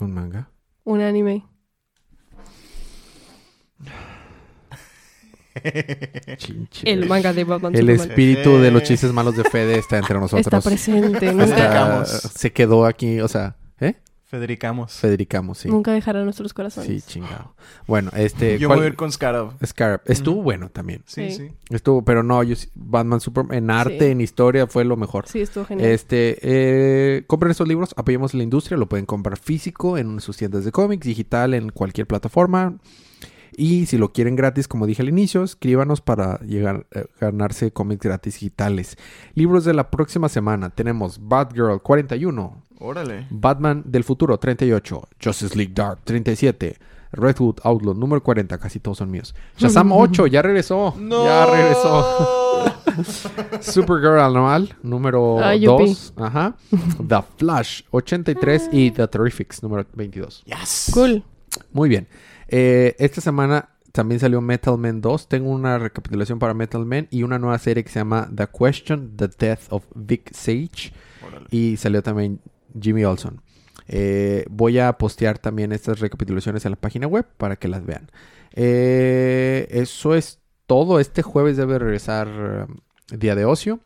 Un 0.00 0.12
manga. 0.12 0.50
Un 0.84 1.00
anime. 1.00 1.44
El 6.84 7.06
manga 7.06 7.32
de 7.32 7.44
Batman 7.44 7.74
El 7.74 7.80
Superman. 7.82 8.08
espíritu 8.10 8.58
de 8.58 8.70
los 8.70 8.82
chistes 8.84 9.12
malos 9.12 9.36
de 9.36 9.44
Fede 9.44 9.78
está 9.78 9.98
entre 9.98 10.18
nosotros. 10.18 10.46
Está 10.46 10.60
presente. 10.60 11.26
Está- 11.26 11.32
Nunca, 11.32 11.46
Federicamos. 11.46 12.08
se 12.08 12.52
quedó 12.52 12.86
aquí, 12.86 13.20
o 13.20 13.28
sea, 13.28 13.56
¿eh? 13.80 13.96
Federicamos. 14.32 14.92
Federicamos, 14.94 15.58
sí. 15.58 15.68
nunca 15.68 15.92
dejará 15.92 16.24
nuestros 16.24 16.54
corazones. 16.54 16.88
Sí, 17.04 17.06
chingado. 17.06 17.54
Bueno, 17.86 18.10
este. 18.16 18.58
Yo 18.58 18.66
¿cuál- 18.68 18.78
voy 18.78 18.86
a 18.86 18.88
ir 18.88 18.96
con 18.96 19.12
Scarab. 19.12 19.52
Scarab. 19.62 20.00
Estuvo 20.06 20.36
Ujú. 20.36 20.44
bueno 20.44 20.70
también. 20.70 21.02
Sí, 21.06 21.30
Sí. 21.32 21.36
sí. 21.48 21.54
Estuvo, 21.68 22.02
pero 22.02 22.22
no, 22.22 22.42
yo 22.42 22.56
Batman 22.74 23.20
Superman 23.20 23.58
en 23.58 23.70
arte, 23.70 23.98
Sí. 23.98 24.04
en 24.06 24.22
historia 24.22 24.66
fue 24.66 24.86
lo 24.86 24.96
mejor. 24.96 25.28
Sí, 25.28 25.42
estuvo 25.42 25.66
genial. 25.66 25.90
Este, 25.90 26.38
eh, 26.40 27.24
compren 27.26 27.50
estos 27.50 27.68
libros, 27.68 27.90
apoyemos 27.98 28.32
la 28.32 28.42
industria, 28.42 28.78
lo 28.78 28.88
pueden 28.88 29.04
comprar 29.04 29.38
físico 29.38 29.98
en 29.98 30.18
sus 30.22 30.38
tiendas 30.38 30.64
de 30.64 30.72
cómics, 30.72 31.06
digital 31.06 31.52
en 31.52 31.68
cualquier 31.68 32.06
plataforma. 32.06 32.78
Y 33.56 33.86
si 33.86 33.98
lo 33.98 34.12
quieren 34.12 34.34
gratis, 34.36 34.66
como 34.68 34.86
dije 34.86 35.02
al 35.02 35.08
inicio, 35.08 35.42
escríbanos 35.42 36.00
para 36.00 36.38
llegar 36.40 36.86
a 36.94 37.02
ganarse 37.26 37.70
cómics 37.72 38.02
gratis 38.02 38.34
digitales. 38.34 38.96
Libros 39.34 39.64
de 39.64 39.74
la 39.74 39.90
próxima 39.90 40.28
semana 40.28 40.70
tenemos 40.70 41.18
Batgirl 41.20 41.80
41, 41.82 42.62
Órale. 42.78 43.26
Batman 43.30 43.82
del 43.86 44.04
futuro 44.04 44.38
38, 44.38 45.08
Justice 45.22 45.56
League 45.56 45.72
Dark 45.74 46.00
37, 46.04 46.76
Redwood 47.12 47.56
Outlaw 47.62 47.94
número 47.94 48.22
40, 48.22 48.56
casi 48.58 48.80
todos 48.80 48.98
son 48.98 49.10
míos. 49.10 49.34
Shazam 49.58 49.92
8, 49.92 50.26
ya 50.28 50.40
regresó. 50.42 50.94
Ya 50.98 51.46
regresó. 51.46 52.48
Supergirl 53.60 54.18
anual 54.20 54.74
número 54.82 55.38
Ah, 55.42 55.54
yupi. 55.54 55.86
2, 55.86 56.14
ajá. 56.16 56.56
The 57.06 57.22
Flash 57.36 57.82
83 57.90 58.70
y 58.72 58.90
The 58.90 59.08
Terrifics 59.08 59.62
número 59.62 59.86
22. 59.94 60.44
Yes. 60.44 60.90
Cool. 60.92 61.22
Muy 61.72 61.88
bien. 61.88 62.08
Eh, 62.52 62.94
esta 62.98 63.20
semana 63.20 63.70
también 63.92 64.20
salió 64.20 64.40
Metal 64.40 64.76
Man 64.78 65.00
2. 65.00 65.28
Tengo 65.28 65.50
una 65.50 65.78
recapitulación 65.78 66.38
para 66.38 66.54
Metal 66.54 66.84
Man 66.84 67.08
y 67.10 67.22
una 67.24 67.38
nueva 67.38 67.58
serie 67.58 67.82
que 67.82 67.90
se 67.90 67.98
llama 68.00 68.30
The 68.34 68.46
Question, 68.48 69.16
The 69.16 69.28
Death 69.38 69.62
of 69.70 69.84
Vic 69.94 70.32
Sage. 70.32 70.92
Órale. 71.20 71.46
Y 71.50 71.76
salió 71.78 72.02
también 72.02 72.40
Jimmy 72.80 73.04
Olson. 73.04 73.42
Eh, 73.88 74.44
voy 74.50 74.78
a 74.78 74.92
postear 74.98 75.38
también 75.38 75.72
estas 75.72 76.00
recapitulaciones 76.00 76.64
en 76.64 76.72
la 76.72 76.76
página 76.76 77.06
web 77.06 77.26
para 77.36 77.56
que 77.56 77.68
las 77.68 77.84
vean. 77.84 78.10
Eh, 78.52 79.66
eso 79.70 80.14
es 80.14 80.40
todo. 80.66 81.00
Este 81.00 81.22
jueves 81.22 81.56
debe 81.56 81.78
regresar 81.78 82.28
eh, 82.28 83.16
Día 83.16 83.34
de 83.34 83.44
Ocio. 83.44 83.80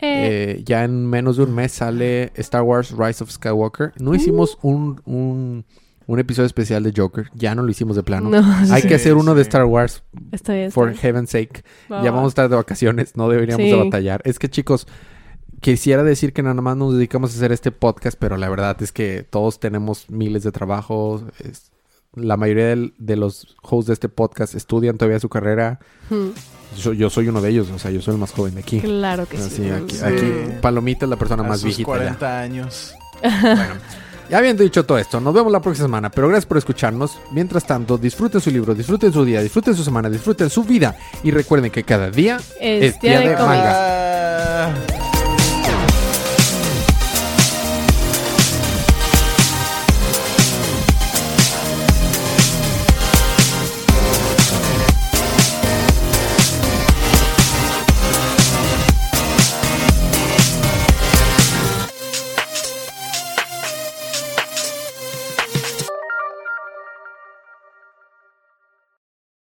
Eh, 0.00 0.56
Eh, 0.58 0.62
ya 0.64 0.84
en 0.84 1.06
menos 1.06 1.36
de 1.36 1.44
un 1.44 1.54
mes 1.54 1.72
sale 1.72 2.32
Star 2.36 2.62
Wars 2.62 2.90
Rise 2.96 3.22
of 3.24 3.30
Skywalker. 3.30 3.92
No 3.98 4.14
hicimos 4.14 4.58
un, 4.62 5.00
un, 5.04 5.64
un 6.06 6.18
episodio 6.18 6.46
especial 6.46 6.82
de 6.82 6.92
Joker. 6.96 7.30
Ya 7.34 7.54
no 7.54 7.62
lo 7.62 7.70
hicimos 7.70 7.96
de 7.96 8.02
plano. 8.02 8.30
no, 8.30 8.38
Hay 8.72 8.82
Sí, 8.82 8.88
que 8.88 8.94
hacer 8.96 9.14
uno 9.14 9.34
de. 9.34 9.42
Star 9.42 9.64
Wars, 9.64 10.02
está 10.32 10.52
bien. 10.52 10.66
está 10.66 10.74
for 10.74 10.94
heaven's 10.94 11.30
sake. 11.30 11.64
Va, 11.90 12.02
Ya 12.02 12.10
va. 12.10 12.16
vamos 12.16 12.24
a 12.24 12.32
estar 12.32 12.48
de 12.48 12.56
vacaciones, 12.56 13.16
no 13.16 13.28
deberíamos 13.28 13.64
Sí. 13.64 13.70
de 13.70 13.76
batallar. 13.84 14.20
Es 14.24 14.38
que 14.38 14.48
chicos, 14.48 14.86
quisiera 15.60 16.02
decir 16.02 16.32
que 16.32 16.42
nada 16.42 16.60
más 16.60 16.76
nos 16.76 16.94
dedicamos 16.94 17.32
a 17.32 17.36
hacer 17.36 17.52
este 17.52 17.70
podcast, 17.70 18.18
pero 18.18 18.36
la 18.36 18.48
verdad 18.48 18.76
es 18.82 18.92
que 18.92 19.22
todos 19.28 19.60
tenemos 19.60 20.10
miles 20.10 20.42
de 20.42 20.52
trabajos. 20.52 21.22
Es- 21.38 21.70
la 22.16 22.36
mayoría 22.36 22.76
de 22.96 23.16
los 23.16 23.56
hosts 23.62 23.88
de 23.88 23.92
este 23.94 24.08
podcast 24.08 24.54
estudian 24.54 24.96
todavía 24.98 25.18
su 25.18 25.28
carrera. 25.28 25.80
Hmm, 26.10 26.28
Yo, 26.78 26.92
yo 26.92 27.10
soy 27.10 27.26
uno 27.28 27.40
de 27.40 27.50
ellos, 27.50 27.70
o 27.72 27.78
sea, 27.80 27.90
yo 27.90 28.00
soy 28.00 28.14
el 28.14 28.20
más 28.20 28.30
joven 28.32 28.54
de 28.54 28.60
aquí. 28.60 28.80
Claro 28.80 29.26
que 29.26 29.36
Así, 29.36 29.64
sí. 29.64 29.68
aquí, 29.70 29.96
Palomita 30.60 31.06
es 31.06 31.10
la 31.10 31.16
persona 31.16 31.42
A 31.42 31.46
más 31.48 31.58
sus 31.60 31.66
viejita. 31.76 31.90
ya. 31.90 31.96
40 32.18 32.40
años. 32.40 32.94
Ya 34.34 34.38
habiendo 34.38 34.64
dicho 34.64 34.84
todo 34.84 34.98
esto, 34.98 35.20
nos 35.20 35.32
vemos 35.32 35.52
la 35.52 35.60
próxima 35.60 35.86
semana, 35.86 36.10
pero 36.10 36.26
gracias 36.26 36.46
por 36.46 36.58
escucharnos. 36.58 37.20
Mientras 37.30 37.64
tanto, 37.64 37.96
disfruten 37.96 38.40
su 38.40 38.50
libro, 38.50 38.74
disfruten 38.74 39.12
su 39.12 39.24
día, 39.24 39.40
disfruten 39.40 39.76
su 39.76 39.84
semana, 39.84 40.10
disfruten 40.10 40.50
su 40.50 40.64
vida 40.64 40.96
y 41.22 41.30
recuerden 41.30 41.70
que 41.70 41.84
cada 41.84 42.10
día 42.10 42.40
Es 42.60 42.96
es 42.96 43.00
día 43.00 43.20
día 43.20 43.28
de 43.30 43.36
de 43.36 43.42
manga. 43.44 45.03